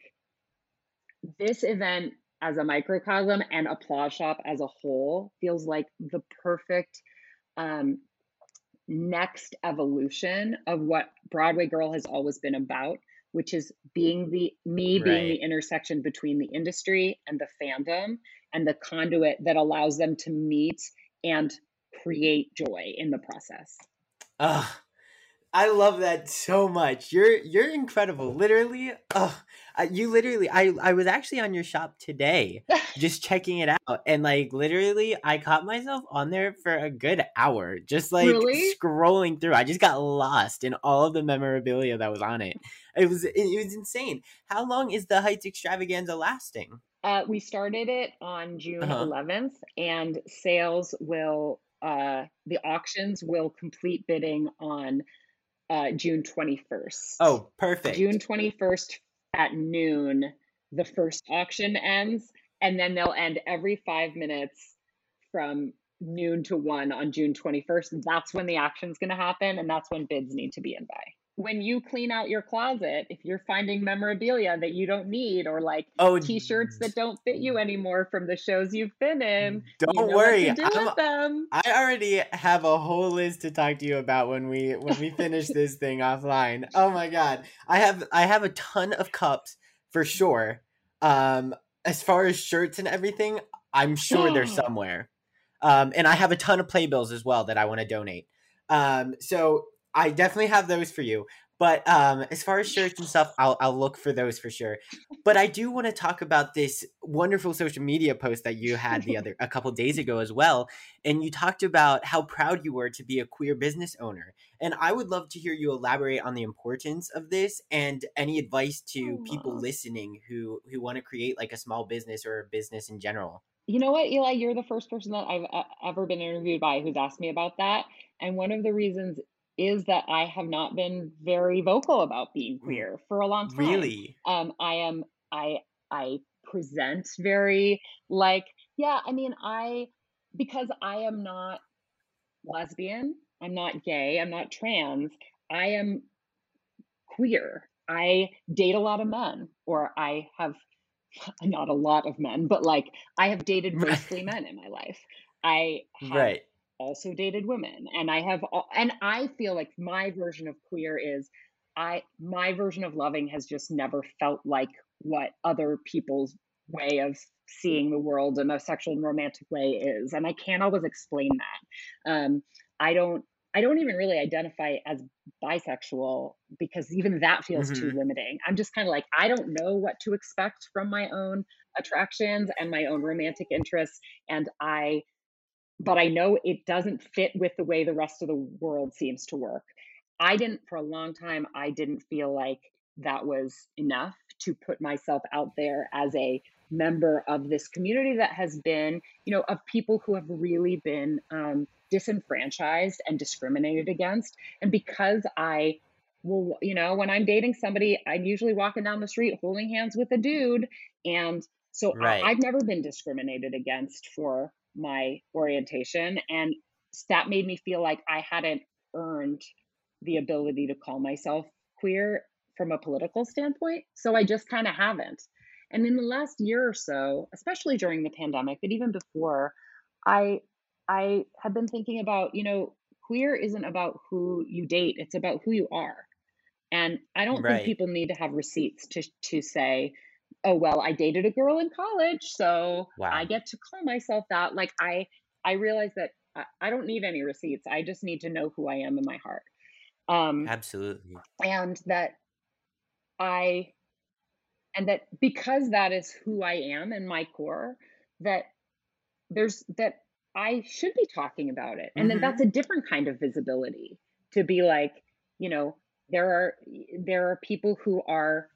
[1.39, 7.01] this event as a microcosm and Applause Shop as a whole feels like the perfect
[7.57, 7.99] um,
[8.89, 12.99] next evolution of what Broadway Girl has always been about,
[13.37, 15.05] which is being the me right.
[15.05, 18.17] being the intersection between the industry and the fandom
[18.55, 20.81] and the conduit that allows them to meet
[21.23, 21.53] and
[22.03, 23.77] create joy in the process.
[25.52, 27.12] I love that so much.
[27.12, 28.35] You're you're incredible.
[28.35, 29.43] Literally, oh,
[29.90, 30.51] you literally.
[30.51, 32.66] I I was actually on your shop today,
[32.97, 37.24] just checking it out, and like literally, I caught myself on there for a good
[37.36, 38.74] hour, just like Really?
[38.82, 39.55] scrolling through.
[39.55, 42.59] I just got lost in all of the memorabilia that was on it.
[42.94, 43.32] It was it,
[43.64, 44.23] was insane.
[44.47, 46.81] How long is the Heights Extravaganza lasting?
[47.02, 49.09] Uh, we started it on June Uh-huh.
[49.09, 55.02] 11th, and sales will, uh, the auctions will complete bidding on
[55.71, 57.17] uh, June 21st.
[57.21, 57.97] Oh, perfect.
[57.97, 58.99] June 21st
[59.35, 60.25] at noon,
[60.73, 62.31] the first auction ends,
[62.61, 64.75] and then they'll end every five minutes
[65.33, 68.03] from noon to one on June 21st.
[68.05, 70.85] That's when the action's going to happen, and that's when bids need to be in
[70.85, 71.03] by.
[71.37, 75.61] When you clean out your closet, if you're finding memorabilia that you don't need or
[75.61, 80.09] like Oh, t-shirts that don't fit you anymore from the shows you've been in, Don't
[80.09, 81.47] know worry, do with them.
[81.53, 85.11] I already have a whole list to talk to you about when we when we
[85.11, 86.65] finish this thing offline.
[86.75, 87.45] Oh my god.
[87.69, 89.57] I have I have a ton of cups
[89.91, 90.63] for sure.
[91.03, 91.55] Um
[91.85, 93.41] as far as shirts and everything,
[93.75, 95.11] I'm sure they're somewhere.
[95.61, 98.27] Um and I have a ton of playbills as well that I want to donate.
[98.71, 101.27] Um so I definitely have those for you.
[101.59, 104.77] But um, as far as shirts and stuff, I'll I'll look for those for sure.
[105.24, 109.05] But I do want to talk about this wonderful social media post that you had
[109.05, 110.68] the other a couple days ago as well,
[111.02, 114.35] and you talked about how proud you were to be a queer business owner.
[114.60, 118.39] And I would love to hear you elaborate on the importance of this and any
[118.39, 122.44] advice to people listening who who want to create like a small business or a
[122.52, 123.43] business in general.
[123.66, 124.32] You know what, Eli?
[124.32, 127.56] You're the first person that I've uh, ever been interviewed by who's asked me about
[127.56, 127.86] that.
[128.20, 129.18] And one of the reasons
[129.59, 133.59] is that I have not been very vocal about being queer for a long time.
[133.59, 134.16] Really?
[134.27, 135.05] Um, I am.
[135.33, 135.59] I
[135.91, 138.47] I present very like
[138.77, 139.01] yeah.
[139.07, 139.89] I mean, I
[140.37, 141.61] because I am not
[142.45, 143.16] lesbian.
[143.43, 144.19] I'm not gay.
[144.20, 145.11] I'm not trans.
[145.51, 146.03] I am
[147.07, 147.69] queer.
[147.89, 150.55] I date a lot of men, or I have
[151.43, 154.99] not a lot of men, but like I have dated mostly men in my life.
[155.43, 156.43] I have Right.
[156.78, 160.98] Also dated women, and I have, al- and I feel like my version of queer
[160.98, 161.31] is
[161.77, 164.70] I my version of loving has just never felt like
[165.01, 166.36] what other people's
[166.69, 170.62] way of seeing the world in a sexual and romantic way is, and I can't
[170.62, 172.11] always explain that.
[172.11, 172.43] Um,
[172.81, 173.24] I don't.
[173.55, 175.03] I don't even really identify as
[175.43, 177.97] bisexual because even that feels too Mhm.
[177.97, 178.36] limiting.
[178.47, 181.43] I'm just kind of like, I don't know what to expect from my own
[181.78, 183.98] attractions and my own romantic interests.
[184.28, 185.05] And I,
[185.81, 189.27] but I know it doesn't fit with the way the rest of the world seems
[189.27, 189.65] to work.
[190.19, 192.61] I didn't, for a long time, I didn't feel like
[192.98, 198.32] that was enough to put myself out there as a member of this community that
[198.32, 204.35] has been, you know, of people who have really been um, disenfranchised and discriminated against.
[204.62, 205.81] And because I,
[206.23, 209.94] well, you know, when I'm dating somebody, I'm usually walking down the street holding hands
[209.97, 210.69] with a dude.
[211.05, 212.23] And so I- Right.
[212.23, 216.19] I've never been discriminated against for my orientation.
[216.28, 216.55] And
[217.09, 218.62] that made me feel like I hadn't
[218.94, 219.43] earned
[220.03, 221.47] the ability to call myself
[221.78, 222.24] queer
[222.57, 223.85] from a political standpoint.
[223.94, 225.23] So I just kind of haven't.
[225.70, 229.53] And in the last year or so, especially during the pandemic, but even before,
[230.07, 230.40] I
[230.89, 232.77] I have been thinking about, you know,
[233.07, 236.07] queer isn't about who you date, it's about who you are.
[236.73, 237.47] And I don't Right.
[237.47, 239.94] think people need to have receipts to to say,
[240.44, 243.12] "Oh, well, I dated a girl in college, so Wow.
[243.12, 245.07] I get to call myself that." Like I
[245.44, 247.66] I realize that I, I don't need any receipts.
[247.66, 249.43] I just need to know who I am in my heart.
[250.09, 251.23] Um Absolutely.
[251.43, 252.12] and that
[253.19, 253.74] I
[254.74, 257.77] and that because that is who I am in my core
[258.20, 258.44] that
[259.31, 260.05] there's that
[260.36, 262.23] I should be talking about it and then Mhm.
[262.23, 263.98] that's a different kind of visibility
[264.32, 265.05] to be like
[265.39, 265.77] you know
[266.11, 266.55] there are
[266.98, 268.51] there are people who are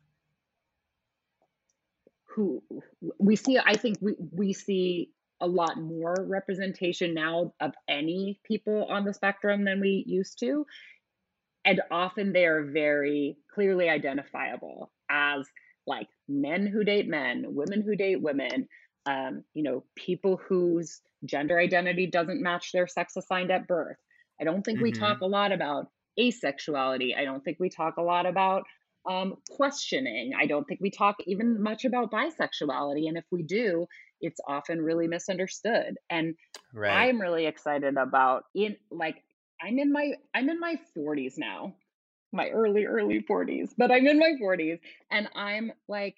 [2.35, 2.63] who
[3.19, 8.85] we see I think we we see a lot more representation now of any people
[8.87, 10.67] on the spectrum than we used to.
[11.65, 15.47] And often they are very clearly identifiable as
[15.87, 18.69] like men who date men women who date women
[19.07, 23.97] um, you know people whose gender identity doesn't match their sex assigned at birth.
[24.41, 24.93] I don't think we Mhm.
[24.93, 25.89] talk a lot about
[26.19, 27.17] asexuality.
[27.17, 28.65] I don't think we talk a lot about
[29.09, 33.87] um, questioning i don't think we talk even much about bisexuality and if we do
[34.21, 36.35] it's often really misunderstood and
[36.73, 37.09] Right.
[37.09, 39.23] I'm really excited about in like
[39.61, 41.75] I'm in my I'm in my 40s now.
[42.33, 44.79] My early early 40s, but I'm in my 40s
[45.11, 46.15] and I'm like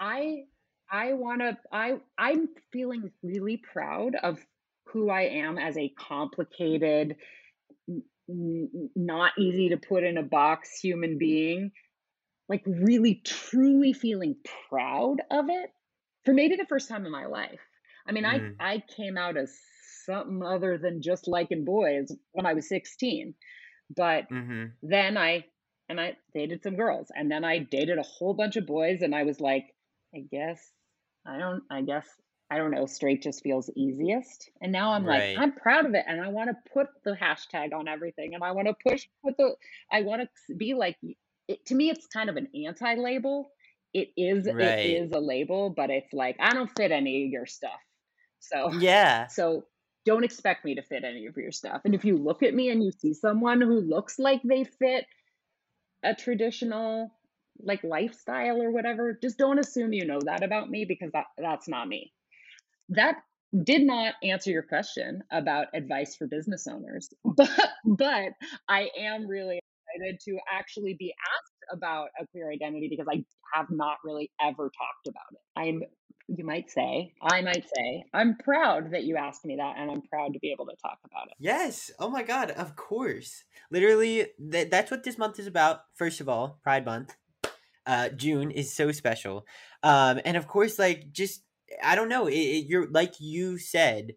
[0.00, 0.44] I
[0.90, 4.38] I want to I I'm feeling really proud of
[4.86, 7.16] who I am as a complicated
[8.28, 11.72] n- not easy to put in a box human being,
[12.48, 14.36] like really truly feeling
[14.68, 15.70] proud of it
[16.24, 17.60] for maybe the first time in my life.
[18.06, 18.56] I mean, Mm.
[18.60, 19.56] I I came out as
[20.04, 23.34] something other than just liking boys when I was 16.
[23.94, 24.76] But Mm-hmm.
[24.82, 25.46] then I
[25.88, 29.14] and I dated some girls and then I dated a whole bunch of boys and
[29.14, 29.64] I was like,
[30.14, 30.72] I guess
[31.26, 32.08] I don't I guess
[32.50, 34.50] I don't know, straight just feels easiest.
[34.60, 35.36] And now I'm Right.
[35.36, 38.44] like, I'm proud of it and I want to put the hashtag on everything and
[38.44, 39.54] I want to push put the
[39.90, 40.96] I want to be like
[41.48, 43.50] it, to me it's kind of an anti-label.
[43.92, 44.58] It is Right.
[44.58, 47.80] it is a label, but it's like I don't fit any of your stuff.
[48.38, 49.28] So Yeah.
[49.28, 49.64] so
[50.04, 51.80] don't expect me to fit any of your stuff.
[51.84, 55.06] And if you look at me and you see someone who looks like they fit
[56.04, 57.10] a traditional
[57.58, 61.66] like lifestyle or whatever, just don't assume you know that about me because that, that's
[61.66, 62.12] not me.
[62.88, 63.16] That
[63.64, 67.50] did not answer your question about advice for business owners, but
[67.84, 68.32] but
[68.68, 69.60] I am really
[69.96, 74.64] excited to actually be asked about a queer identity because I have not really ever
[74.64, 75.40] talked about it.
[75.56, 75.82] I'm
[76.28, 80.02] you might say, I might say, I'm proud that you asked me that and I'm
[80.02, 81.34] proud to be able to talk about it.
[81.38, 81.90] Yes.
[82.00, 83.44] Oh my god, of course.
[83.70, 85.82] Literally th- that's what this month is about.
[85.94, 87.16] First of all, Pride Month.
[87.86, 89.46] Uh June is so special.
[89.84, 91.42] Um and of course like just
[91.82, 94.14] I don't know, it, it, you're like you said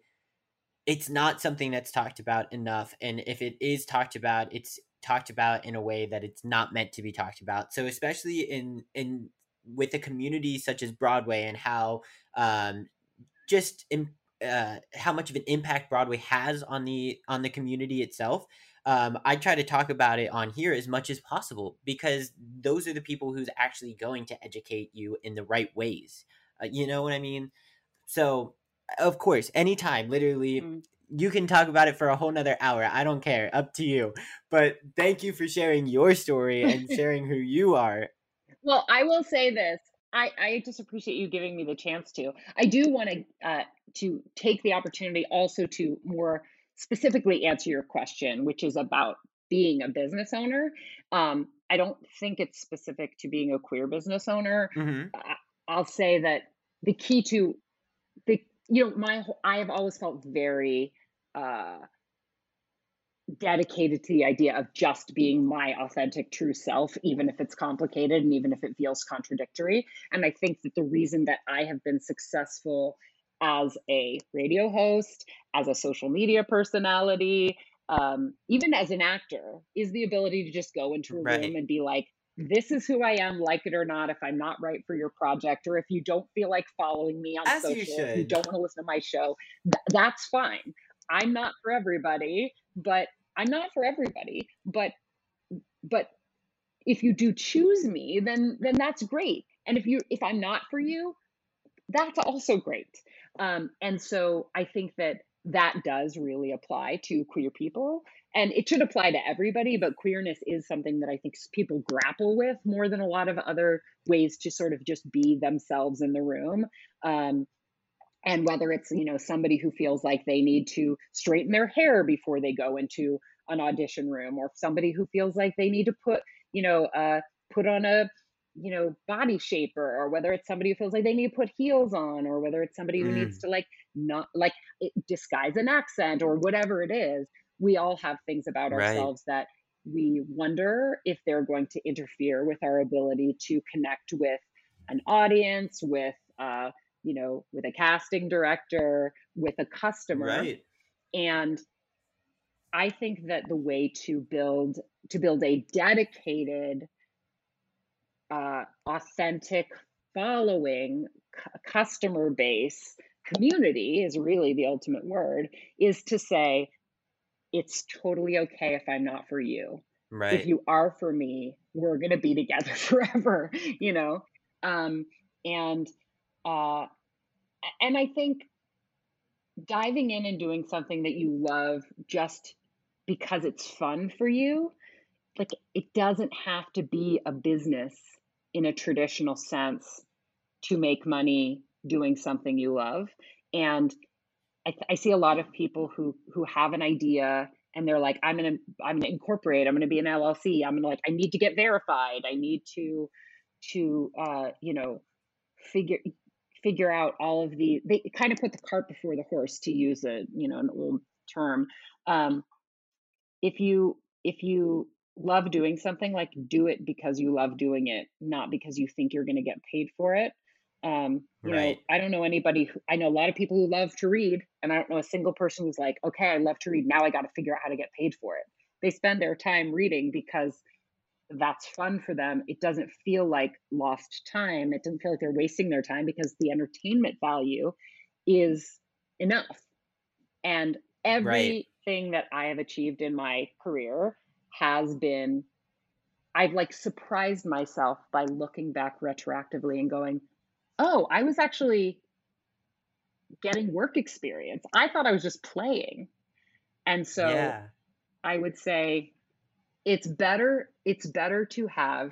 [0.85, 5.29] it's not something that's talked about enough and if it is talked about it's talked
[5.29, 7.73] about in a way that it's not meant to be talked about.
[7.73, 9.29] So especially in in
[9.65, 12.01] with a community such as broadway and how
[12.35, 12.87] um
[13.47, 14.09] just in,
[14.45, 18.45] uh, how much of an impact broadway has on the on the community itself
[18.85, 22.31] um, i try to talk about it on here as much as possible because
[22.61, 26.25] those are the people who's actually going to educate you in the right ways
[26.61, 27.51] uh, you know what i mean
[28.05, 28.53] so
[28.99, 30.83] of course anytime literally Mm.
[31.09, 33.83] you can talk about it for a whole nother hour i don't care up to
[33.83, 34.13] you
[34.49, 38.07] but thank you for sharing your story and sharing who you are
[38.63, 39.79] Well, I will say this.
[40.11, 42.33] I, I just appreciate you giving me the chance to.
[42.57, 43.63] I do want to uh,
[43.95, 46.43] to take the opportunity also to more
[46.75, 49.17] specifically answer your question, which is about
[49.49, 50.71] being a business owner.
[51.11, 54.69] Um, I don't think it's specific to being a queer business owner.
[54.73, 55.35] hmm I,
[55.69, 56.43] I'll say that
[56.83, 57.55] the key to
[58.27, 60.93] the you know my whole- I have always felt very
[61.35, 61.79] uh,
[63.37, 68.23] dedicated to the idea of just being my authentic true self even if it's complicated
[68.23, 71.83] and even if it feels contradictory and i think that the reason that i have
[71.83, 72.97] been successful
[73.41, 77.55] as a radio host as a social media personality
[77.89, 81.41] um, even as an actor is the ability to just go into a Right.
[81.41, 82.07] room and be like
[82.47, 85.09] this is who i am like it or not if i'm not right for your
[85.09, 88.23] project or if you don't feel like following me on As you social if you
[88.23, 89.35] don't want to listen to my show
[89.65, 90.73] th- that's fine.
[91.11, 93.07] I'm not for everybody but
[93.37, 94.91] i'm not for everybody but
[95.83, 96.07] but
[96.85, 99.45] if you do choose me then then that's great.
[99.67, 101.15] And if you if i'm not for you
[101.89, 102.87] that's also great.
[103.39, 108.03] Um, and so i think that that does really apply to queer people.
[108.35, 112.37] And it should apply to everybody but queerness is something that i think people grapple
[112.37, 116.13] with more than a lot of other ways to sort of just be themselves in
[116.13, 116.65] the room.
[117.03, 117.47] Um,
[118.25, 122.03] and whether it's you know somebody who feels like they need to straighten their hair
[122.03, 123.17] before they go into
[123.47, 126.21] an audition room or somebody who feels like they need to put
[126.51, 127.21] you know uh,
[127.53, 128.09] put on a
[128.61, 131.51] you know body shaper or whether it's somebody who feels like they need to put
[131.57, 133.39] heels on or whether it's somebody who needs Mm.
[133.39, 134.53] to like not like
[135.07, 137.27] disguise an accent or whatever it is
[137.59, 138.73] we all have things about Right.
[138.73, 139.47] ourselves that
[139.85, 144.39] we wonder if they're going to interfere with our ability to connect with
[144.89, 146.71] an audience with uh
[147.03, 150.63] you know with a casting director with a customer right
[151.13, 151.59] and
[152.73, 154.79] i think that the way to build
[155.09, 156.87] to build a dedicated
[158.31, 159.67] uh, authentic
[160.13, 162.95] following cu- customer base
[163.25, 165.49] community is really the ultimate word
[165.79, 166.69] is to say
[167.53, 169.81] it's totally okay if i'm not for you.
[170.39, 174.23] If you are for me we're going to be together forever you know?
[174.63, 175.05] Um
[175.45, 175.87] and
[176.45, 176.85] uh
[177.81, 178.43] and i think
[179.67, 182.55] diving in and doing something that you love just
[183.07, 184.71] because it's fun for you
[185.37, 187.95] like it doesn't have to be a business
[188.53, 190.01] in a traditional sense
[190.63, 193.09] to make money doing something you love.
[193.53, 193.93] And
[194.67, 198.19] I, I see a lot of people who who have an idea and they're like
[198.23, 201.29] i'm gonna i'm gonna incorporate i'm gonna be an llc i'm gonna like i need
[201.31, 203.09] to get verified i need to
[203.71, 205.01] to uh you know
[205.71, 205.99] figure
[206.63, 209.71] figure out all of the they kind of put the cart before the horse to
[209.71, 211.01] use a you know an old
[211.33, 211.67] term.
[212.07, 212.43] Um
[213.41, 214.87] if you if you
[215.19, 219.13] love doing something, like do it because you love doing it, not because you think
[219.13, 220.31] you're going to get paid for it.
[220.83, 221.77] Um, you right.
[221.77, 222.65] know, I don't know anybody.
[222.65, 224.97] Who, I know a lot of people who love to read, and I don't know
[224.97, 226.87] a single person who's like, okay, I love to read.
[226.87, 228.45] Now I got to figure out how to get paid for it.
[228.81, 230.57] They spend their time reading because
[231.29, 232.43] that's fun for them.
[232.47, 234.73] It doesn't feel like lost time.
[234.73, 237.73] It doesn't feel like they're wasting their time because the entertainment value
[238.25, 238.79] is
[239.19, 239.59] enough.
[240.43, 242.11] And everything right.
[242.11, 244.15] that I have achieved in my career
[244.51, 245.43] has been
[246.35, 250.21] I've like surprised myself by looking back retroactively and going,
[250.77, 251.99] "Oh, I was actually
[253.41, 254.63] getting work experience.
[254.73, 256.07] I thought I was just playing."
[256.85, 257.63] And so yeah.
[258.23, 259.13] I would say
[259.85, 262.11] it's better it's better to have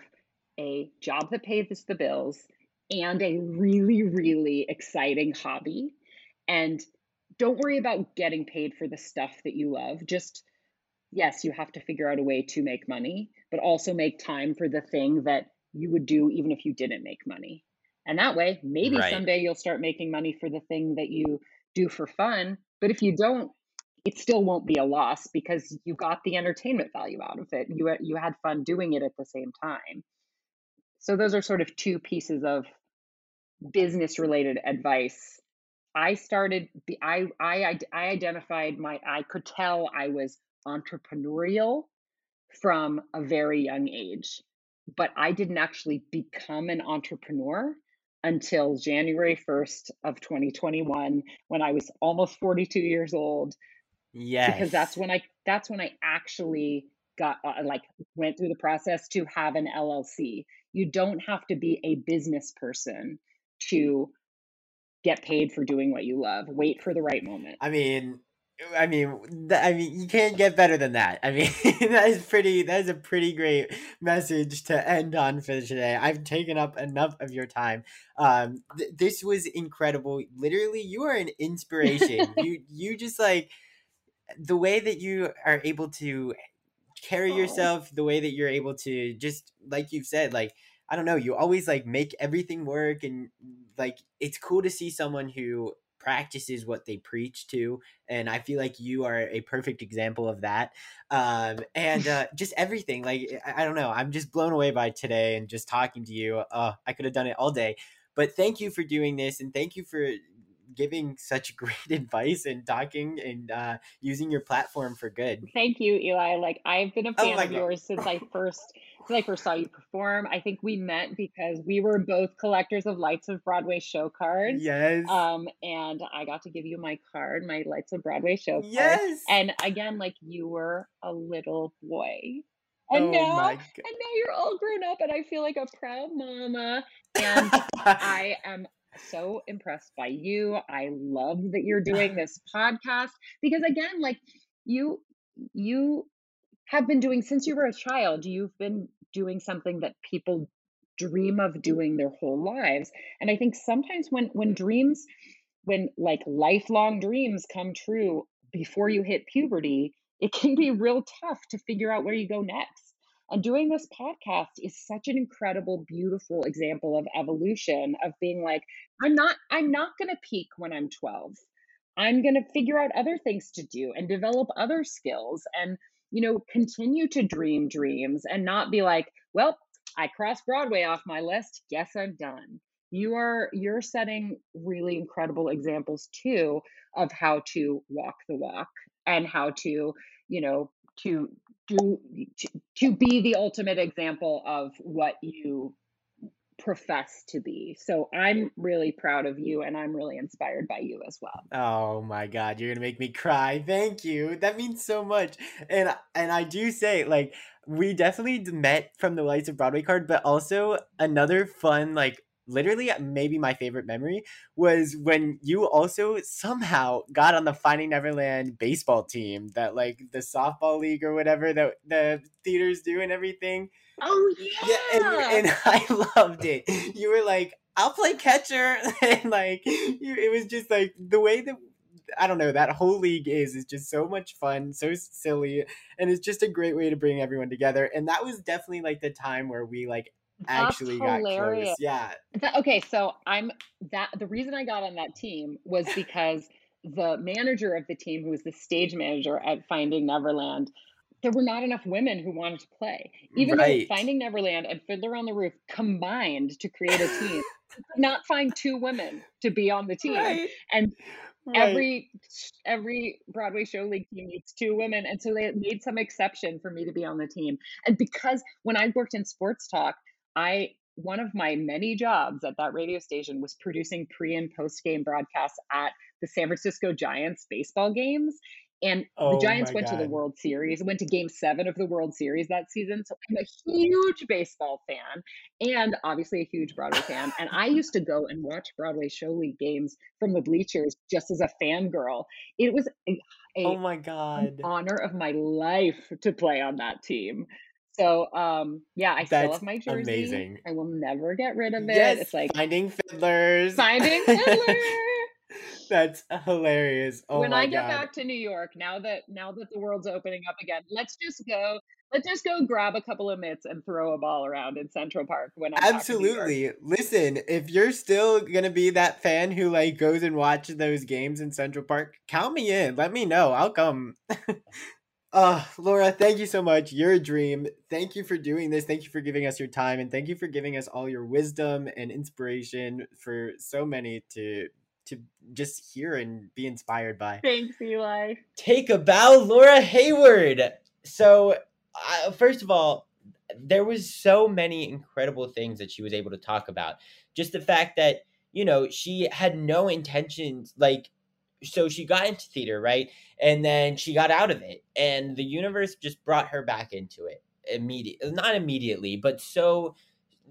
[0.60, 2.40] a job that pays the bills
[2.90, 5.94] and a really really exciting hobby
[6.48, 6.82] and
[7.38, 10.44] don't worry about getting paid for the stuff that you love just
[11.12, 14.56] yes you have to figure out a way to make money but also make time
[14.56, 17.64] for the thing that you would do even if you didn't make money
[18.06, 19.12] and that way maybe right.
[19.12, 21.40] someday you'll start making money for the thing that you
[21.76, 23.52] do for fun but if you don't
[24.08, 27.68] it still won't be a loss because you got the entertainment value out of it.
[27.70, 30.02] You uh, you had fun doing it at the same time.
[31.00, 32.66] So those are sort of two pieces of
[33.74, 35.42] business related advice.
[35.94, 36.70] I started
[37.02, 41.84] I I I identified my I could tell I was entrepreneurial
[42.62, 44.42] from a very young age,
[44.96, 47.76] but I didn't actually become an entrepreneur
[48.24, 53.56] until January 1st of 2021 when I was almost 42 years old
[54.14, 54.54] Yes.
[54.54, 56.86] Because that's when I that's when I actually
[57.18, 57.84] got uh, like
[58.16, 60.46] went through the process to have an LLC.
[60.74, 63.20] You don't have to be a business person
[63.70, 64.10] to
[65.04, 66.46] get paid for doing what you love.
[66.48, 67.58] Wait for the right moment.
[67.62, 68.20] I mean,
[68.76, 69.20] I mean,
[69.52, 71.20] I mean, you can't get better than that.
[71.22, 71.52] I mean,
[71.92, 72.64] that is pretty.
[72.64, 73.72] That is a pretty great
[74.02, 75.96] message to end on for today.
[75.96, 77.84] I've taken up enough of your time.
[78.18, 80.24] Um, th- this was incredible.
[80.36, 82.34] Literally, you are an inspiration.
[82.38, 83.52] you, you just like
[84.40, 86.34] the way that you are able to
[87.02, 87.38] carry oh.
[87.38, 90.54] yourself, the way that you're able to just like you've said, like
[90.90, 93.30] I don't know, you always like make everything work and
[93.78, 95.74] like it's cool to see someone who
[96.08, 100.40] practices what they preach to and i feel like you are a perfect example of
[100.40, 100.72] that
[101.12, 104.90] um, and uh, just everything like I, I, don't know i'm just blown away by
[104.90, 107.76] today and just talking to you uh, i could have done it all day
[108.16, 110.08] but thank you for doing this and thank you for
[110.78, 115.46] giving such great advice and talking and uh, using your platform for good.
[115.54, 116.36] Thank you, Eli.
[116.36, 117.52] Like I've been a oh fan oh of God.
[117.52, 118.74] yours since I first
[119.08, 120.28] since I first saw you perform.
[120.32, 124.62] I think we met because we were both collectors of Lights of Broadway show cards.
[124.62, 125.08] Yes.
[125.10, 128.74] Um, and I got to give you my card, my Lights of Broadway show card.
[128.74, 129.22] Yes.
[129.30, 132.42] And again, like you were a little boy.
[132.90, 136.10] And oh now, and now you're all grown up, and I feel like a proud
[136.14, 136.86] mama.
[137.20, 138.66] And I am
[138.98, 140.58] so impressed by you.
[140.70, 143.12] I love that you're doing this podcast
[143.42, 144.18] because again, like
[144.66, 145.02] you
[145.54, 146.06] you
[146.66, 150.50] have been doing since you were a child, you've been doing something that people
[150.98, 152.92] dream of doing their whole lives.
[153.22, 155.06] And I think sometimes when when dreams
[155.64, 161.40] when like lifelong dreams come true before you hit puberty, it can be real tough
[161.52, 162.87] to figure out where you go next.
[163.30, 168.64] And doing this podcast is such an incredible, beautiful example of evolution of being like,
[169.04, 171.34] I'm not, I'm not going to peak when I'm 12.
[171.98, 175.78] I'm going to figure out other things to do and develop other skills and,
[176.12, 179.58] you know, continue to dream dreams and not be like, well,
[179.98, 181.64] I crossed Broadway off my list.
[181.70, 182.60] Guess I'm done.
[182.92, 186.62] You are you're setting really incredible examples too
[186.96, 188.70] of how to walk the walk
[189.06, 189.94] and how to,
[190.30, 191.30] you know, to
[191.68, 192.00] do
[192.38, 195.74] to, to be the ultimate example of what you
[196.58, 197.78] profess to be.
[197.80, 201.42] So I'm really proud of you and I'm really inspired by you as well.
[201.52, 203.64] Oh my god, you're going to make me cry.
[203.66, 204.36] Thank you.
[204.38, 205.38] That means so much.
[205.70, 207.34] And and I do say like
[207.68, 212.92] we definitely met from the Lights of Broadway card, but also another fun like literally
[212.92, 214.24] uh, maybe my favorite memory
[214.56, 220.20] was when you also somehow got on the Finding Neverland baseball team that like the
[220.20, 223.70] softball league or whatever that the theaters do and everything.
[224.02, 226.64] Oh yeah, yeah and, and I loved it.
[226.96, 231.42] You were like, I'll play catcher, and like you, it was just like the way
[231.42, 231.56] that
[232.18, 235.66] I don't know that whole league is is just so much fun, so silly,
[236.00, 237.86] and it's just a great way to bring everyone together.
[237.94, 240.12] And that was definitely like the time where we like
[240.48, 241.76] actually got close.
[241.80, 242.14] Yeah.
[242.42, 243.52] That, okay, so I'm
[243.92, 246.48] that the reason I got on that team was because
[246.84, 250.72] the manager of the team, who was the stage manager at Finding Neverland,
[251.24, 253.12] there were not enough women who wanted to play.
[253.36, 253.88] Even Right.
[253.88, 257.42] though Finding Neverland and Fiddler on the Roof combined to create a team,
[257.98, 260.14] not find two women to be on the team.
[260.14, 260.50] Right.
[260.72, 260.94] And
[261.46, 261.70] Right.
[261.70, 262.12] every
[262.66, 266.70] every Broadway show league team needs two women, and so they made some exception for
[266.70, 267.58] me to be on the team.
[267.86, 269.96] And because when I worked in sports talk,
[270.38, 274.84] I one of my many jobs at that radio station was producing pre and post
[274.84, 275.92] game broadcasts at
[276.22, 278.36] the San Francisco Giants baseball games.
[278.84, 281.88] And Oh the Giants went to the World Series, went to game seven of the
[281.88, 283.04] World Series that season.
[283.06, 285.24] So I'm a huge baseball fan
[285.60, 287.32] and obviously a huge Broadway fan.
[287.40, 291.32] And I used to go and watch Broadway show league games from the bleachers just
[291.32, 292.26] as a fangirl.
[292.60, 293.20] It was a,
[293.58, 294.60] a Oh my god.
[294.64, 297.48] honor of my life to play on that team.
[297.98, 300.02] So um yeah, I still That's have my jersey.
[300.02, 300.58] amazing.
[300.68, 301.96] I will never get rid of it.
[301.96, 303.76] Yes, It's like finding fiddlers.
[303.76, 304.76] finding Fiddler.
[305.90, 307.24] That's hilarious.
[307.30, 307.88] Oh when I get god.
[307.88, 311.44] back to New York, now that now that the world's opening up again, let's just
[311.48, 311.80] go.
[312.14, 315.26] Let's just go grab a couple of mitts and throw a ball around in Central
[315.26, 316.40] Park when I'm back in New York.
[316.40, 316.72] Absolutely.
[316.82, 321.42] Listen, if you're still gonna be that fan who like goes and watches those games
[321.42, 322.96] in Central Park, count me in.
[322.96, 323.52] Let me know.
[323.52, 324.16] I'll come.
[325.34, 326.92] uh, Laura, thank you so much.
[326.92, 327.68] You're a dream.
[327.90, 328.86] Thank you for doing this.
[328.86, 331.26] Thank you for giving us your time and thank you for giving us all your
[331.26, 334.68] wisdom and inspiration for so many to
[335.08, 335.18] to
[335.54, 337.40] just hear and be inspired by.
[337.42, 338.36] Thanks, Eli.
[338.56, 340.62] Take a bow, Laura Hayward.
[341.06, 341.56] So,
[341.96, 343.08] uh, first of all,
[343.58, 346.96] there was so many incredible things that she was able to talk about.
[347.34, 351.10] Just the fact that you know she had no intentions, like,
[351.64, 353.10] so she got into theater, right,
[353.42, 357.26] and then she got out of it, and the universe just brought her back into
[357.26, 359.96] it immediately, not immediately, but so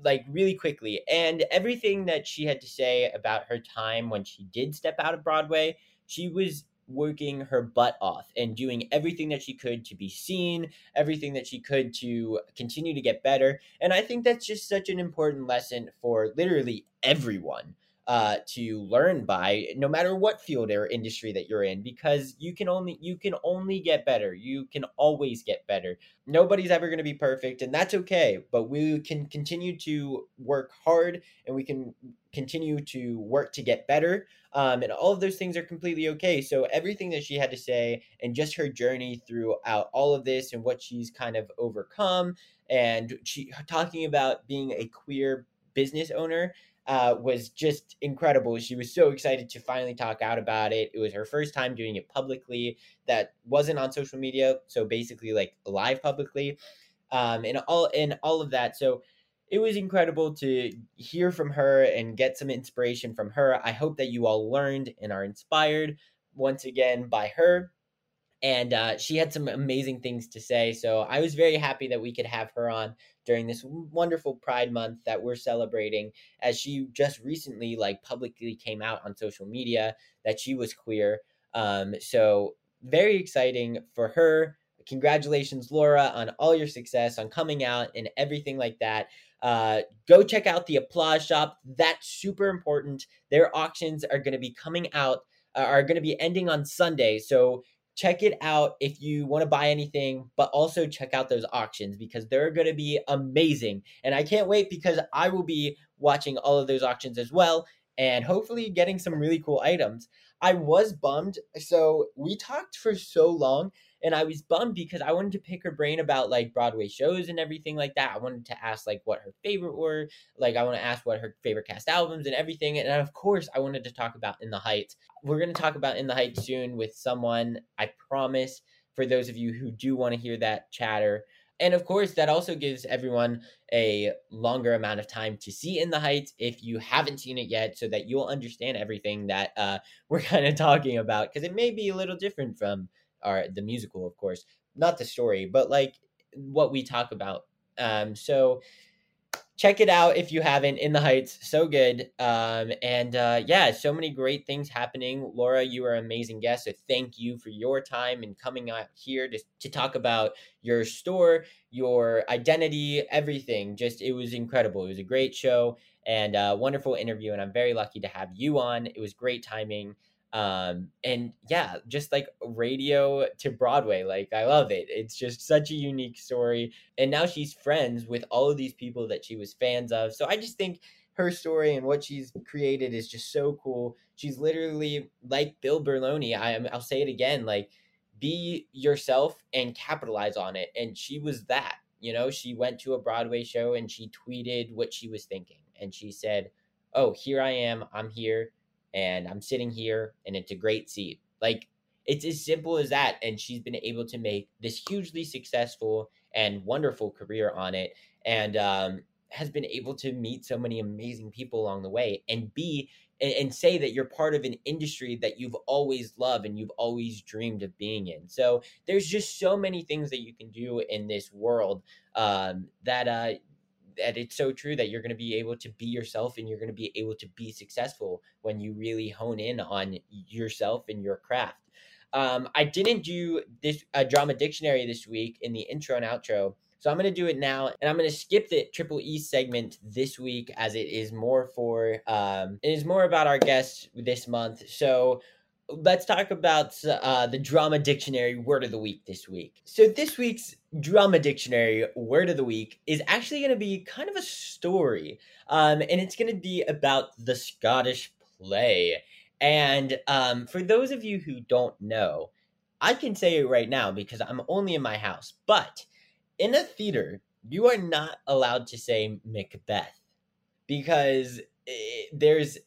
[0.04, 4.44] like really quickly and everything that she had to say about her time when she
[4.52, 5.74] did step out of Broadway
[6.06, 10.70] she was working her butt off and doing everything that she could to be seen,
[10.94, 13.60] everything that she could to continue to get better.
[13.80, 17.74] And I think that's just such an important lesson for literally everyone
[18.06, 22.54] uh, to learn by, no matter what field or industry that you're in, because you
[22.54, 24.34] can only you can only get better.
[24.34, 25.98] You can always get better.
[26.26, 28.44] Nobody's ever going to be perfect, and that's okay.
[28.52, 31.94] But we can continue to work hard, and we can
[32.32, 34.26] continue to work to get better
[34.56, 36.40] um, and all of those things are completely okay.
[36.40, 40.54] So everything that she had to say and just her journey throughout all of this
[40.54, 42.34] and what she's kind of overcome
[42.70, 46.54] and she talking about being a queer business owner
[46.86, 48.58] uh, was just incredible.
[48.58, 50.90] She was so excited to finally talk out about it.
[50.94, 55.32] It was her first time doing it publicly that wasn't on social media, so basically
[55.32, 56.58] like live publicly,
[57.10, 58.76] um, and all and all of that.
[58.76, 59.02] So
[59.48, 63.60] it was incredible to hear from her and get some inspiration from her.
[63.64, 65.98] I hope that you all learned and are inspired
[66.34, 67.72] once again by her.
[68.42, 70.72] And uh, she had some amazing things to say.
[70.72, 72.94] So I was very happy that we could have her on
[73.26, 78.80] during this wonderful Pride Month that we're celebrating, as she just recently, like, publicly came
[78.80, 79.94] out on social media
[80.24, 81.20] that she was queer.
[81.52, 84.56] Um, so very exciting for her.
[84.86, 89.08] Congratulations, Laura, on all your success, on coming out and everything like that.
[89.42, 91.58] Uh, go check out the Applause Shop.
[91.76, 93.06] That's super important.
[93.30, 95.20] Their auctions are going to be coming out,
[95.56, 97.18] uh, are going to be ending on Sunday.
[97.18, 97.64] So
[97.96, 101.96] check it out if you want to buy anything, but also check out those auctions
[101.96, 103.82] because they're going to be amazing.
[104.04, 107.66] And I can't wait because I will be watching all of those auctions as well
[107.98, 110.08] and hopefully getting some really cool items.
[110.42, 111.38] I was bummed.
[111.58, 115.62] So we talked for so long and I was bummed because I wanted to pick
[115.64, 118.12] her brain about like Broadway shows and everything like that.
[118.14, 120.08] I wanted to ask like what her favorite were,
[120.38, 122.78] like I want to ask what her favorite cast albums and everything.
[122.78, 124.96] And of course, I wanted to talk about In the Heights.
[125.22, 128.60] We're going to talk about In the Heights soon with someone, I promise,
[128.94, 131.24] for those of you who do want to hear that chatter.
[131.58, 133.40] And of course, that also gives everyone
[133.72, 137.48] a longer amount of time to see In the Heights if you haven't seen it
[137.48, 139.78] yet, so that you'll understand everything that uh,
[140.08, 141.32] we're kind of talking about.
[141.32, 142.88] Because it may be a little different from
[143.26, 145.96] our the musical, of course, not the story, but like
[146.34, 147.42] what we talk about.
[147.78, 148.62] Um, so
[149.56, 150.78] check it out if you haven't.
[150.78, 152.10] In the Heights, so good.
[152.18, 155.30] Um, and uh, yeah, so many great things happening.
[155.34, 156.64] Laura, you are an amazing guest.
[156.64, 160.32] So thank you for your time and coming out here to to talk about
[160.62, 163.76] your store, your identity, everything.
[163.76, 164.84] Just it was incredible.
[164.84, 167.32] It was a great show and a wonderful interview.
[167.32, 168.86] And I'm very lucky to have you on.
[168.86, 169.96] It was great timing
[170.36, 175.70] um and yeah just like radio to broadway like i love it it's just such
[175.70, 179.54] a unique story and now she's friends with all of these people that she was
[179.54, 180.80] fans of so i just think
[181.12, 186.36] her story and what she's created is just so cool she's literally like bill berloni
[186.36, 187.70] I, am i'll say it again like
[188.20, 190.70] be yourself and capitalize on it.
[190.76, 191.76] And she was that.
[192.00, 195.58] You know, she went to a Broadway show and she tweeted what she was thinking.
[195.80, 196.50] And she said,
[196.94, 197.84] Oh, here I am.
[197.92, 198.52] I'm here
[198.96, 201.20] and I'm sitting here and it's a great seat.
[201.42, 201.68] Like,
[202.06, 203.16] it's as simple as that.
[203.22, 207.92] And she's been able to make this hugely successful and wonderful career on it.
[208.24, 212.52] And um, has been able to meet so many amazing people along the way and
[212.54, 212.88] be
[213.20, 216.70] and, and, say that you're part of an industry that you've always loved and you've
[216.76, 218.28] always dreamed of being in.
[218.28, 221.82] So there's just so many things that you can do in this world
[222.14, 223.32] um, that uh,
[223.96, 226.58] that it's so true that you're going to be able to be yourself and you're
[226.58, 231.02] going to be able to be successful when you really hone in on yourself and
[231.02, 231.70] your craft.
[232.12, 236.54] Um, I didn't do this uh, drama dictionary this week in the intro and outro
[236.78, 239.18] so I'm going to do it now, and I'm going to skip the Triple E
[239.18, 243.88] segment this week as it is more for um, it is more about our guests
[243.94, 244.68] this month.
[244.68, 245.22] So
[245.68, 249.62] let's talk about uh, the drama dictionary word of the week this week.
[249.64, 254.08] So this week's drama dictionary word of the week is actually going to be kind
[254.08, 255.18] of a story,
[255.48, 259.02] um, and it's going to be about the Scottish play.
[259.40, 262.30] And um, for those of you who don't know,
[262.80, 265.84] I can say it right now because I'm only in my house, but
[266.38, 270.00] in a theater, you are not allowed to say Macbeth
[270.66, 272.58] because it, there's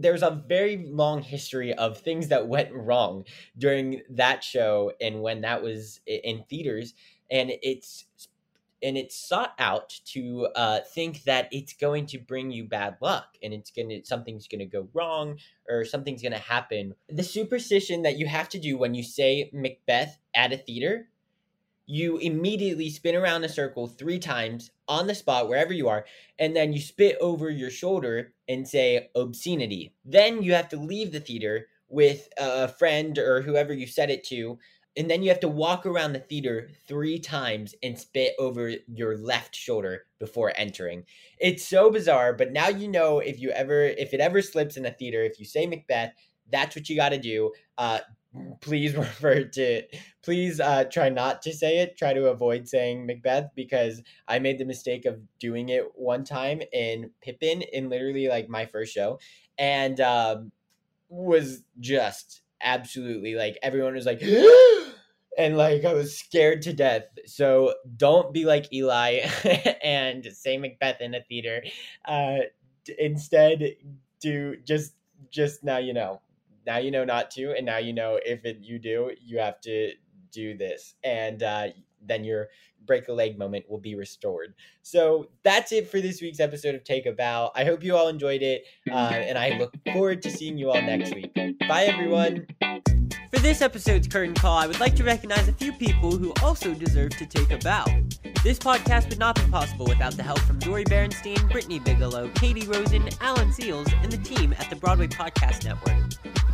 [0.00, 3.24] there's a very long history of things that went wrong
[3.56, 6.94] during that show and when that was in theaters
[7.30, 8.06] and it's
[8.82, 13.36] and it's sought out to uh, think that it's going to bring you bad luck
[13.42, 15.38] and it's gonna something's gonna go wrong
[15.68, 16.94] or something's gonna happen.
[17.08, 21.08] The superstition that you have to do when you say macbeth at a theater
[21.88, 26.04] you immediately spin around a circle three times on the spot wherever you are
[26.38, 29.94] and then you spit over your shoulder and say obscenity.
[30.04, 34.22] Then you have to leave the theater with a friend or whoever you said it
[34.24, 34.58] to
[34.98, 39.16] and then you have to walk around the theater three times and spit over your
[39.16, 41.04] left shoulder before entering.
[41.38, 44.84] It's so bizarre but now you know if you ever if it ever slips in
[44.84, 46.12] a theater if you say macbeth
[46.50, 47.52] that's what you got to do.
[47.76, 48.00] Uh,
[48.60, 49.82] please refer to
[50.22, 51.96] please uh, try not to say it.
[51.96, 56.60] Try to avoid saying macbeth because i made the mistake of doing it one time
[56.72, 59.18] in pippin in literally like my first show
[59.58, 60.52] and um,
[61.08, 64.20] was just absolutely like everyone was like
[65.38, 67.04] and like i was scared to death.
[67.26, 69.20] So don't be like eli
[69.82, 71.62] and say macbeth in a theater.
[72.04, 72.38] Uh,
[72.98, 73.76] instead
[74.20, 74.94] do just
[75.30, 76.20] just now you know
[76.68, 79.58] now you know not to, and now you know if it, you do, you have
[79.62, 79.92] to
[80.30, 81.68] do this, and uh,
[82.06, 82.48] then your
[82.84, 84.54] break a leg moment will be restored.
[84.82, 87.50] So that's it for this week's episode of Take a Bow.
[87.54, 90.82] I hope you all enjoyed it, uh, and I look forward to seeing you all
[90.82, 91.34] next week.
[91.66, 92.46] Bye, everyone.
[93.30, 96.72] For this episode's curtain call, I would like to recognize a few people who also
[96.72, 97.84] deserve to take a bow.
[98.42, 102.66] This podcast would not be possible without the help from Dori Berinstein, Brittany Bigelow, Katie
[102.66, 105.94] Rosen, Alan Seales, and the team at the Broadway Podcast Network.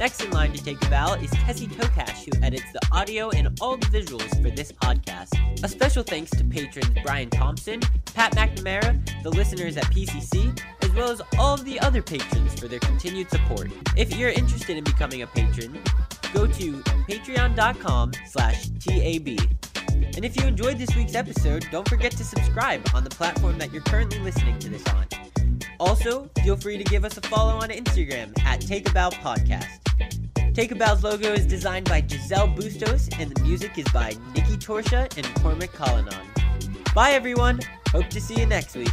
[0.01, 3.57] Next in line to take a bow is Tessie Tokash, who edits the audio and
[3.61, 5.63] all the visuals for this podcast.
[5.63, 7.79] A special thanks to patrons Brian Thompson,
[8.15, 10.61] Pat McNamara, the listeners at PCC,
[10.95, 13.71] well as all of the other patrons for their continued support.
[13.97, 15.81] If you're interested in becoming a patron,
[16.33, 16.73] go to
[17.09, 19.29] patreon.com slash TAB.
[20.17, 23.73] And if you enjoyed this week's episode, don't forget to subscribe on the platform that
[23.73, 25.07] you're currently listening to this on.
[25.81, 29.81] Also, feel free to give us a follow on Instagram at Take a Bow Podcast.
[30.55, 34.57] Take a Bow's logo is designed by Giselle Bustos, and the music is by Nikki
[34.57, 36.15] Torsha and Cormac Collinon.
[36.95, 37.59] Bye, everyone.
[37.89, 38.93] Hope to see you next week.